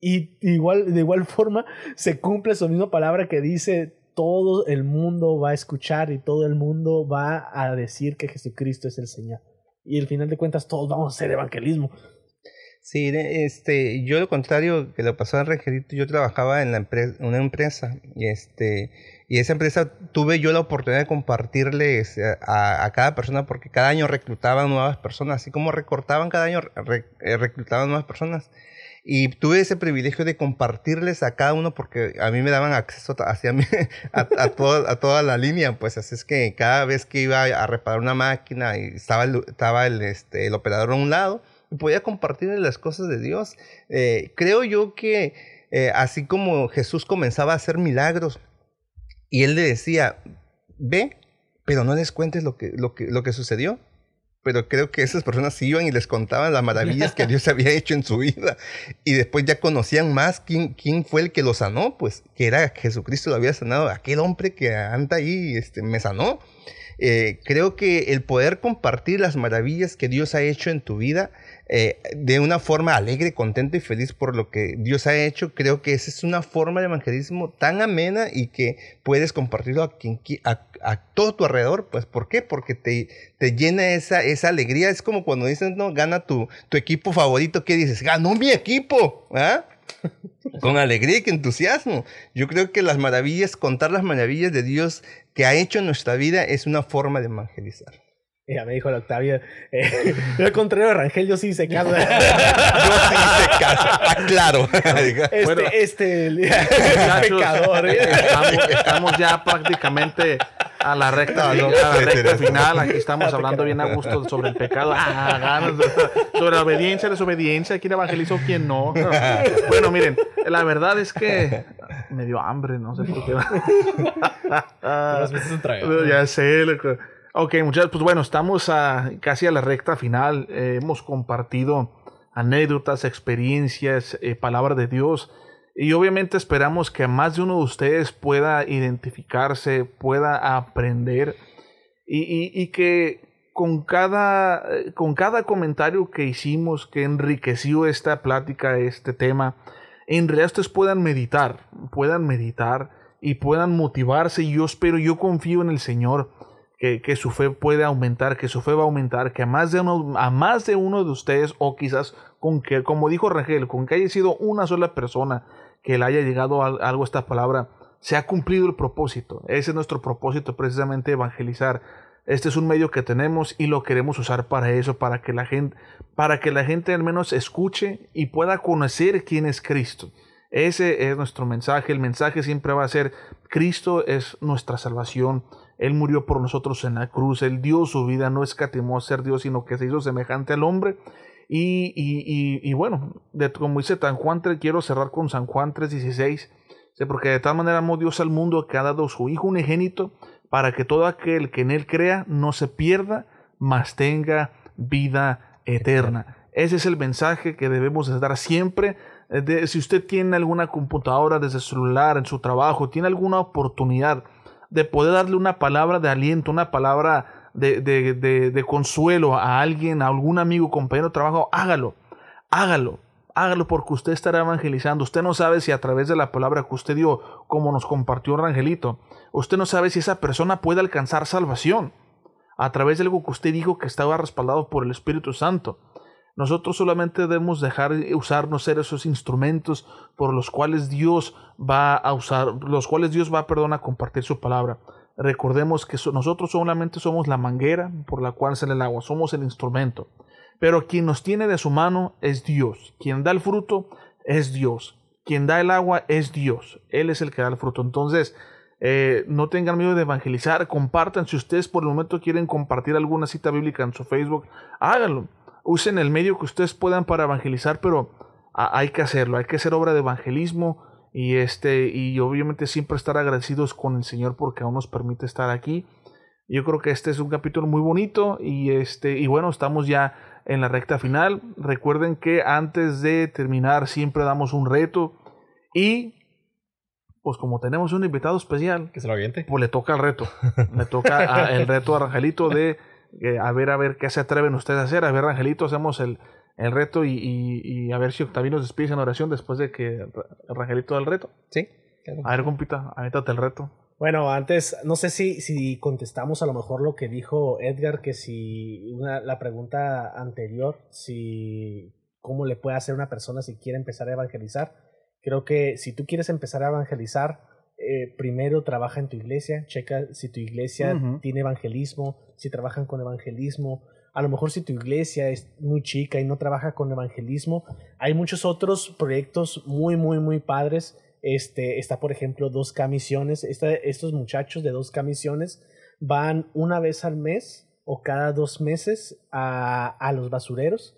Y 0.00 0.38
igual, 0.40 0.94
de 0.94 1.00
igual 1.00 1.24
forma 1.26 1.66
se 1.94 2.18
cumple 2.20 2.54
su 2.54 2.68
misma 2.68 2.90
palabra 2.90 3.28
que 3.28 3.40
dice, 3.40 4.00
todo 4.14 4.66
el 4.66 4.84
mundo 4.84 5.38
va 5.38 5.50
a 5.50 5.54
escuchar 5.54 6.10
y 6.10 6.18
todo 6.18 6.46
el 6.46 6.54
mundo 6.54 7.06
va 7.06 7.50
a 7.52 7.74
decir 7.76 8.16
que 8.16 8.28
Jesucristo 8.28 8.88
es 8.88 8.98
el 8.98 9.06
Señor. 9.06 9.40
Y 9.84 10.00
al 10.00 10.06
final 10.06 10.28
de 10.28 10.36
cuentas 10.36 10.68
todos 10.68 10.88
vamos 10.88 11.12
a 11.12 11.16
hacer 11.16 11.30
evangelismo. 11.30 11.90
Sí, 12.82 13.12
este, 13.14 14.04
yo 14.04 14.20
lo 14.20 14.28
contrario 14.28 14.94
que 14.94 15.02
lo 15.02 15.16
pasó 15.16 15.36
a 15.36 15.44
Rangelito, 15.44 15.94
yo 15.94 16.06
trabajaba 16.06 16.62
en 16.62 16.72
la 16.72 16.78
empresa, 16.78 17.14
una 17.20 17.36
empresa 17.36 17.98
y 18.16 18.26
este, 18.26 18.90
y 19.28 19.38
esa 19.38 19.52
empresa 19.52 19.92
tuve 20.12 20.40
yo 20.40 20.50
la 20.52 20.60
oportunidad 20.60 21.00
de 21.00 21.06
compartirles 21.06 22.18
a, 22.18 22.84
a 22.84 22.90
cada 22.92 23.14
persona 23.14 23.44
porque 23.46 23.68
cada 23.68 23.90
año 23.90 24.06
reclutaban 24.06 24.70
nuevas 24.70 24.96
personas, 24.96 25.42
así 25.42 25.50
como 25.50 25.72
recortaban 25.72 26.30
cada 26.30 26.46
año 26.46 26.60
eh, 27.20 27.36
reclutaban 27.36 27.88
nuevas 27.88 28.06
personas. 28.06 28.50
Y 29.04 29.28
tuve 29.28 29.60
ese 29.60 29.76
privilegio 29.76 30.24
de 30.24 30.36
compartirles 30.36 31.22
a 31.22 31.34
cada 31.34 31.54
uno 31.54 31.74
porque 31.74 32.14
a 32.20 32.30
mí 32.30 32.42
me 32.42 32.50
daban 32.50 32.72
acceso 32.72 33.16
hacia 33.18 33.50
a, 34.12 34.20
a, 34.20 34.44
a 34.44 34.96
toda 34.96 35.22
la 35.22 35.38
línea, 35.38 35.78
pues 35.78 35.96
así 35.96 36.14
es 36.14 36.24
que 36.24 36.54
cada 36.54 36.84
vez 36.84 37.06
que 37.06 37.22
iba 37.22 37.44
a 37.44 37.66
reparar 37.66 38.00
una 38.00 38.14
máquina 38.14 38.76
y 38.76 38.84
estaba 38.94 39.24
el, 39.24 39.42
estaba 39.46 39.86
el, 39.86 40.02
este, 40.02 40.46
el 40.46 40.54
operador 40.54 40.92
a 40.92 40.96
un 40.96 41.10
lado, 41.10 41.42
podía 41.78 42.02
compartir 42.02 42.50
las 42.58 42.78
cosas 42.78 43.08
de 43.08 43.18
Dios. 43.20 43.56
Eh, 43.88 44.32
creo 44.36 44.64
yo 44.64 44.94
que 44.94 45.34
eh, 45.70 45.90
así 45.94 46.26
como 46.26 46.68
Jesús 46.68 47.04
comenzaba 47.04 47.52
a 47.52 47.56
hacer 47.56 47.78
milagros 47.78 48.40
y 49.30 49.44
él 49.44 49.54
le 49.54 49.62
decía, 49.62 50.18
ve, 50.78 51.16
pero 51.64 51.84
no 51.84 51.94
les 51.94 52.10
cuentes 52.10 52.42
lo 52.42 52.56
que, 52.56 52.72
lo 52.76 52.94
que, 52.94 53.06
lo 53.06 53.22
que 53.22 53.32
sucedió. 53.32 53.78
Pero 54.42 54.68
creo 54.68 54.90
que 54.90 55.02
esas 55.02 55.22
personas 55.22 55.60
iban 55.60 55.86
y 55.86 55.90
les 55.90 56.06
contaban 56.06 56.52
las 56.52 56.62
maravillas 56.62 57.14
que 57.14 57.26
Dios 57.28 57.46
había 57.48 57.70
hecho 57.70 57.94
en 57.94 58.02
su 58.02 58.18
vida. 58.18 58.56
Y 59.04 59.12
después 59.12 59.44
ya 59.44 59.60
conocían 59.60 60.14
más 60.14 60.40
quién, 60.40 60.74
quién 60.74 61.04
fue 61.04 61.22
el 61.22 61.32
que 61.32 61.42
lo 61.42 61.54
sanó, 61.54 61.98
pues 61.98 62.22
que 62.34 62.46
era 62.46 62.68
Jesucristo 62.70 63.30
lo 63.30 63.36
había 63.36 63.52
sanado. 63.52 63.88
Aquel 63.88 64.18
hombre 64.20 64.54
que 64.54 64.74
anda 64.74 65.16
ahí 65.16 65.56
este, 65.56 65.82
me 65.82 66.00
sanó. 66.00 66.40
Eh, 67.02 67.40
creo 67.44 67.76
que 67.76 68.12
el 68.12 68.22
poder 68.22 68.60
compartir 68.60 69.20
las 69.20 69.34
maravillas 69.34 69.96
que 69.96 70.08
Dios 70.08 70.34
ha 70.34 70.42
hecho 70.42 70.68
en 70.68 70.82
tu 70.82 70.98
vida 70.98 71.30
eh, 71.72 72.00
de 72.16 72.40
una 72.40 72.58
forma 72.58 72.96
alegre, 72.96 73.32
contenta 73.32 73.76
y 73.76 73.80
feliz 73.80 74.12
por 74.12 74.34
lo 74.34 74.50
que 74.50 74.74
Dios 74.76 75.06
ha 75.06 75.16
hecho, 75.16 75.54
creo 75.54 75.82
que 75.82 75.92
esa 75.92 76.10
es 76.10 76.24
una 76.24 76.42
forma 76.42 76.80
de 76.80 76.86
evangelismo 76.86 77.50
tan 77.50 77.80
amena 77.80 78.26
y 78.32 78.48
que 78.48 78.76
puedes 79.04 79.32
compartirlo 79.32 79.84
a, 79.84 79.96
quien, 79.96 80.18
a, 80.42 80.66
a 80.82 80.96
todo 81.14 81.36
tu 81.36 81.44
alrededor. 81.44 81.88
Pues, 81.88 82.06
¿por 82.06 82.28
qué? 82.28 82.42
Porque 82.42 82.74
te, 82.74 83.08
te 83.38 83.52
llena 83.54 83.90
esa, 83.90 84.20
esa 84.24 84.48
alegría. 84.48 84.90
Es 84.90 85.00
como 85.00 85.24
cuando 85.24 85.46
dices, 85.46 85.70
no, 85.76 85.94
gana 85.94 86.26
tu, 86.26 86.48
tu 86.68 86.76
equipo 86.76 87.12
favorito, 87.12 87.64
¿qué 87.64 87.76
dices? 87.76 88.02
Ganó 88.02 88.34
mi 88.34 88.50
equipo. 88.50 89.28
¿ah? 89.30 89.64
con 90.60 90.76
alegría 90.76 91.22
y 91.24 91.30
entusiasmo. 91.30 92.04
Yo 92.34 92.48
creo 92.48 92.72
que 92.72 92.82
las 92.82 92.98
maravillas, 92.98 93.56
contar 93.56 93.92
las 93.92 94.02
maravillas 94.02 94.50
de 94.52 94.64
Dios 94.64 95.04
que 95.34 95.46
ha 95.46 95.54
hecho 95.54 95.78
en 95.78 95.86
nuestra 95.86 96.16
vida 96.16 96.42
es 96.42 96.66
una 96.66 96.82
forma 96.82 97.20
de 97.20 97.26
evangelizar. 97.26 98.09
Ya 98.46 98.64
me 98.64 98.72
dijo 98.72 98.90
la 98.90 98.98
Octavia. 98.98 99.40
Eh, 99.70 100.14
al 100.38 100.50
contrario 100.52 100.88
de 100.88 100.94
Rangel, 100.94 101.28
yo 101.28 101.36
sí 101.36 101.48
hice 101.48 101.68
caso. 101.68 101.90
yo 101.96 101.96
sí 101.96 103.14
hice 103.14 103.58
caso. 103.60 103.88
Ah, 103.90 104.16
claro. 104.26 104.68
Este, 104.80 105.44
Bueno, 105.44 105.62
este, 105.72 106.26
el, 106.26 106.44
el 106.44 106.50
pecador. 107.28 107.86
Estamos, 107.86 108.68
estamos 108.70 109.12
ya 109.18 109.44
prácticamente 109.44 110.38
a 110.80 110.96
la 110.96 111.10
recta, 111.10 111.54
No, 111.54 111.68
no, 111.70 111.76
a 111.76 111.80
la 111.80 111.92
recta 111.96 112.10
espérate. 112.12 112.46
final. 112.46 112.78
Aquí 112.80 112.96
estamos 112.96 113.32
hablando 113.32 113.64
bien 113.64 113.80
a 113.80 113.94
gusto 113.94 114.28
sobre 114.28 114.48
el 114.48 114.56
pecado. 114.56 114.92
Ah, 114.96 115.70
sobre 116.36 116.56
la 116.56 116.62
obediencia, 116.62 117.08
desobediencia, 117.08 117.78
quién 117.78 117.92
evangelizó, 117.92 118.38
quién 118.46 118.66
no. 118.66 118.92
Bueno, 119.68 119.90
miren, 119.92 120.16
la 120.46 120.64
verdad 120.64 120.98
es 120.98 121.12
que 121.12 121.64
me 122.10 122.24
dio 122.26 122.40
hambre, 122.40 122.78
no 122.78 122.96
sé 122.96 123.04
por 123.04 123.24
qué. 123.24 123.34
Las 124.82 125.30
veces 125.32 125.52
un 125.52 125.60
trago. 125.60 125.86
Pero 125.88 126.04
ya 126.06 126.26
sé, 126.26 126.64
loco. 126.66 126.96
Ok, 127.32 127.54
muchachos, 127.62 127.92
pues 127.92 128.02
bueno, 128.02 128.22
estamos 128.22 128.68
a, 128.68 129.12
casi 129.20 129.46
a 129.46 129.52
la 129.52 129.60
recta 129.60 129.94
final. 129.94 130.48
Eh, 130.50 130.80
hemos 130.82 131.00
compartido 131.00 131.92
anécdotas, 132.32 133.04
experiencias, 133.04 134.18
eh, 134.20 134.34
palabra 134.34 134.74
de 134.74 134.88
Dios. 134.88 135.30
Y 135.76 135.92
obviamente 135.92 136.36
esperamos 136.36 136.90
que 136.90 137.06
más 137.06 137.36
de 137.36 137.42
uno 137.42 137.58
de 137.58 137.62
ustedes 137.62 138.10
pueda 138.10 138.68
identificarse, 138.68 139.84
pueda 139.84 140.56
aprender 140.56 141.36
y, 142.04 142.72
que 142.72 143.48
con 143.52 143.84
cada, 143.84 144.64
eh, 144.68 144.92
con 144.92 145.14
cada 145.14 145.44
comentario 145.44 146.10
que 146.10 146.24
hicimos, 146.24 146.88
que 146.88 147.04
enriqueció 147.04 147.86
esta 147.86 148.22
plática, 148.22 148.78
este 148.78 149.12
tema, 149.12 149.54
en 150.08 150.26
realidad 150.26 150.46
ustedes 150.46 150.68
puedan 150.68 151.00
meditar, 151.04 151.68
puedan 151.92 152.26
meditar 152.26 152.90
y 153.20 153.34
puedan 153.34 153.76
motivarse. 153.76 154.42
Y 154.42 154.54
yo 154.54 154.64
espero, 154.64 154.98
yo 154.98 155.16
confío 155.16 155.62
en 155.62 155.70
el 155.70 155.78
Señor 155.78 156.39
que, 156.80 157.14
su 157.14 157.30
fe 157.30 157.50
puede 157.50 157.84
aumentar, 157.84 158.38
que 158.38 158.48
su 158.48 158.62
fe 158.62 158.72
va 158.72 158.82
a 158.82 158.86
aumentar, 158.86 159.34
que 159.34 159.42
a 159.42 159.46
más 159.46 159.70
de 159.70 159.80
uno, 159.80 160.18
a 160.18 160.30
más 160.30 160.64
de 160.64 160.76
uno 160.76 161.04
de 161.04 161.10
ustedes, 161.10 161.54
o 161.58 161.76
quizás 161.76 162.16
con 162.38 162.62
que, 162.62 162.82
como 162.82 163.10
dijo 163.10 163.28
Rangel, 163.28 163.68
con 163.68 163.84
que 163.84 163.96
haya 163.96 164.08
sido 164.08 164.34
una 164.36 164.66
sola 164.66 164.94
persona 164.94 165.44
que 165.82 165.98
le 165.98 166.06
haya 166.06 166.22
llegado 166.22 166.62
a, 166.62 166.68
algo 166.88 167.04
esta 167.04 167.26
palabra, 167.26 167.68
se 168.00 168.16
ha 168.16 168.26
cumplido 168.26 168.66
el 168.66 168.76
propósito. 168.76 169.42
Ese 169.46 169.72
es 169.72 169.74
nuestro 169.74 170.00
propósito, 170.00 170.56
precisamente 170.56 171.12
evangelizar. 171.12 171.82
Este 172.24 172.48
es 172.48 172.56
un 172.56 172.66
medio 172.66 172.90
que 172.90 173.02
tenemos 173.02 173.54
y 173.58 173.66
lo 173.66 173.82
queremos 173.82 174.18
usar 174.18 174.48
para 174.48 174.70
eso, 174.70 174.96
para 174.96 175.20
que 175.20 175.34
la 175.34 175.44
gente, 175.44 175.76
para 176.14 176.40
que 176.40 176.50
la 176.50 176.64
gente 176.64 176.94
al 176.94 177.02
menos 177.02 177.34
escuche 177.34 178.08
y 178.14 178.26
pueda 178.26 178.58
conocer 178.58 179.24
quién 179.24 179.44
es 179.44 179.60
Cristo. 179.60 180.12
Ese 180.50 181.10
es 181.10 181.16
nuestro 181.18 181.44
mensaje. 181.44 181.92
El 181.92 182.00
mensaje 182.00 182.42
siempre 182.42 182.72
va 182.72 182.84
a 182.84 182.88
ser 182.88 183.12
Cristo 183.50 184.06
es 184.06 184.38
nuestra 184.40 184.78
salvación. 184.78 185.44
Él 185.80 185.94
murió 185.94 186.26
por 186.26 186.42
nosotros 186.42 186.84
en 186.84 186.96
la 186.96 187.08
cruz. 187.08 187.40
Él 187.40 187.62
dio 187.62 187.86
su 187.86 188.04
vida, 188.04 188.28
no 188.28 188.42
escatimó 188.42 188.98
a 188.98 189.00
ser 189.00 189.22
Dios, 189.22 189.42
sino 189.42 189.64
que 189.64 189.78
se 189.78 189.86
hizo 189.86 190.02
semejante 190.02 190.52
al 190.52 190.62
hombre. 190.62 190.98
Y, 191.48 192.74
bueno, 192.74 193.14
de, 193.32 193.50
como 193.50 193.80
dice 193.80 193.96
San 193.96 194.14
Juan 194.16 194.42
3, 194.42 194.58
quiero 194.60 194.82
cerrar 194.82 195.10
con 195.10 195.30
San 195.30 195.46
Juan 195.46 195.72
3:16. 195.72 196.50
¿sí? 196.92 197.04
Porque 197.06 197.30
de 197.30 197.40
tal 197.40 197.56
manera 197.56 197.78
amó 197.78 197.96
Dios 197.96 198.20
al 198.20 198.28
mundo 198.28 198.66
que 198.66 198.76
ha 198.76 198.82
dado 198.82 199.08
su 199.08 199.30
Hijo 199.30 199.48
unigénito 199.48 200.12
para 200.50 200.72
que 200.72 200.84
todo 200.84 201.06
aquel 201.06 201.50
que 201.50 201.62
en 201.62 201.70
Él 201.70 201.86
crea 201.86 202.26
no 202.28 202.52
se 202.52 202.68
pierda, 202.68 203.26
mas 203.58 203.96
tenga 203.96 204.52
vida 204.76 205.60
eterna. 205.64 206.36
Ese 206.52 206.76
es 206.76 206.84
el 206.84 206.98
mensaje 206.98 207.56
que 207.56 207.70
debemos 207.70 208.06
de 208.06 208.20
dar 208.20 208.36
siempre. 208.36 208.98
Eh, 209.30 209.66
si 209.66 209.78
usted 209.78 210.06
tiene 210.06 210.36
alguna 210.36 210.66
computadora 210.66 211.38
desde 211.38 211.60
celular, 211.60 212.18
en 212.18 212.26
su 212.26 212.40
trabajo, 212.40 212.90
tiene 212.90 213.08
alguna 213.08 213.40
oportunidad 213.40 214.24
de 214.70 214.84
poder 214.84 215.12
darle 215.12 215.36
una 215.36 215.58
palabra 215.58 215.98
de 216.00 216.08
aliento, 216.08 216.50
una 216.50 216.70
palabra 216.70 217.50
de, 217.54 217.80
de- 217.80 218.64
consuelo 218.64 219.36
a 219.36 219.60
alguien, 219.60 220.02
a 220.02 220.06
algún 220.06 220.38
amigo, 220.38 220.70
compañero 220.70 221.08
de 221.08 221.12
trabajo, 221.12 221.48
hágalo, 221.52 221.94
hágalo, 222.50 223.00
hágalo 223.34 223.66
porque 223.66 223.94
usted 223.94 224.12
estará 224.12 224.40
evangelizando. 224.40 225.02
Usted 225.04 225.22
no 225.22 225.34
sabe 225.34 225.60
si 225.60 225.72
a 225.72 225.80
través 225.80 226.06
de 226.08 226.16
la 226.16 226.30
palabra 226.30 226.62
que 226.62 226.74
usted 226.74 226.94
dio, 226.94 227.20
como 227.48 227.72
nos 227.72 227.84
compartió 227.86 228.36
Rangelito, 228.36 228.98
usted 229.32 229.56
no 229.56 229.66
sabe 229.66 229.90
si 229.90 229.98
esa 229.98 230.20
persona 230.20 230.60
puede 230.60 230.80
alcanzar 230.80 231.26
salvación 231.26 231.92
a 232.56 232.70
través 232.72 232.98
de 232.98 233.04
algo 233.04 233.24
que 233.24 233.30
usted 233.30 233.52
dijo 233.52 233.78
que 233.78 233.86
estaba 233.86 234.16
respaldado 234.16 234.68
por 234.68 234.84
el 234.84 234.90
Espíritu 234.90 235.32
Santo. 235.32 235.78
Nosotros 236.36 236.76
solamente 236.76 237.22
debemos 237.22 237.60
dejar 237.60 237.92
usarnos 238.14 238.62
ser 238.62 238.78
esos 238.78 239.04
instrumentos 239.06 239.86
por 240.16 240.32
los 240.32 240.50
cuales 240.50 240.88
Dios 240.88 241.34
va 241.58 241.96
a 241.96 242.12
usar, 242.12 242.48
los 242.62 242.86
cuales 242.86 243.10
Dios 243.12 243.32
va, 243.32 243.46
perdón, 243.46 243.72
a 243.72 243.80
compartir 243.80 244.22
su 244.22 244.40
palabra. 244.40 244.78
Recordemos 245.16 245.84
que 245.84 245.98
so- 245.98 246.12
nosotros 246.12 246.50
solamente 246.52 246.98
somos 247.00 247.26
la 247.28 247.36
manguera 247.36 247.90
por 248.06 248.22
la 248.22 248.32
cual 248.32 248.56
sale 248.56 248.72
el 248.72 248.82
agua, 248.82 249.02
somos 249.02 249.34
el 249.34 249.42
instrumento. 249.42 250.08
Pero 250.58 250.86
quien 250.86 251.04
nos 251.06 251.22
tiene 251.22 251.46
de 251.46 251.58
su 251.58 251.70
mano 251.70 252.14
es 252.20 252.44
Dios. 252.44 252.94
Quien 253.00 253.22
da 253.22 253.30
el 253.30 253.40
fruto 253.40 253.88
es 254.24 254.52
Dios. 254.52 254.96
quien 255.22 255.46
da 255.46 255.60
el 255.60 255.70
agua 255.70 256.04
es 256.08 256.32
Dios. 256.32 256.80
Él 256.88 257.08
es 257.10 257.20
el 257.22 257.30
que 257.30 257.42
da 257.42 257.48
el 257.48 257.56
fruto. 257.56 257.82
Entonces, 257.82 258.34
eh, 258.80 259.24
no 259.28 259.48
tengan 259.48 259.76
miedo 259.78 259.94
de 259.94 260.02
evangelizar, 260.02 260.66
compartan. 260.66 261.26
Si 261.28 261.36
ustedes 261.36 261.68
por 261.68 261.84
el 261.84 261.88
momento 261.90 262.20
quieren 262.20 262.46
compartir 262.46 262.96
alguna 262.96 263.26
cita 263.28 263.50
bíblica 263.52 263.84
en 263.84 263.92
su 263.92 264.02
Facebook, 264.04 264.46
háganlo. 264.80 265.28
Usen 265.64 265.98
el 265.98 266.10
medio 266.10 266.38
que 266.38 266.44
ustedes 266.44 266.74
puedan 266.74 267.04
para 267.04 267.24
evangelizar, 267.24 267.80
pero 267.80 268.10
hay 268.52 268.90
que 268.90 269.02
hacerlo, 269.02 269.36
hay 269.36 269.44
que 269.44 269.56
hacer 269.56 269.74
obra 269.74 269.92
de 269.92 270.00
evangelismo 270.00 270.84
y 271.12 271.36
este 271.36 271.88
y 271.88 272.18
obviamente 272.20 272.66
siempre 272.66 272.96
estar 272.96 273.16
agradecidos 273.16 273.74
con 273.74 273.96
el 273.96 274.04
Señor 274.04 274.36
porque 274.36 274.64
aún 274.64 274.74
nos 274.74 274.86
permite 274.86 275.26
estar 275.26 275.50
aquí. 275.50 275.86
Yo 276.48 276.64
creo 276.64 276.80
que 276.80 276.90
este 276.90 277.10
es 277.10 277.20
un 277.20 277.28
capítulo 277.28 277.66
muy 277.66 277.80
bonito 277.80 278.38
y 278.40 278.70
este 278.70 279.18
y 279.18 279.26
bueno, 279.26 279.50
estamos 279.50 279.86
ya 279.86 280.14
en 280.46 280.60
la 280.60 280.68
recta 280.68 280.98
final. 280.98 281.42
Recuerden 281.56 282.16
que 282.16 282.42
antes 282.42 283.02
de 283.02 283.28
terminar 283.28 283.86
siempre 283.86 284.24
damos 284.24 284.52
un 284.52 284.68
reto 284.68 285.14
y 285.74 286.16
pues 287.22 287.36
como 287.36 287.60
tenemos 287.60 287.92
un 287.92 288.04
invitado 288.04 288.36
especial, 288.36 288.90
que 288.92 289.00
se 289.00 289.06
lo 289.06 289.12
aviente. 289.12 289.44
Pues 289.48 289.60
le 289.60 289.68
toca 289.68 289.92
el 289.92 289.98
reto. 289.98 290.26
le 290.74 290.86
toca 290.86 291.50
el 291.50 291.66
reto 291.66 291.94
a 291.94 292.00
Rangelito 292.00 292.48
de 292.48 292.78
eh, 293.20 293.38
a 293.38 293.50
ver 293.52 293.70
a 293.70 293.76
ver 293.76 293.96
qué 293.96 294.10
se 294.10 294.20
atreven 294.20 294.54
ustedes 294.54 294.80
a 294.80 294.84
hacer. 294.84 295.04
A 295.04 295.12
ver, 295.12 295.24
Rangelito, 295.24 295.64
hacemos 295.64 296.00
el, 296.00 296.18
el 296.56 296.72
reto 296.72 297.04
y, 297.04 297.18
y, 297.64 297.92
a 297.92 297.98
ver 297.98 298.12
si 298.12 298.22
Octavio 298.22 298.50
nos 298.50 298.62
despide 298.62 298.92
en 298.92 298.98
oración 298.98 299.30
después 299.30 299.58
de 299.58 299.72
que 299.72 300.06
Rangelito 300.48 300.94
da 300.94 301.00
el 301.00 301.06
reto. 301.06 301.30
Sí. 301.50 301.68
A 302.24 302.36
ver, 302.36 302.44
compita, 302.44 302.92
avéntate 302.96 303.30
el 303.32 303.36
reto. 303.36 303.70
Bueno, 303.98 304.30
antes, 304.30 304.76
no 304.84 304.96
sé 304.96 305.10
si, 305.10 305.42
si 305.42 305.78
contestamos 305.78 306.42
a 306.42 306.46
lo 306.46 306.54
mejor 306.54 306.80
lo 306.80 306.94
que 306.94 307.08
dijo 307.08 307.60
Edgar, 307.60 308.00
que 308.00 308.14
si 308.14 308.90
una, 308.92 309.20
la 309.20 309.38
pregunta 309.38 310.10
anterior, 310.18 310.78
si 310.90 311.94
cómo 312.20 312.46
le 312.46 312.56
puede 312.56 312.76
hacer 312.76 312.94
una 312.94 313.08
persona 313.08 313.42
si 313.42 313.56
quiere 313.56 313.78
empezar 313.78 314.08
a 314.08 314.12
evangelizar. 314.12 314.74
Creo 315.22 315.44
que 315.44 315.76
si 315.76 315.94
tú 315.94 316.06
quieres 316.06 316.30
empezar 316.30 316.62
a 316.62 316.68
evangelizar, 316.68 317.40
eh, 317.76 318.14
primero 318.16 318.62
trabaja 318.62 319.00
en 319.00 319.08
tu 319.08 319.16
iglesia, 319.16 319.64
checa 319.66 320.12
si 320.12 320.30
tu 320.30 320.40
iglesia 320.40 320.98
tiene 321.20 321.40
evangelismo, 321.40 322.29
si 322.40 322.48
trabajan 322.48 322.86
con 322.86 323.02
evangelismo. 323.02 323.82
A 324.14 324.22
lo 324.22 324.30
mejor 324.30 324.50
si 324.50 324.62
tu 324.62 324.72
iglesia 324.72 325.28
es 325.28 325.52
muy 325.60 325.82
chica 325.82 326.18
y 326.18 326.24
no 326.24 326.38
trabaja 326.38 326.72
con 326.72 326.90
evangelismo, 326.90 327.64
hay 327.98 328.14
muchos 328.14 328.46
otros 328.46 328.96
proyectos 328.98 329.62
muy, 329.66 329.96
muy, 329.96 330.18
muy 330.18 330.40
padres 330.40 330.98
este, 331.22 331.78
está, 331.78 332.00
por 332.00 332.12
ejemplo, 332.12 332.50
2K 332.50 332.88
Misiones. 332.88 333.44
estos 333.44 334.14
muchachos 334.14 334.62
de 334.62 334.72
2K 334.72 335.04
Misiones 335.04 335.62
van 336.00 336.50
una 336.54 336.80
vez 336.80 337.04
al 337.04 337.16
mes 337.16 337.68
o 337.84 338.00
cada 338.02 338.32
dos 338.32 338.62
meses 338.62 339.20
a, 339.30 339.88
a 339.88 340.12
los 340.12 340.30
basureros 340.30 340.96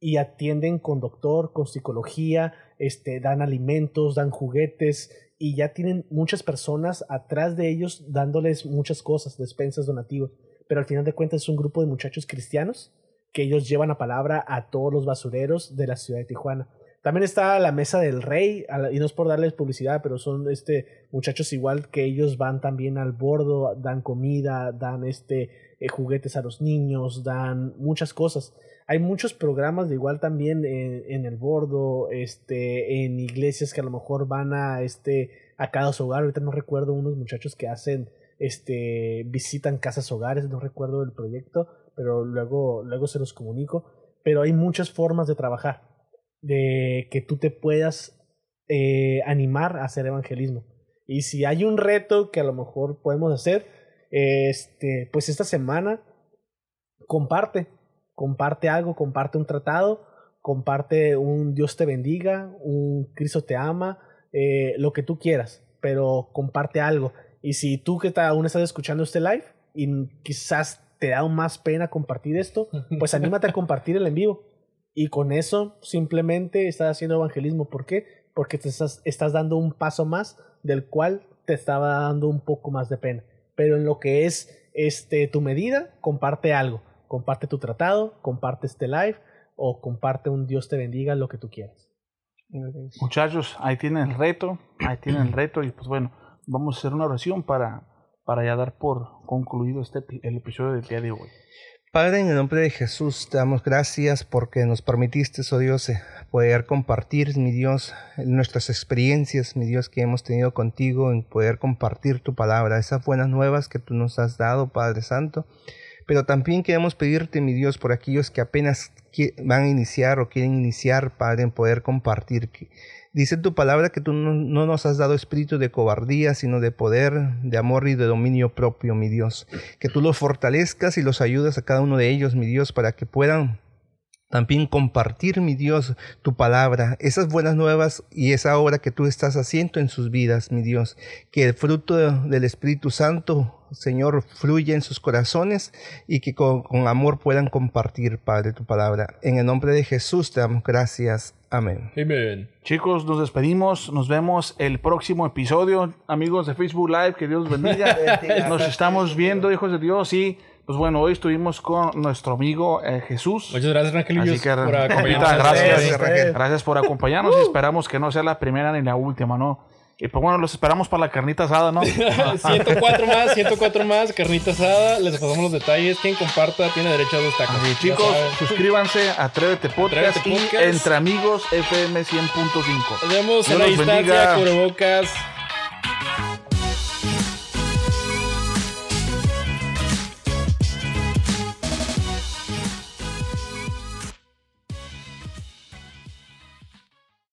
y 0.00 0.16
atienden 0.16 0.80
con 0.80 0.98
doctor, 0.98 1.52
con 1.52 1.68
psicología, 1.68 2.54
este, 2.78 3.20
dan 3.20 3.42
alimentos, 3.42 4.16
dan 4.16 4.30
juguetes 4.30 5.12
y 5.38 5.54
ya 5.54 5.72
tienen 5.72 6.04
muchas 6.10 6.42
personas 6.42 7.04
atrás 7.08 7.56
de 7.56 7.70
ellos 7.70 8.12
dándoles 8.12 8.66
muchas 8.66 9.02
cosas, 9.02 9.38
despensas, 9.38 9.86
donativos. 9.86 10.32
Pero 10.70 10.78
al 10.78 10.86
final 10.86 11.04
de 11.04 11.14
cuentas 11.14 11.42
es 11.42 11.48
un 11.48 11.56
grupo 11.56 11.80
de 11.80 11.88
muchachos 11.88 12.28
cristianos 12.28 12.92
que 13.32 13.42
ellos 13.42 13.68
llevan 13.68 13.90
a 13.90 13.98
palabra 13.98 14.44
a 14.46 14.70
todos 14.70 14.92
los 14.92 15.04
basureros 15.04 15.74
de 15.74 15.88
la 15.88 15.96
ciudad 15.96 16.20
de 16.20 16.26
Tijuana. 16.26 16.68
También 17.02 17.24
está 17.24 17.58
la 17.58 17.72
mesa 17.72 17.98
del 17.98 18.22
rey, 18.22 18.64
y 18.92 18.98
no 19.00 19.04
es 19.04 19.12
por 19.12 19.26
darles 19.26 19.52
publicidad, 19.52 20.00
pero 20.00 20.16
son 20.16 20.48
este 20.48 21.08
muchachos 21.10 21.52
igual 21.52 21.88
que 21.88 22.04
ellos 22.04 22.38
van 22.38 22.60
también 22.60 22.98
al 22.98 23.10
bordo, 23.10 23.74
dan 23.74 24.00
comida, 24.00 24.70
dan 24.70 25.02
este 25.02 25.50
eh, 25.80 25.88
juguetes 25.88 26.36
a 26.36 26.42
los 26.42 26.60
niños, 26.60 27.24
dan 27.24 27.74
muchas 27.78 28.14
cosas. 28.14 28.54
Hay 28.86 29.00
muchos 29.00 29.34
programas 29.34 29.88
de 29.88 29.96
igual 29.96 30.20
también 30.20 30.64
en, 30.64 31.26
el 31.26 31.36
bordo, 31.36 32.10
este, 32.12 33.04
en 33.04 33.18
iglesias 33.18 33.74
que 33.74 33.80
a 33.80 33.84
lo 33.84 33.90
mejor 33.90 34.28
van 34.28 34.52
a 34.54 34.82
este 34.82 35.32
a 35.56 35.72
cada 35.72 35.90
hogar. 35.90 36.22
Ahorita 36.22 36.40
no 36.40 36.52
recuerdo 36.52 36.92
unos 36.92 37.16
muchachos 37.16 37.56
que 37.56 37.66
hacen 37.66 38.08
este 38.40 39.24
visitan 39.26 39.78
casas 39.78 40.10
hogares, 40.10 40.48
no 40.48 40.58
recuerdo 40.58 41.04
el 41.04 41.12
proyecto, 41.12 41.68
pero 41.94 42.24
luego 42.24 42.82
luego 42.82 43.06
se 43.06 43.20
los 43.20 43.32
comunico. 43.32 43.84
Pero 44.24 44.42
hay 44.42 44.52
muchas 44.52 44.90
formas 44.90 45.28
de 45.28 45.36
trabajar 45.36 45.82
de 46.42 47.08
que 47.10 47.20
tú 47.20 47.38
te 47.38 47.50
puedas 47.50 48.18
eh, 48.68 49.20
animar 49.26 49.76
a 49.76 49.84
hacer 49.84 50.06
evangelismo. 50.06 50.64
Y 51.06 51.22
si 51.22 51.44
hay 51.44 51.64
un 51.64 51.76
reto 51.76 52.30
que 52.30 52.40
a 52.40 52.44
lo 52.44 52.52
mejor 52.52 53.02
podemos 53.02 53.32
hacer, 53.32 53.66
este, 54.10 55.08
pues 55.12 55.28
esta 55.28 55.44
semana 55.44 56.02
comparte, 57.06 57.66
comparte 58.14 58.68
algo, 58.68 58.94
comparte 58.94 59.38
un 59.38 59.46
tratado, 59.46 60.06
comparte 60.40 61.16
un 61.16 61.54
Dios 61.54 61.76
te 61.76 61.86
bendiga, 61.86 62.54
un 62.60 63.12
Cristo 63.14 63.42
te 63.42 63.56
ama, 63.56 63.98
eh, 64.32 64.74
lo 64.78 64.92
que 64.92 65.02
tú 65.02 65.18
quieras, 65.18 65.64
pero 65.80 66.30
comparte 66.32 66.80
algo. 66.80 67.12
Y 67.42 67.54
si 67.54 67.78
tú 67.78 67.98
que 67.98 68.12
aún 68.20 68.46
estás 68.46 68.62
escuchando 68.62 69.02
este 69.02 69.20
live 69.20 69.44
y 69.74 70.06
quizás 70.22 70.84
te 70.98 71.08
da 71.08 71.26
más 71.26 71.58
pena 71.58 71.88
compartir 71.88 72.36
esto, 72.36 72.68
pues 72.98 73.14
anímate 73.14 73.46
a 73.46 73.52
compartir 73.52 73.96
el 73.96 74.06
en 74.06 74.14
vivo. 74.14 74.44
Y 74.94 75.08
con 75.08 75.32
eso 75.32 75.78
simplemente 75.82 76.68
estás 76.68 76.90
haciendo 76.90 77.16
evangelismo. 77.16 77.70
¿Por 77.70 77.86
qué? 77.86 78.26
Porque 78.34 78.58
te 78.58 78.68
estás, 78.68 79.00
estás 79.04 79.32
dando 79.32 79.56
un 79.56 79.72
paso 79.72 80.04
más 80.04 80.36
del 80.62 80.86
cual 80.86 81.22
te 81.46 81.54
estaba 81.54 82.00
dando 82.00 82.28
un 82.28 82.40
poco 82.40 82.70
más 82.70 82.88
de 82.88 82.98
pena. 82.98 83.24
Pero 83.54 83.76
en 83.76 83.84
lo 83.84 83.98
que 83.98 84.26
es 84.26 84.70
este, 84.74 85.26
tu 85.26 85.40
medida, 85.40 85.94
comparte 86.00 86.52
algo. 86.52 86.82
Comparte 87.08 87.46
tu 87.46 87.58
tratado, 87.58 88.20
comparte 88.20 88.66
este 88.66 88.86
live 88.86 89.16
o 89.56 89.80
comparte 89.80 90.30
un 90.30 90.46
Dios 90.46 90.68
te 90.68 90.76
bendiga, 90.76 91.14
lo 91.14 91.28
que 91.28 91.38
tú 91.38 91.50
quieras. 91.50 91.90
Muchachos, 93.00 93.56
ahí 93.60 93.76
tienen 93.76 94.10
el 94.10 94.16
reto, 94.16 94.58
ahí 94.80 94.96
tienen 94.96 95.22
el 95.22 95.32
reto 95.32 95.62
y 95.62 95.70
pues 95.70 95.86
bueno, 95.86 96.12
vamos 96.50 96.76
a 96.76 96.78
hacer 96.80 96.94
una 96.94 97.06
oración 97.06 97.42
para, 97.42 97.84
para 98.24 98.44
ya 98.44 98.56
dar 98.56 98.76
por 98.76 99.24
concluido 99.24 99.80
este, 99.80 100.00
el 100.22 100.36
episodio 100.36 100.72
del 100.72 100.82
día 100.82 101.00
de 101.00 101.12
hoy. 101.12 101.28
Padre, 101.92 102.20
en 102.20 102.28
el 102.28 102.36
nombre 102.36 102.60
de 102.60 102.70
Jesús, 102.70 103.28
te 103.30 103.38
damos 103.38 103.64
gracias 103.64 104.22
porque 104.22 104.64
nos 104.64 104.80
permitiste, 104.80 105.42
oh 105.50 105.58
Dios, 105.58 105.88
eh, 105.88 106.00
poder 106.30 106.66
compartir, 106.66 107.36
mi 107.36 107.50
Dios, 107.50 107.94
nuestras 108.16 108.68
experiencias, 108.68 109.56
mi 109.56 109.66
Dios, 109.66 109.88
que 109.88 110.02
hemos 110.02 110.22
tenido 110.22 110.54
contigo, 110.54 111.10
en 111.10 111.24
poder 111.24 111.58
compartir 111.58 112.20
tu 112.20 112.34
palabra, 112.34 112.78
esas 112.78 113.04
buenas 113.04 113.28
nuevas 113.28 113.68
que 113.68 113.80
tú 113.80 113.94
nos 113.94 114.20
has 114.20 114.38
dado, 114.38 114.68
Padre 114.68 115.02
Santo. 115.02 115.46
Pero 116.06 116.26
también 116.26 116.62
queremos 116.62 116.94
pedirte, 116.94 117.40
mi 117.40 117.54
Dios, 117.54 117.78
por 117.78 117.92
aquellos 117.92 118.30
que 118.30 118.40
apenas 118.40 118.92
van 119.44 119.64
a 119.64 119.68
iniciar 119.68 120.20
o 120.20 120.28
quieren 120.28 120.54
iniciar, 120.54 121.16
Padre, 121.16 121.42
en 121.42 121.50
poder 121.50 121.82
compartir. 121.82 122.50
Dice 123.12 123.36
tu 123.36 123.54
palabra 123.54 123.90
que 123.90 124.00
tú 124.00 124.12
no, 124.12 124.66
nos 124.66 124.86
has 124.86 124.96
dado 124.96 125.14
espíritu 125.14 125.58
de 125.58 125.70
cobardía, 125.70 126.34
sino 126.34 126.60
de 126.60 126.70
poder, 126.70 127.34
de 127.42 127.58
amor 127.58 127.88
y 127.88 127.94
de 127.94 128.04
dominio 128.04 128.54
propio, 128.54 128.94
mi 128.94 129.08
Dios. 129.08 129.46
Que 129.78 129.88
tú 129.88 130.00
los 130.00 130.16
fortalezcas 130.16 130.96
y 130.96 131.02
los 131.02 131.20
ayudas 131.20 131.58
a 131.58 131.62
cada 131.62 131.80
uno 131.80 131.96
de 131.96 132.08
ellos, 132.08 132.34
mi 132.34 132.46
Dios, 132.46 132.72
para 132.72 132.92
que 132.92 133.06
puedan 133.06 133.60
también 134.28 134.66
compartir, 134.66 135.40
mi 135.40 135.56
Dios, 135.56 135.96
tu 136.22 136.36
palabra, 136.36 136.96
esas 137.00 137.28
buenas 137.28 137.56
nuevas 137.56 138.04
y 138.12 138.32
esa 138.32 138.56
obra 138.58 138.78
que 138.78 138.92
tú 138.92 139.06
estás 139.06 139.36
haciendo 139.36 139.80
en 139.80 139.88
sus 139.88 140.12
vidas, 140.12 140.52
mi 140.52 140.62
Dios. 140.62 140.96
Que 141.32 141.44
el 141.44 141.54
fruto 141.54 141.96
del 141.96 142.44
Espíritu 142.44 142.90
Santo 142.90 143.56
Señor, 143.72 144.22
fluye 144.22 144.74
en 144.74 144.82
sus 144.82 145.00
corazones 145.00 145.72
y 146.06 146.20
que 146.20 146.34
con, 146.34 146.64
amor 146.88 147.18
puedan 147.18 147.48
compartir, 147.48 148.18
Padre, 148.18 148.52
tu 148.52 148.64
palabra. 148.64 149.18
En 149.22 149.38
el 149.38 149.46
nombre 149.46 149.72
de 149.72 149.84
Jesús 149.84 150.32
te 150.32 150.40
damos 150.40 150.62
gracias. 150.62 151.34
Amén. 151.52 151.90
Amén. 152.00 152.48
Chicos, 152.62 153.04
nos 153.04 153.18
despedimos. 153.18 153.92
Nos 153.92 154.06
vemos 154.06 154.54
el 154.58 154.78
próximo 154.78 155.26
episodio. 155.26 155.92
Amigos 156.06 156.46
de 156.46 156.54
Facebook 156.54 156.88
Live, 156.88 157.14
que 157.14 157.26
Dios 157.26 157.50
bendiga. 157.50 157.98
nos 158.48 158.62
estamos 158.62 159.16
viendo, 159.16 159.50
hijos 159.50 159.72
de 159.72 159.78
Dios. 159.78 160.12
Y 160.12 160.38
pues 160.64 160.78
bueno, 160.78 161.00
hoy 161.00 161.12
estuvimos 161.12 161.60
con 161.60 161.90
nuestro 162.00 162.34
amigo 162.34 162.80
eh, 162.84 163.02
Jesús. 163.04 163.50
Muchas 163.52 163.70
gracias, 163.70 163.92
Raquel, 163.92 164.18
por 164.18 164.76
acompañarnos. 164.76 165.32
Gracias, 165.34 166.32
gracias 166.32 166.62
por 166.62 166.78
acompañarnos 166.78 167.34
y 167.36 167.42
esperamos 167.42 167.88
que 167.88 167.98
no 167.98 168.12
sea 168.12 168.22
la 168.22 168.38
primera 168.38 168.72
ni 168.72 168.82
la 168.82 168.94
última, 168.94 169.36
¿no? 169.36 169.69
Y 170.02 170.08
pues 170.08 170.22
bueno, 170.22 170.38
los 170.38 170.52
esperamos 170.52 170.88
para 170.88 171.02
la 171.02 171.10
carnita 171.10 171.44
asada, 171.44 171.72
¿no? 171.72 171.82
104 171.84 173.06
más, 173.06 173.34
104 173.34 173.84
más, 173.84 174.12
carnita 174.14 174.52
asada. 174.52 174.98
Les 174.98 175.12
pasamos 175.14 175.38
los 175.38 175.52
detalles. 175.52 175.98
Quien 175.98 176.14
comparta 176.14 176.68
tiene 176.70 176.90
derecho 176.90 177.18
a 177.18 177.20
dos 177.20 177.36
tacos. 177.36 177.56
chicos, 177.80 178.16
suscríbanse 178.38 179.10
Atrévete 179.10 179.68
Podcast, 179.68 180.16
Atrévete 180.16 180.30
Podcast. 180.30 180.56
y 180.56 180.70
Entre 180.70 180.94
Amigos 180.94 181.42
FM 181.52 182.00
100.5. 182.02 183.02
Nos 183.02 183.12
vemos 183.12 183.48
en 183.48 183.58
la 183.58 183.64
distancia, 183.66 184.34
cubrebocas. 184.36 185.10